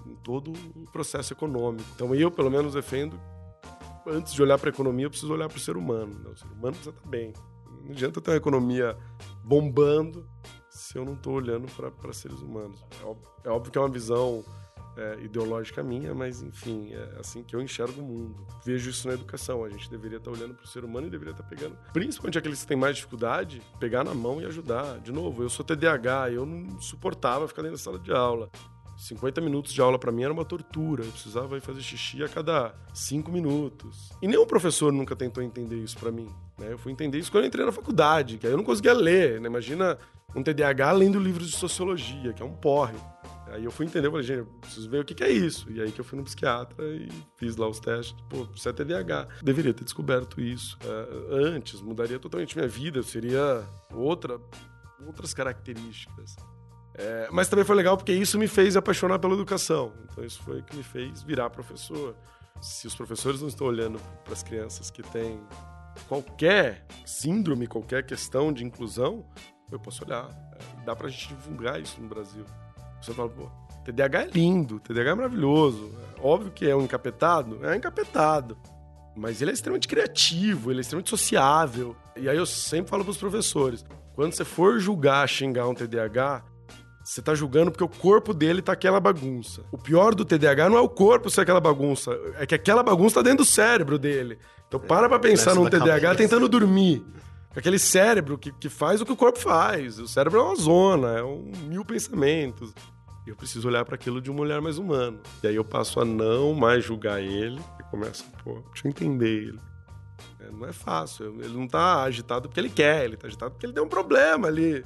em 0.05 0.16
todo 0.18 0.53
o 0.76 0.86
processo 0.91 1.34
econômico. 1.34 1.84
Então 1.95 2.13
eu, 2.13 2.30
pelo 2.30 2.51
menos, 2.51 2.76
defendo, 2.76 3.20
antes 4.05 4.36
de 4.36 4.43
olhar 4.43 4.59
para 4.59 4.70
a 4.70 4.72
economia, 4.72 5.07
eu 5.07 5.09
preciso 5.09 5.34
olhar 5.34 5.49
para 5.49 5.57
o 5.57 5.59
ser 5.59 5.76
humano. 5.76 6.13
Né? 6.13 6.30
O 6.30 6.38
ser 6.38 6.45
humano 6.45 6.74
precisa 6.74 6.91
estar 6.91 7.09
bem. 7.09 7.34
Não 7.82 7.89
adianta 7.89 8.22
ter 8.22 8.30
uma 8.30 8.38
economia 8.38 8.95
bombando 9.43 10.30
se 10.70 10.95
eu 10.95 11.03
não 11.03 11.13
estou 11.13 11.34
olhando 11.34 11.68
para 11.72 12.13
seres 12.13 12.39
humanos. 12.39 12.86
É 13.01 13.03
óbvio, 13.03 13.30
é 13.43 13.49
óbvio 13.49 13.72
que 13.72 13.78
é 13.80 13.82
uma 13.82 13.89
visão 13.89 14.45
é, 14.97 15.19
ideológica 15.21 15.83
minha, 15.83 16.13
mas 16.13 16.41
enfim, 16.41 16.93
é 16.93 17.19
assim 17.19 17.43
que 17.43 17.55
eu 17.55 17.61
enxergo 17.61 18.01
o 18.01 18.03
mundo. 18.03 18.45
Vejo 18.65 18.89
isso 18.89 19.07
na 19.07 19.13
educação. 19.13 19.63
A 19.63 19.69
gente 19.69 19.89
deveria 19.89 20.17
estar 20.17 20.31
olhando 20.31 20.53
para 20.53 20.65
o 20.65 20.67
ser 20.67 20.83
humano 20.83 21.07
e 21.07 21.09
deveria 21.09 21.31
estar 21.31 21.43
pegando, 21.43 21.77
principalmente 21.93 22.37
aqueles 22.37 22.61
que 22.61 22.67
têm 22.67 22.77
mais 22.77 22.95
dificuldade, 22.95 23.61
pegar 23.79 24.03
na 24.03 24.13
mão 24.13 24.41
e 24.41 24.45
ajudar. 24.45 24.99
De 24.99 25.11
novo, 25.11 25.43
eu 25.43 25.49
sou 25.49 25.65
TDAH, 25.65 26.31
eu 26.31 26.45
não 26.45 26.79
suportava 26.79 27.47
ficar 27.47 27.61
dentro 27.61 27.77
da 27.77 27.83
sala 27.83 27.99
de 27.99 28.11
aula. 28.11 28.49
50 28.97 29.41
minutos 29.41 29.73
de 29.73 29.81
aula 29.81 29.99
para 29.99 30.11
mim 30.11 30.23
era 30.23 30.31
uma 30.31 30.45
tortura. 30.45 31.03
Eu 31.03 31.11
precisava 31.11 31.57
ir 31.57 31.61
fazer 31.61 31.81
xixi 31.81 32.23
a 32.23 32.29
cada 32.29 32.73
5 32.93 33.29
minutos. 33.31 34.09
E 34.21 34.27
nenhum 34.27 34.45
professor 34.45 34.91
nunca 34.91 35.15
tentou 35.15 35.43
entender 35.43 35.75
isso 35.75 35.97
para 35.97 36.11
mim. 36.11 36.29
Né? 36.57 36.71
Eu 36.71 36.77
fui 36.77 36.91
entender 36.91 37.19
isso 37.19 37.31
quando 37.31 37.43
eu 37.43 37.47
entrei 37.47 37.65
na 37.65 37.71
faculdade, 37.71 38.37
que 38.37 38.47
aí 38.47 38.53
eu 38.53 38.57
não 38.57 38.63
conseguia 38.63 38.93
ler. 38.93 39.41
Né? 39.41 39.49
Imagina 39.49 39.97
um 40.35 40.41
TDAH 40.41 40.91
lendo 40.93 41.19
livros 41.19 41.49
de 41.49 41.57
sociologia, 41.57 42.33
que 42.33 42.41
é 42.41 42.45
um 42.45 42.53
porre. 42.53 42.95
Aí 43.55 43.63
eu 43.63 43.71
fui 43.71 43.85
entender, 43.85 44.09
falei, 44.09 44.25
gente, 44.25 44.39
eu 44.39 44.45
preciso 44.45 44.89
ver 44.89 44.99
o 44.99 45.05
que, 45.05 45.15
que, 45.15 45.23
é 45.23 45.31
isso. 45.31 45.71
E 45.71 45.81
aí 45.81 45.89
que 45.89 46.01
eu 46.01 46.03
fui 46.03 46.17
no 46.17 46.25
psiquiatra 46.25 46.85
e 46.85 47.07
fiz 47.37 47.55
lá 47.55 47.69
os 47.69 47.79
testes. 47.79 48.13
Pô, 48.29 48.43
você 48.43 48.69
é 48.69 48.73
TDAH. 48.73 49.29
Deveria 49.41 49.73
ter 49.73 49.85
descoberto 49.85 50.41
isso 50.41 50.77
uh, 50.83 51.33
antes, 51.33 51.79
mudaria 51.81 52.19
totalmente 52.19 52.55
minha 52.57 52.67
vida, 52.67 53.01
seria 53.01 53.63
outra, 53.93 54.39
outras 55.05 55.33
características. 55.33 56.35
É, 56.97 57.29
mas 57.31 57.47
também 57.47 57.63
foi 57.63 57.75
legal 57.75 57.95
porque 57.95 58.11
isso 58.11 58.37
me 58.37 58.47
fez 58.47 58.75
apaixonar 58.75 59.19
pela 59.19 59.33
educação. 59.33 59.93
Então 60.03 60.23
isso 60.23 60.43
foi 60.43 60.59
o 60.59 60.63
que 60.63 60.75
me 60.75 60.83
fez 60.83 61.23
virar 61.23 61.49
professor. 61.49 62.13
Se 62.61 62.87
os 62.87 62.95
professores 62.95 63.39
não 63.39 63.47
estão 63.47 63.67
olhando 63.67 63.99
para 64.23 64.33
as 64.33 64.43
crianças 64.43 64.91
que 64.91 65.01
têm 65.01 65.39
qualquer 66.09 66.85
síndrome, 67.05 67.67
qualquer 67.67 68.05
questão 68.05 68.51
de 68.51 68.65
inclusão, 68.65 69.25
eu 69.71 69.79
posso 69.79 70.03
olhar. 70.03 70.29
É, 70.53 70.85
dá 70.85 70.93
para 70.93 71.07
a 71.07 71.09
gente 71.09 71.29
divulgar 71.29 71.81
isso 71.81 72.01
no 72.01 72.07
Brasil. 72.09 72.45
Você 73.05 73.13
fala, 73.13 73.29
pô, 73.29 73.47
TDAH 73.85 74.23
é 74.23 74.27
lindo, 74.27 74.79
TDAH 74.79 75.11
é 75.11 75.13
maravilhoso. 75.13 75.91
Óbvio 76.19 76.51
que 76.51 76.67
é 76.67 76.75
um 76.75 76.81
encapetado, 76.81 77.59
é 77.63 77.75
encapetado. 77.75 78.57
Mas 79.15 79.41
ele 79.41 79.51
é 79.51 79.53
extremamente 79.53 79.87
criativo, 79.87 80.71
ele 80.71 80.79
é 80.79 80.81
extremamente 80.81 81.11
sociável. 81.11 81.95
E 82.17 82.27
aí 82.27 82.35
eu 82.35 82.47
sempre 82.47 82.89
falo 82.89 83.03
pros 83.05 83.17
professores, 83.17 83.85
quando 84.15 84.33
você 84.33 84.43
for 84.43 84.79
julgar, 84.79 85.27
xingar 85.29 85.67
um 85.67 85.75
TDAH, 85.75 86.43
você 87.03 87.21
tá 87.21 87.35
julgando 87.35 87.69
porque 87.69 87.83
o 87.83 87.87
corpo 87.87 88.33
dele 88.33 88.59
tá 88.59 88.71
aquela 88.71 88.99
bagunça. 88.99 89.61
O 89.71 89.77
pior 89.77 90.15
do 90.15 90.25
TDAH 90.25 90.67
não 90.67 90.77
é 90.77 90.81
o 90.81 90.89
corpo 90.89 91.29
ser 91.29 91.41
aquela 91.41 91.61
bagunça, 91.61 92.17
é 92.39 92.45
que 92.47 92.55
aquela 92.55 92.81
bagunça 92.81 93.15
tá 93.15 93.21
dentro 93.21 93.45
do 93.45 93.45
cérebro 93.45 93.99
dele. 93.99 94.39
Então 94.67 94.79
para 94.79 95.07
pra 95.07 95.19
pensar 95.19 95.53
num 95.53 95.69
TDAH 95.69 96.01
cabeça. 96.01 96.15
tentando 96.15 96.49
dormir. 96.49 97.05
Aquele 97.55 97.77
cérebro 97.77 98.37
que, 98.37 98.51
que 98.51 98.67
faz 98.67 98.99
o 98.99 99.05
que 99.05 99.13
o 99.13 99.15
corpo 99.15 99.39
faz. 99.39 99.99
O 99.99 100.07
cérebro 100.07 100.39
é 100.39 100.43
uma 100.43 100.55
zona, 100.55 101.19
é 101.19 101.23
um 101.23 101.51
mil 101.67 101.85
pensamentos 101.85 102.73
eu 103.26 103.36
preciso 103.36 103.67
olhar 103.67 103.84
para 103.84 103.95
aquilo 103.95 104.21
de 104.21 104.30
um 104.32 104.39
olhar 104.39 104.61
mais 104.61 104.78
humano. 104.78 105.19
E 105.43 105.47
aí 105.47 105.55
eu 105.55 105.65
passo 105.65 105.99
a 105.99 106.05
não 106.05 106.53
mais 106.53 106.84
julgar 106.84 107.21
ele 107.21 107.59
e 107.80 107.84
começo, 107.84 108.26
pô, 108.43 108.61
deixa 108.71 108.88
eu 108.88 108.89
entender 108.89 109.47
ele. 109.47 109.59
É, 110.39 110.51
não 110.51 110.65
é 110.65 110.73
fácil, 110.73 111.41
ele 111.41 111.57
não 111.57 111.67
tá 111.67 112.03
agitado 112.03 112.47
porque 112.47 112.59
ele 112.59 112.69
quer, 112.69 113.05
ele 113.05 113.17
tá 113.17 113.28
agitado 113.28 113.51
porque 113.51 113.65
ele 113.65 113.73
tem 113.73 113.84
um 113.84 113.89
problema 113.89 114.47
ali. 114.47 114.84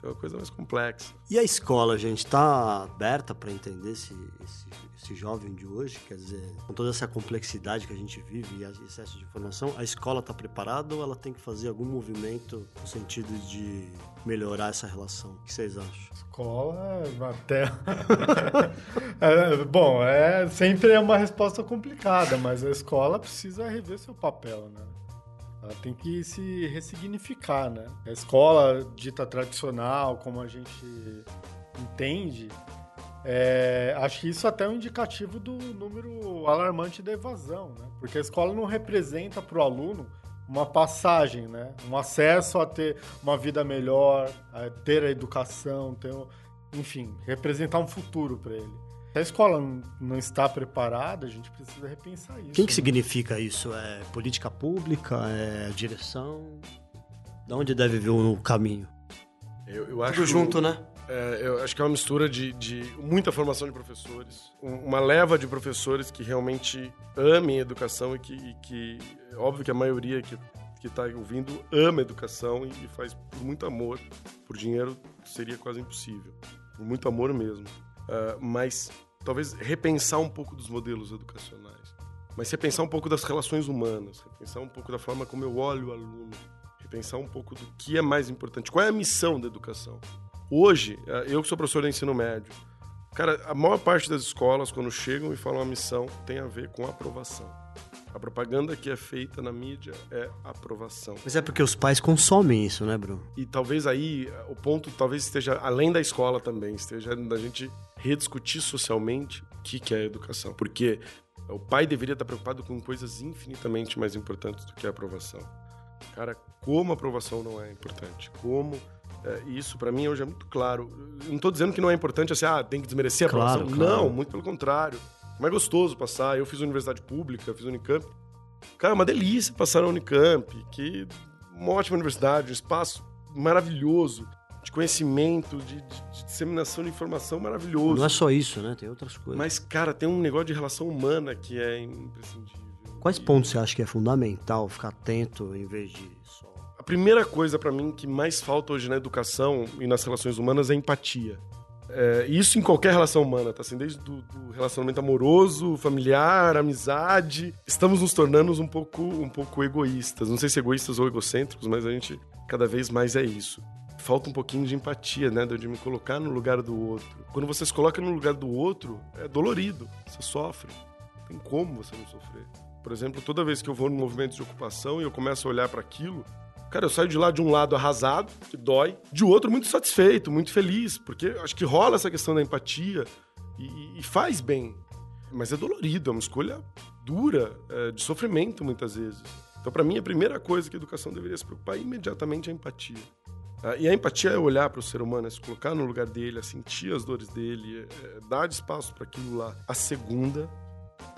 Tem 0.00 0.08
uma 0.08 0.14
coisa 0.14 0.36
mais 0.36 0.48
complexa. 0.48 1.12
E 1.28 1.38
a 1.38 1.42
escola, 1.42 1.98
gente, 1.98 2.18
está 2.18 2.84
aberta 2.84 3.34
para 3.34 3.50
entender 3.50 3.90
esse, 3.90 4.14
esse, 4.44 4.66
esse, 4.96 5.14
jovem 5.14 5.54
de 5.54 5.66
hoje? 5.66 5.98
Quer 6.06 6.16
dizer, 6.16 6.54
com 6.66 6.72
toda 6.72 6.90
essa 6.90 7.06
complexidade 7.08 7.86
que 7.86 7.92
a 7.92 7.96
gente 7.96 8.20
vive 8.22 8.56
e 8.56 8.84
excesso 8.84 9.18
de 9.18 9.24
informação, 9.24 9.74
a 9.76 9.82
escola 9.82 10.20
está 10.20 10.32
preparada 10.32 10.94
ou 10.94 11.02
ela 11.02 11.16
tem 11.16 11.32
que 11.32 11.40
fazer 11.40 11.68
algum 11.68 11.84
movimento 11.84 12.68
no 12.80 12.86
sentido 12.86 13.32
de 13.48 13.88
melhorar 14.24 14.68
essa 14.68 14.86
relação? 14.86 15.32
O 15.32 15.42
que 15.42 15.52
vocês 15.52 15.76
acham? 15.76 16.17
Escola, 16.38 17.02
até. 17.30 17.64
é, 19.20 19.64
bom, 19.64 20.04
é 20.04 20.46
sempre 20.46 20.92
é 20.92 21.00
uma 21.00 21.16
resposta 21.16 21.64
complicada, 21.64 22.38
mas 22.38 22.64
a 22.64 22.70
escola 22.70 23.18
precisa 23.18 23.68
rever 23.68 23.98
seu 23.98 24.14
papel, 24.14 24.68
né? 24.68 24.86
Ela 25.60 25.74
tem 25.82 25.92
que 25.92 26.22
se 26.22 26.68
ressignificar, 26.68 27.68
né? 27.68 27.84
A 28.06 28.12
escola 28.12 28.88
dita 28.94 29.26
tradicional, 29.26 30.18
como 30.18 30.40
a 30.40 30.46
gente 30.46 30.86
entende, 31.76 32.46
é, 33.24 33.96
acho 33.98 34.20
que 34.20 34.28
isso 34.28 34.46
até 34.46 34.64
é 34.64 34.68
um 34.68 34.74
indicativo 34.74 35.40
do 35.40 35.58
número 35.74 36.46
alarmante 36.46 37.02
da 37.02 37.10
evasão, 37.10 37.70
né? 37.70 37.88
Porque 37.98 38.16
a 38.16 38.20
escola 38.20 38.54
não 38.54 38.64
representa 38.64 39.42
para 39.42 39.58
o 39.58 39.62
aluno 39.62 40.06
uma 40.48 40.64
passagem, 40.64 41.46
né? 41.46 41.72
Um 41.88 41.96
acesso 41.96 42.58
a 42.58 42.66
ter 42.66 42.96
uma 43.22 43.36
vida 43.36 43.62
melhor, 43.62 44.30
a 44.52 44.70
ter 44.70 45.04
a 45.04 45.10
educação, 45.10 45.94
ter, 45.94 46.12
enfim, 46.72 47.14
representar 47.26 47.78
um 47.78 47.86
futuro 47.86 48.38
para 48.38 48.54
ele. 48.54 48.88
Se 49.12 49.18
a 49.18 49.22
escola 49.22 49.60
não 50.00 50.16
está 50.16 50.48
preparada, 50.48 51.26
a 51.26 51.30
gente 51.30 51.50
precisa 51.50 51.86
repensar 51.86 52.38
isso. 52.40 52.50
O 52.50 52.52
que, 52.52 52.62
que 52.62 52.72
né? 52.72 52.74
significa 52.74 53.38
isso? 53.38 53.74
É 53.74 54.00
política 54.12 54.50
pública? 54.50 55.20
É 55.28 55.70
direção? 55.70 56.60
De 57.46 57.54
onde 57.54 57.74
deve 57.74 57.98
vir 57.98 58.10
o 58.10 58.36
caminho? 58.36 58.86
Eu, 59.66 59.84
eu 59.84 60.02
acho 60.02 60.14
Tudo 60.14 60.26
junto, 60.26 60.60
né? 60.60 60.78
É, 61.08 61.40
eu 61.42 61.62
acho 61.62 61.74
que 61.74 61.80
é 61.80 61.84
uma 61.84 61.90
mistura 61.90 62.28
de, 62.28 62.52
de 62.52 62.82
muita 62.98 63.32
formação 63.32 63.66
de 63.66 63.72
professores, 63.72 64.52
um- 64.62 64.76
uma 64.84 65.00
leva 65.00 65.38
de 65.38 65.46
professores 65.46 66.10
que 66.10 66.22
realmente 66.22 66.92
amem 67.16 67.58
a 67.58 67.62
educação 67.62 68.14
e 68.14 68.18
que, 68.18 68.34
e 68.34 68.54
que 68.62 68.98
é 69.32 69.36
óbvio 69.36 69.64
que 69.64 69.70
a 69.70 69.74
maioria 69.74 70.20
que 70.22 70.38
que 70.80 70.86
está 70.86 71.02
ouvindo 71.06 71.60
ama 71.72 72.00
a 72.00 72.02
educação 72.02 72.64
e, 72.64 72.68
e 72.84 72.88
faz 72.88 73.12
por 73.12 73.40
muito 73.42 73.66
amor. 73.66 73.98
Por 74.46 74.56
dinheiro 74.56 74.96
seria 75.24 75.58
quase 75.58 75.80
impossível, 75.80 76.32
por 76.76 76.86
muito 76.86 77.08
amor 77.08 77.34
mesmo. 77.34 77.64
Ah, 78.08 78.36
mas 78.40 78.88
talvez 79.24 79.54
repensar 79.54 80.20
um 80.20 80.28
pouco 80.28 80.54
dos 80.54 80.68
modelos 80.68 81.10
educacionais, 81.10 81.92
mas 82.36 82.48
repensar 82.48 82.84
um 82.84 82.88
pouco 82.88 83.08
das 83.08 83.24
relações 83.24 83.66
humanas, 83.66 84.20
repensar 84.20 84.62
um 84.62 84.68
pouco 84.68 84.92
da 84.92 85.00
forma 85.00 85.26
como 85.26 85.42
eu 85.42 85.56
olho 85.56 85.88
o 85.88 85.92
aluno, 85.92 86.30
repensar 86.78 87.18
um 87.18 87.26
pouco 87.26 87.56
do 87.56 87.66
que 87.76 87.98
é 87.98 88.00
mais 88.00 88.30
importante, 88.30 88.70
qual 88.70 88.84
é 88.84 88.88
a 88.88 88.92
missão 88.92 89.40
da 89.40 89.48
educação. 89.48 90.00
Hoje, 90.50 90.98
eh, 91.06 91.26
eu 91.28 91.42
que 91.42 91.48
sou 91.48 91.58
professor 91.58 91.82
de 91.82 91.88
ensino 91.88 92.14
médio, 92.14 92.50
cara, 93.14 93.38
a 93.46 93.54
maior 93.54 93.78
parte 93.78 94.08
das 94.08 94.22
escolas, 94.22 94.72
quando 94.72 94.90
chegam 94.90 95.30
e 95.32 95.36
falam 95.36 95.60
a 95.60 95.64
missão, 95.64 96.06
tem 96.24 96.38
a 96.38 96.46
ver 96.46 96.70
com 96.70 96.86
aprovação. 96.86 97.46
A 98.14 98.18
propaganda 98.18 98.74
que 98.74 98.88
é 98.88 98.96
feita 98.96 99.42
na 99.42 99.52
mídia 99.52 99.92
é 100.10 100.30
aprovação. 100.42 101.16
Mas 101.22 101.36
é 101.36 101.42
porque 101.42 101.62
os 101.62 101.74
pais 101.74 102.00
consomem 102.00 102.64
isso, 102.64 102.86
né, 102.86 102.96
Bruno? 102.96 103.22
E 103.36 103.44
talvez 103.44 103.86
aí 103.86 104.26
eh, 104.26 104.46
o 104.48 104.56
ponto 104.56 104.90
talvez 104.92 105.24
esteja 105.24 105.58
além 105.58 105.92
da 105.92 106.00
escola 106.00 106.40
também, 106.40 106.74
esteja 106.74 107.14
da 107.14 107.36
gente 107.36 107.70
rediscutir 107.96 108.62
socialmente 108.62 109.42
o 109.42 109.62
que, 109.62 109.94
é 109.94 109.98
a 109.98 110.04
educação. 110.04 110.54
Porque 110.54 110.98
o 111.46 111.58
pai 111.58 111.86
deveria 111.86 112.14
estar 112.14 112.24
preocupado 112.24 112.62
com 112.62 112.80
coisas 112.80 113.20
infinitamente 113.20 113.98
mais 113.98 114.16
importantes 114.16 114.64
do 114.64 114.72
que 114.72 114.86
a 114.86 114.90
aprovação. 114.90 115.40
Cara, 116.14 116.34
como 116.62 116.92
a 116.92 116.94
aprovação 116.94 117.42
não 117.42 117.62
é 117.62 117.70
importante, 117.70 118.30
como 118.40 118.74
é, 118.74 118.97
isso 119.46 119.76
pra 119.78 119.90
mim 119.92 120.08
hoje 120.08 120.22
é 120.22 120.24
muito 120.24 120.46
claro. 120.46 120.88
Não 121.26 121.38
tô 121.38 121.50
dizendo 121.50 121.72
que 121.72 121.80
não 121.80 121.90
é 121.90 121.94
importante 121.94 122.32
assim, 122.32 122.44
ah, 122.46 122.62
tem 122.62 122.80
que 122.80 122.86
desmerecer 122.86 123.26
a 123.26 123.30
Claro, 123.30 123.62
aprovação. 123.62 123.78
claro. 123.86 124.02
Não, 124.04 124.10
muito 124.10 124.30
pelo 124.30 124.42
contrário. 124.42 124.98
Como 125.36 125.46
é 125.46 125.50
gostoso 125.50 125.96
passar. 125.96 126.38
Eu 126.38 126.44
fiz 126.46 126.60
universidade 126.60 127.00
pública, 127.02 127.52
fiz 127.54 127.64
Unicamp. 127.64 128.04
Cara, 128.76 128.92
é 128.92 128.94
uma 128.94 129.04
delícia 129.04 129.54
passar 129.54 129.82
na 129.82 129.88
Unicamp, 129.88 130.52
que 130.72 131.06
uma 131.54 131.72
ótima 131.72 131.94
universidade, 131.96 132.48
um 132.50 132.52
espaço 132.52 133.04
maravilhoso 133.34 134.26
de 134.64 134.72
conhecimento, 134.72 135.56
de, 135.58 135.76
de- 135.76 136.02
de 136.12 136.24
disseminação 136.24 136.82
de 136.84 136.90
informação 136.90 137.38
maravilhoso. 137.38 137.96
Não 137.96 138.04
é 138.04 138.08
só 138.08 138.30
isso, 138.30 138.60
né? 138.60 138.74
Tem 138.78 138.88
outras 138.88 139.16
coisas. 139.16 139.38
Mas, 139.38 139.58
cara, 139.58 139.94
tem 139.94 140.08
um 140.08 140.20
negócio 140.20 140.46
de 140.46 140.52
relação 140.52 140.88
humana 140.88 141.34
que 141.34 141.58
é 141.58 141.80
imprescindível. 141.80 142.58
Quais 143.00 143.18
pontos 143.18 143.50
você 143.50 143.58
acha 143.58 143.76
que 143.76 143.82
é 143.82 143.86
fundamental 143.86 144.68
ficar 144.68 144.88
atento 144.88 145.54
em 145.54 145.66
vez 145.66 145.90
de 145.92 146.10
só. 146.24 146.47
Primeira 146.88 147.22
coisa 147.22 147.58
pra 147.58 147.70
mim 147.70 147.92
que 147.92 148.06
mais 148.06 148.40
falta 148.40 148.72
hoje 148.72 148.88
na 148.88 148.96
educação 148.96 149.66
e 149.78 149.86
nas 149.86 150.02
relações 150.02 150.38
humanas 150.38 150.70
é 150.70 150.74
empatia. 150.74 151.38
É, 151.90 152.24
isso 152.30 152.58
em 152.58 152.62
qualquer 152.62 152.92
relação 152.92 153.20
humana, 153.20 153.52
tá? 153.52 153.60
Assim, 153.60 153.76
desde 153.76 153.98
do, 153.98 154.22
do 154.22 154.52
relacionamento 154.52 154.98
amoroso, 154.98 155.76
familiar, 155.76 156.56
amizade. 156.56 157.54
Estamos 157.66 158.00
nos 158.00 158.14
tornando 158.14 158.50
um 158.52 158.66
pouco, 158.66 159.02
um 159.02 159.28
pouco 159.28 159.62
egoístas. 159.62 160.30
Não 160.30 160.38
sei 160.38 160.48
se 160.48 160.58
egoístas 160.58 160.98
ou 160.98 161.06
egocêntricos, 161.06 161.66
mas 161.66 161.84
a 161.84 161.90
gente 161.90 162.18
cada 162.48 162.66
vez 162.66 162.88
mais 162.88 163.16
é 163.16 163.22
isso. 163.22 163.62
Falta 163.98 164.30
um 164.30 164.32
pouquinho 164.32 164.66
de 164.66 164.74
empatia, 164.74 165.30
né? 165.30 165.44
De 165.44 165.68
me 165.68 165.76
colocar 165.76 166.18
no 166.18 166.30
lugar 166.30 166.62
do 166.62 166.74
outro. 166.74 167.06
Quando 167.34 167.46
você 167.46 167.66
se 167.66 167.74
coloca 167.74 168.00
no 168.00 168.12
lugar 168.12 168.32
do 168.32 168.48
outro, 168.48 168.98
é 169.18 169.28
dolorido. 169.28 169.86
Você 170.06 170.22
sofre. 170.22 170.72
Não 171.14 171.26
tem 171.26 171.38
como 171.38 171.84
você 171.84 171.94
não 171.94 172.06
sofrer. 172.06 172.46
Por 172.82 172.92
exemplo, 172.92 173.20
toda 173.20 173.44
vez 173.44 173.60
que 173.60 173.68
eu 173.68 173.74
vou 173.74 173.90
no 173.90 173.96
movimento 173.96 174.34
de 174.34 174.40
ocupação 174.40 175.02
e 175.02 175.04
eu 175.04 175.10
começo 175.10 175.46
a 175.46 175.50
olhar 175.50 175.68
para 175.68 175.80
aquilo, 175.80 176.24
Cara, 176.70 176.84
eu 176.84 176.90
saio 176.90 177.08
de 177.08 177.16
lá 177.16 177.30
de 177.30 177.40
um 177.40 177.50
lado 177.50 177.74
arrasado, 177.74 178.30
que 178.50 178.56
dói, 178.56 178.98
de 179.10 179.24
outro 179.24 179.50
muito 179.50 179.66
satisfeito, 179.66 180.30
muito 180.30 180.52
feliz, 180.52 180.98
porque 180.98 181.28
acho 181.42 181.56
que 181.56 181.64
rola 181.64 181.96
essa 181.96 182.10
questão 182.10 182.34
da 182.34 182.42
empatia 182.42 183.04
e, 183.58 183.98
e 183.98 184.02
faz 184.02 184.40
bem. 184.40 184.76
Mas 185.32 185.52
é 185.52 185.56
dolorido, 185.56 186.10
é 186.10 186.12
uma 186.12 186.20
escolha 186.20 186.62
dura, 187.04 187.58
é, 187.70 187.90
de 187.92 188.02
sofrimento 188.02 188.62
muitas 188.62 188.96
vezes. 188.96 189.22
Então, 189.60 189.72
para 189.72 189.82
mim, 189.82 189.98
a 189.98 190.02
primeira 190.02 190.38
coisa 190.38 190.68
que 190.68 190.76
a 190.76 190.78
educação 190.78 191.12
deveria 191.12 191.36
se 191.36 191.44
preocupar 191.44 191.78
imediatamente 191.78 192.50
é 192.50 192.52
a 192.52 192.54
empatia. 192.54 192.96
Ah, 193.62 193.76
E 193.76 193.88
a 193.88 193.92
empatia 193.92 194.30
é 194.30 194.38
olhar 194.38 194.70
para 194.70 194.80
o 194.80 194.82
ser 194.82 195.02
humano, 195.02 195.26
é 195.26 195.30
se 195.30 195.40
colocar 195.40 195.74
no 195.74 195.84
lugar 195.84 196.06
dele, 196.06 196.38
é 196.38 196.42
sentir 196.42 196.94
as 196.94 197.04
dores 197.04 197.28
dele, 197.28 197.86
é, 198.02 198.18
é 198.18 198.20
dar 198.28 198.48
espaço 198.48 198.94
para 198.94 199.04
aquilo 199.04 199.36
lá. 199.36 199.56
A 199.66 199.74
segunda 199.74 200.48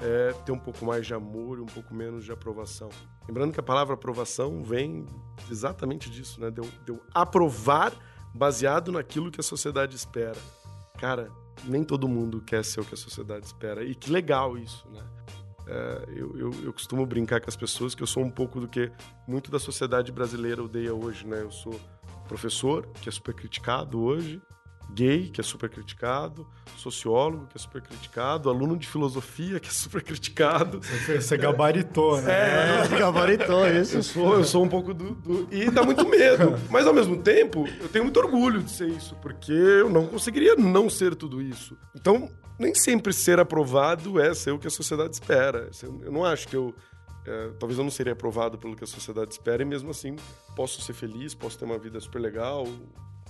é 0.02 0.32
ter 0.44 0.52
um 0.52 0.58
pouco 0.58 0.84
mais 0.84 1.06
de 1.06 1.14
amor 1.14 1.58
e 1.58 1.60
um 1.60 1.66
pouco 1.66 1.94
menos 1.94 2.24
de 2.24 2.32
aprovação. 2.32 2.88
Lembrando 3.28 3.52
que 3.52 3.60
a 3.60 3.62
palavra 3.62 3.94
aprovação 3.94 4.62
vem 4.62 5.06
exatamente 5.50 6.10
disso, 6.10 6.40
né? 6.40 6.50
De 6.50 6.60
eu, 6.60 6.68
de 6.84 6.92
eu 6.92 7.02
aprovar 7.14 7.92
baseado 8.34 8.90
naquilo 8.92 9.30
que 9.30 9.40
a 9.40 9.42
sociedade 9.42 9.94
espera. 9.94 10.38
Cara, 10.98 11.30
nem 11.64 11.84
todo 11.84 12.08
mundo 12.08 12.40
quer 12.40 12.64
ser 12.64 12.80
o 12.80 12.84
que 12.84 12.94
a 12.94 12.96
sociedade 12.96 13.46
espera. 13.46 13.84
E 13.84 13.94
que 13.94 14.10
legal 14.10 14.56
isso, 14.56 14.88
né? 14.90 15.04
É, 15.66 16.04
eu, 16.16 16.36
eu, 16.36 16.50
eu 16.64 16.72
costumo 16.72 17.06
brincar 17.06 17.40
com 17.40 17.48
as 17.48 17.56
pessoas 17.56 17.94
que 17.94 18.02
eu 18.02 18.06
sou 18.06 18.24
um 18.24 18.30
pouco 18.30 18.60
do 18.60 18.66
que 18.66 18.90
muito 19.26 19.50
da 19.50 19.58
sociedade 19.58 20.10
brasileira 20.10 20.62
odeia 20.62 20.94
hoje, 20.94 21.26
né? 21.26 21.42
Eu 21.42 21.50
sou 21.50 21.78
professor, 22.26 22.86
que 23.00 23.08
é 23.08 23.12
super 23.12 23.34
criticado 23.34 24.00
hoje, 24.00 24.40
gay, 24.94 25.28
que 25.28 25.40
é 25.40 25.44
super 25.44 25.68
criticado, 25.70 26.46
sociólogo, 26.76 27.46
que 27.46 27.56
é 27.56 27.60
super 27.60 27.80
criticado, 27.82 28.48
aluno 28.50 28.76
de 28.76 28.86
filosofia, 28.88 29.60
que 29.60 29.68
é 29.68 29.72
super 29.72 30.02
criticado. 30.02 30.80
Você 30.80 31.36
gabaritou, 31.36 32.20
né? 32.22 32.32
É, 32.84 32.88
Gabaritou 32.98 33.66
eu 33.66 33.82
isso. 33.82 34.02
sou, 34.02 34.34
eu 34.34 34.44
sou 34.44 34.64
um 34.64 34.68
pouco 34.68 34.92
do, 34.94 35.14
do- 35.14 35.48
E 35.54 35.70
dá 35.70 35.82
muito 35.82 36.06
medo. 36.08 36.54
Mas 36.70 36.86
ao 36.86 36.92
mesmo 36.94 37.16
tempo, 37.22 37.66
eu 37.80 37.88
tenho 37.88 38.04
muito 38.04 38.18
orgulho 38.20 38.62
de 38.62 38.70
ser 38.70 38.88
isso, 38.88 39.14
porque 39.16 39.52
eu 39.52 39.88
não 39.90 40.06
conseguiria 40.06 40.54
não 40.56 40.88
ser 40.90 41.14
tudo 41.14 41.40
isso. 41.42 41.76
Então, 41.94 42.30
nem 42.58 42.74
sempre 42.74 43.12
ser 43.12 43.38
aprovado 43.40 44.20
é 44.20 44.34
ser 44.34 44.50
o 44.52 44.58
que 44.58 44.66
a 44.66 44.70
sociedade 44.70 45.14
espera. 45.14 45.70
Eu 46.02 46.12
não 46.12 46.24
acho 46.24 46.46
que 46.48 46.56
eu. 46.56 46.74
é, 47.26 47.50
talvez 47.58 47.78
eu 47.78 47.84
não 47.84 47.90
seria 47.90 48.12
aprovado 48.12 48.58
pelo 48.58 48.74
que 48.76 48.84
a 48.84 48.86
sociedade 48.86 49.32
espera, 49.32 49.62
e 49.62 49.64
mesmo 49.64 49.90
assim 49.90 50.16
posso 50.56 50.80
ser 50.82 50.92
feliz, 50.92 51.34
posso 51.34 51.58
ter 51.58 51.64
uma 51.64 51.78
vida 51.78 51.98
super 52.00 52.18
legal, 52.20 52.66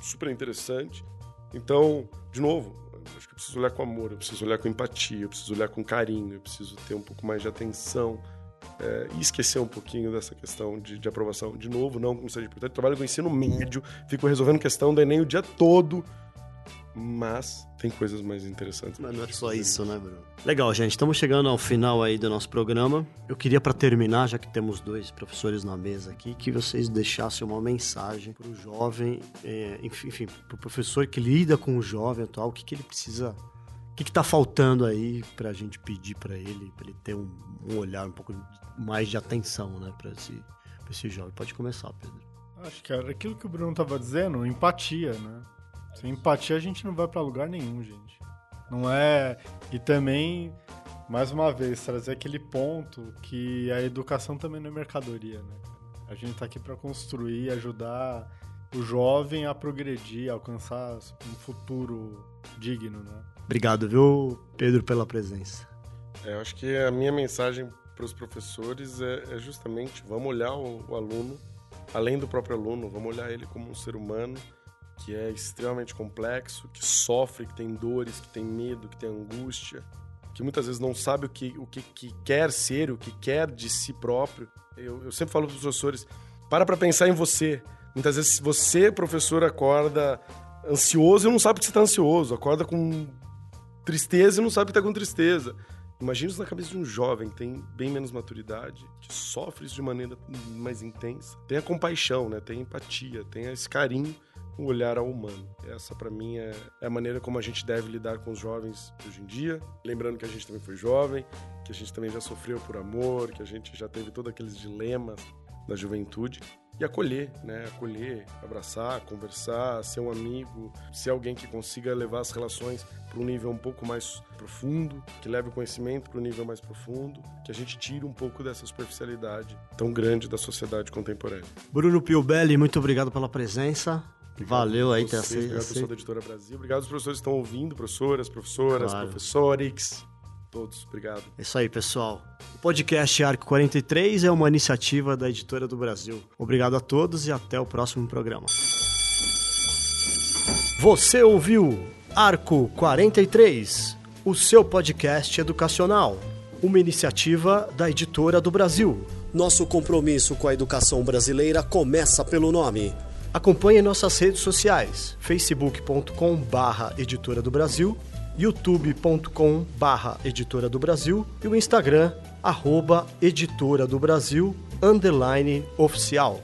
super 0.03 0.31
interessante. 0.31 1.05
Então, 1.53 2.09
de 2.33 2.41
novo, 2.41 2.75
acho 3.17 3.27
que 3.27 3.33
eu 3.33 3.37
preciso 3.37 3.59
olhar 3.59 3.71
com 3.71 3.83
amor, 3.83 4.13
eu 4.13 4.17
preciso 4.17 4.45
olhar 4.45 4.59
com 4.59 4.69
empatia, 4.69 5.23
eu 5.23 5.29
preciso 5.29 5.55
olhar 5.55 5.69
com 5.69 5.83
carinho, 5.83 6.35
eu 6.35 6.41
preciso 6.41 6.77
ter 6.89 6.95
um 6.95 7.03
pouco 7.03 7.27
mais 7.27 7.43
de 7.43 7.49
atenção 7.49 8.21
é, 8.79 9.09
e 9.17 9.21
esquecer 9.21 9.59
um 9.59 9.67
pouquinho 9.67 10.13
dessa 10.13 10.35
questão 10.35 10.79
de, 10.79 10.99
de 10.99 11.09
aprovação. 11.09 11.57
De 11.57 11.69
novo, 11.69 11.99
não 11.99 12.17
como 12.17 12.29
seja 12.29 12.47
importante, 12.47 12.73
trabalho 12.73 12.97
com 12.97 13.05
ensino 13.05 13.31
médio, 13.31 13.83
fico 14.09 14.27
resolvendo 14.27 14.59
questão 14.59 14.95
do 14.95 15.01
Enem 15.01 15.21
o 15.21 15.27
dia 15.27 15.43
todo, 15.43 16.05
mas 16.95 17.67
tem 17.79 17.91
coisas 17.91 18.21
mais 18.21 18.45
interessantes. 18.45 18.99
Mas 18.99 19.15
não 19.15 19.25
é 19.25 19.29
só 19.29 19.53
isso, 19.53 19.85
né, 19.85 19.99
Bruno? 19.99 20.19
Legal, 20.45 20.73
gente. 20.75 20.91
Estamos 20.91 21.17
chegando 21.17 21.49
ao 21.49 21.57
final 21.57 22.03
aí 22.03 22.19
do 22.19 22.29
nosso 22.29 22.49
programa. 22.49 23.07
Eu 23.29 23.37
queria, 23.37 23.61
para 23.61 23.73
terminar, 23.73 24.29
já 24.29 24.39
que 24.39 24.49
temos 24.49 24.81
dois 24.81 25.11
professores 25.11 25.65
na 25.65 25.77
mesa 25.77 26.11
aqui, 26.11 26.35
que 26.35 26.51
vocês 26.51 26.89
deixassem 26.89 27.47
uma 27.47 27.61
mensagem 27.61 28.33
para 28.33 28.49
o 28.49 28.55
jovem, 28.55 29.21
é, 29.45 29.79
enfim, 29.83 30.27
para 30.27 30.55
o 30.55 30.59
professor 30.59 31.07
que 31.07 31.21
lida 31.21 31.57
com 31.57 31.77
o 31.77 31.83
jovem 31.83 32.25
atual, 32.25 32.49
o 32.49 32.53
que, 32.53 32.65
que 32.65 32.75
ele 32.75 32.83
precisa. 32.83 33.35
O 33.93 33.95
que 33.95 34.03
está 34.03 34.23
faltando 34.23 34.85
aí 34.85 35.23
para 35.37 35.51
a 35.51 35.53
gente 35.53 35.79
pedir 35.79 36.15
para 36.17 36.37
ele, 36.37 36.73
para 36.77 36.87
ele 36.87 36.97
ter 37.05 37.15
um, 37.15 37.31
um 37.71 37.77
olhar 37.77 38.07
um 38.07 38.13
pouco 38.13 38.35
mais 38.79 39.09
de 39.09 39.17
atenção, 39.17 39.79
né, 39.79 39.93
para 39.99 40.11
esse, 40.13 40.33
pra 40.33 40.91
esse 40.91 41.09
jovem? 41.11 41.33
Pode 41.33 41.53
começar, 41.55 41.93
Pedro. 41.93 42.19
Acho 42.63 42.83
que 42.83 42.93
era 42.93 43.11
aquilo 43.11 43.37
que 43.37 43.47
o 43.47 43.49
Bruno 43.49 43.75
tava 43.75 43.99
dizendo, 43.99 44.45
empatia, 44.45 45.13
né? 45.13 45.43
Sem 45.95 46.11
empatia 46.13 46.57
a 46.57 46.61
gente 46.61 46.85
não 46.85 46.95
vai 46.95 47.09
pra 47.09 47.21
lugar 47.21 47.49
nenhum, 47.49 47.83
gente. 47.83 48.19
Não 48.71 48.91
é. 48.91 49.37
E 49.73 49.79
também, 49.79 50.53
mais 51.09 51.33
uma 51.33 51.53
vez, 51.53 51.85
trazer 51.85 52.13
aquele 52.13 52.39
ponto 52.39 53.13
que 53.23 53.71
a 53.73 53.83
educação 53.83 54.39
também 54.39 54.61
não 54.61 54.71
é 54.71 54.73
mercadoria, 54.73 55.43
né? 55.43 55.57
A 56.09 56.15
gente 56.15 56.35
tá 56.35 56.45
aqui 56.45 56.59
pra 56.59 56.77
construir, 56.77 57.51
ajudar 57.51 58.29
o 58.75 58.83
jovem 58.83 59.47
a 59.47 59.55
progredir, 59.55 60.31
a 60.31 60.35
alcançar 60.35 60.97
um 60.97 61.35
futuro 61.35 62.25
digno, 62.59 63.03
né? 63.03 63.23
Obrigado, 63.45 63.89
viu, 63.89 64.39
Pedro, 64.57 64.83
pela 64.83 65.05
presença. 65.05 65.69
É, 66.25 66.35
eu 66.35 66.41
acho 66.41 66.55
que 66.55 66.77
a 66.77 66.91
minha 66.91 67.11
mensagem 67.11 67.69
para 67.97 68.05
os 68.05 68.13
professores 68.13 69.01
é, 69.01 69.25
é 69.35 69.39
justamente 69.39 70.03
vamos 70.07 70.29
olhar 70.29 70.53
o, 70.53 70.85
o 70.89 70.95
aluno, 70.95 71.39
além 71.93 72.19
do 72.19 72.29
próprio 72.29 72.57
aluno, 72.57 72.89
vamos 72.89 73.17
olhar 73.17 73.31
ele 73.31 73.47
como 73.47 73.71
um 73.71 73.75
ser 73.75 73.97
humano 73.97 74.37
que 75.01 75.15
é 75.15 75.31
extremamente 75.31 75.95
complexo, 75.95 76.69
que 76.73 76.85
sofre, 76.85 77.47
que 77.47 77.55
tem 77.55 77.75
dores, 77.75 78.21
que 78.21 78.29
tem 78.29 78.45
medo, 78.45 78.89
que 78.89 78.97
tem 78.97 79.09
angústia, 79.09 79.83
que 80.35 80.43
muitas 80.43 80.67
vezes 80.67 80.81
não 80.81 80.95
sabe 80.95 81.27
o 81.27 81.29
que, 81.29 81.55
o 81.59 81.67
que, 81.67 81.83
que 81.83 82.15
quer 82.25 82.53
ser, 82.53 82.91
o 82.91 82.99
que 82.99 83.11
quer 83.19 83.51
de 83.51 83.69
si 83.69 83.93
próprio. 83.93 84.49
Eu, 84.77 85.05
eu 85.05 85.13
sempre 85.13 85.33
falo 85.33 85.47
para 85.47 85.55
os 85.55 85.63
professores, 85.63 86.07
para 86.49 86.67
para 86.67 86.77
pensar 86.77 87.09
em 87.09 87.13
você. 87.13 87.63
Muitas 87.95 88.17
vezes 88.17 88.39
você, 88.39 88.93
professor, 88.93 89.43
acorda 89.43 90.21
ansioso 90.69 91.29
e 91.29 91.33
não 91.33 91.39
sabe 91.39 91.59
que 91.59 91.65
você 91.65 91.71
está 91.71 91.81
ansioso, 91.81 92.35
acorda 92.35 92.65
com 92.65 93.09
tristeza 93.85 94.41
e 94.41 94.45
não 94.45 94.51
sabe 94.51 94.69
que 94.69 94.75
tá 94.79 94.83
com 94.83 94.93
tristeza. 94.93 95.57
Imagina 96.01 96.31
isso 96.31 96.41
na 96.41 96.49
cabeça 96.49 96.71
de 96.71 96.79
um 96.79 96.85
jovem 96.85 97.29
que 97.29 97.37
tem 97.37 97.63
bem 97.75 97.91
menos 97.91 98.11
maturidade, 98.11 98.87
que 99.01 99.13
sofre 99.13 99.67
isso 99.67 99.75
de 99.75 99.83
maneira 99.83 100.17
mais 100.53 100.83
intensa. 100.83 101.37
Tem 101.47 101.59
a 101.59 101.63
compaixão, 101.63 102.29
né? 102.29 102.41
Tem 102.41 102.61
empatia, 102.61 103.23
tem 103.25 103.45
esse 103.51 103.69
carinho 103.69 104.15
o 104.61 104.67
olhar 104.67 104.99
ao 104.99 105.09
humano. 105.09 105.49
Essa, 105.69 105.95
para 105.95 106.11
mim, 106.11 106.39
é, 106.39 106.53
é, 106.81 106.87
a 106.87 106.91
maneira 106.91 107.21
como 107.21 107.39
a 107.39 107.43
gente 107.43 107.65
deve 107.65 107.91
lidar 107.91 108.19
com 108.19 108.31
os 108.31 108.39
jovens 108.39 108.93
hoje 109.07 109.21
em 109.21 109.27
dia. 109.27 109.61
Lembrando 109.85 110.19
que 110.19 110.25
a 110.25 110.29
gente 110.29 110.47
também 110.47 110.61
foi 110.61 110.77
jovem, 110.77 111.25
que 111.65 111.73
a 111.73 111.75
gente 111.75 111.93
também 111.93 112.11
já 112.11 112.21
sofreu 112.21 112.59
por 112.61 112.77
amor, 112.77 113.31
que 113.33 113.43
a 113.43 113.47
gente 113.47 113.77
já 113.77 113.89
teve 113.89 114.11
todos 114.11 114.31
aqueles 114.31 114.57
dilemas 114.57 115.21
da 115.69 115.77
juventude 115.77 116.41
e 116.81 116.85
acolher, 116.85 117.31
né? 117.45 117.65
Acolher, 117.67 118.25
abraçar, 118.43 119.01
conversar, 119.03 119.85
ser 119.85 120.01
um 120.01 120.11
amigo, 120.11 120.73
ser 120.93 121.11
alguém 121.11 121.35
que 121.35 121.47
consiga 121.47 121.95
levar 121.95 122.21
as 122.21 122.31
relações 122.31 122.85
para 123.09 123.21
um 123.21 123.25
nível 123.25 123.51
um 123.51 123.57
pouco 123.57 123.87
mais 123.87 124.23
profundo, 124.39 125.03
que 125.21 125.29
leve 125.29 125.51
o 125.51 125.53
conhecimento 125.53 126.09
para 126.09 126.19
um 126.19 126.23
nível 126.23 126.45
mais 126.45 126.61
profundo, 126.61 127.21
que 127.45 127.51
a 127.51 127.55
gente 127.55 127.79
tire 127.79 128.05
um 128.05 128.13
pouco 128.13 128.43
dessa 128.43 128.65
superficialidade 128.65 129.57
tão 129.77 129.93
grande 129.93 130.29
da 130.29 130.39
sociedade 130.39 130.91
contemporânea. 130.91 131.45
Bruno 131.71 132.01
Piobelli, 132.01 132.57
muito 132.57 132.79
obrigado 132.79 133.11
pela 133.11 133.29
presença. 133.29 134.03
Obrigado 134.41 134.59
Valeu 134.59 134.93
aí 134.93 135.05
ter 135.05 135.17
aceito. 135.17 135.45
Obrigado, 135.45 135.65
professor 135.65 135.87
da 135.87 135.95
Editora 135.95 136.21
Brasil. 136.21 136.57
Obrigado 136.57 136.79
aos 136.79 136.87
professores 136.87 137.19
que 137.19 137.21
estão 137.21 137.35
ouvindo, 137.35 137.75
professoras, 137.75 138.29
professoras, 138.29 138.91
claro. 138.91 139.09
professores 139.09 140.11
todos. 140.51 140.85
Obrigado. 140.89 141.23
É 141.39 141.43
isso 141.43 141.57
aí, 141.57 141.69
pessoal. 141.69 142.23
O 142.57 142.59
podcast 142.59 143.23
Arco 143.23 143.47
43 143.47 144.25
é 144.25 144.31
uma 144.31 144.49
iniciativa 144.49 145.17
da 145.17 145.29
Editora 145.29 145.69
do 145.69 145.77
Brasil. 145.77 146.23
Obrigado 146.37 146.75
a 146.77 146.81
todos 146.81 147.27
e 147.27 147.33
até 147.33 147.59
o 147.61 147.65
próximo 147.65 148.07
programa. 148.09 148.47
Você 150.81 151.23
ouviu 151.23 151.87
Arco 152.15 152.69
43, 152.77 153.97
o 154.25 154.35
seu 154.35 154.65
podcast 154.65 155.41
educacional, 155.41 156.19
uma 156.63 156.79
iniciativa 156.79 157.69
da 157.77 157.89
Editora 157.89 158.41
do 158.41 158.51
Brasil. 158.51 159.07
Nosso 159.33 159.65
compromisso 159.67 160.35
com 160.35 160.49
a 160.49 160.55
educação 160.55 161.05
brasileira 161.05 161.63
começa 161.63 162.25
pelo 162.25 162.51
nome. 162.51 162.93
Acompanhe 163.33 163.81
nossas 163.83 164.19
redes 164.19 164.41
sociais: 164.41 165.17
facebook.com/editora 165.21 167.41
do 167.41 167.51
Brasil 167.51 167.97
youtube.com 168.41 169.67
barra 169.77 170.19
Editora 170.25 170.69
do 170.69 170.79
Brasil 170.79 171.27
e 171.45 171.49
o 171.49 171.55
Instagram, 171.55 172.13
arroba 172.43 173.07
Editora 173.21 173.87
do 173.87 173.99
Brasil, 173.99 174.57
underline 174.83 175.63
oficial. 175.77 176.41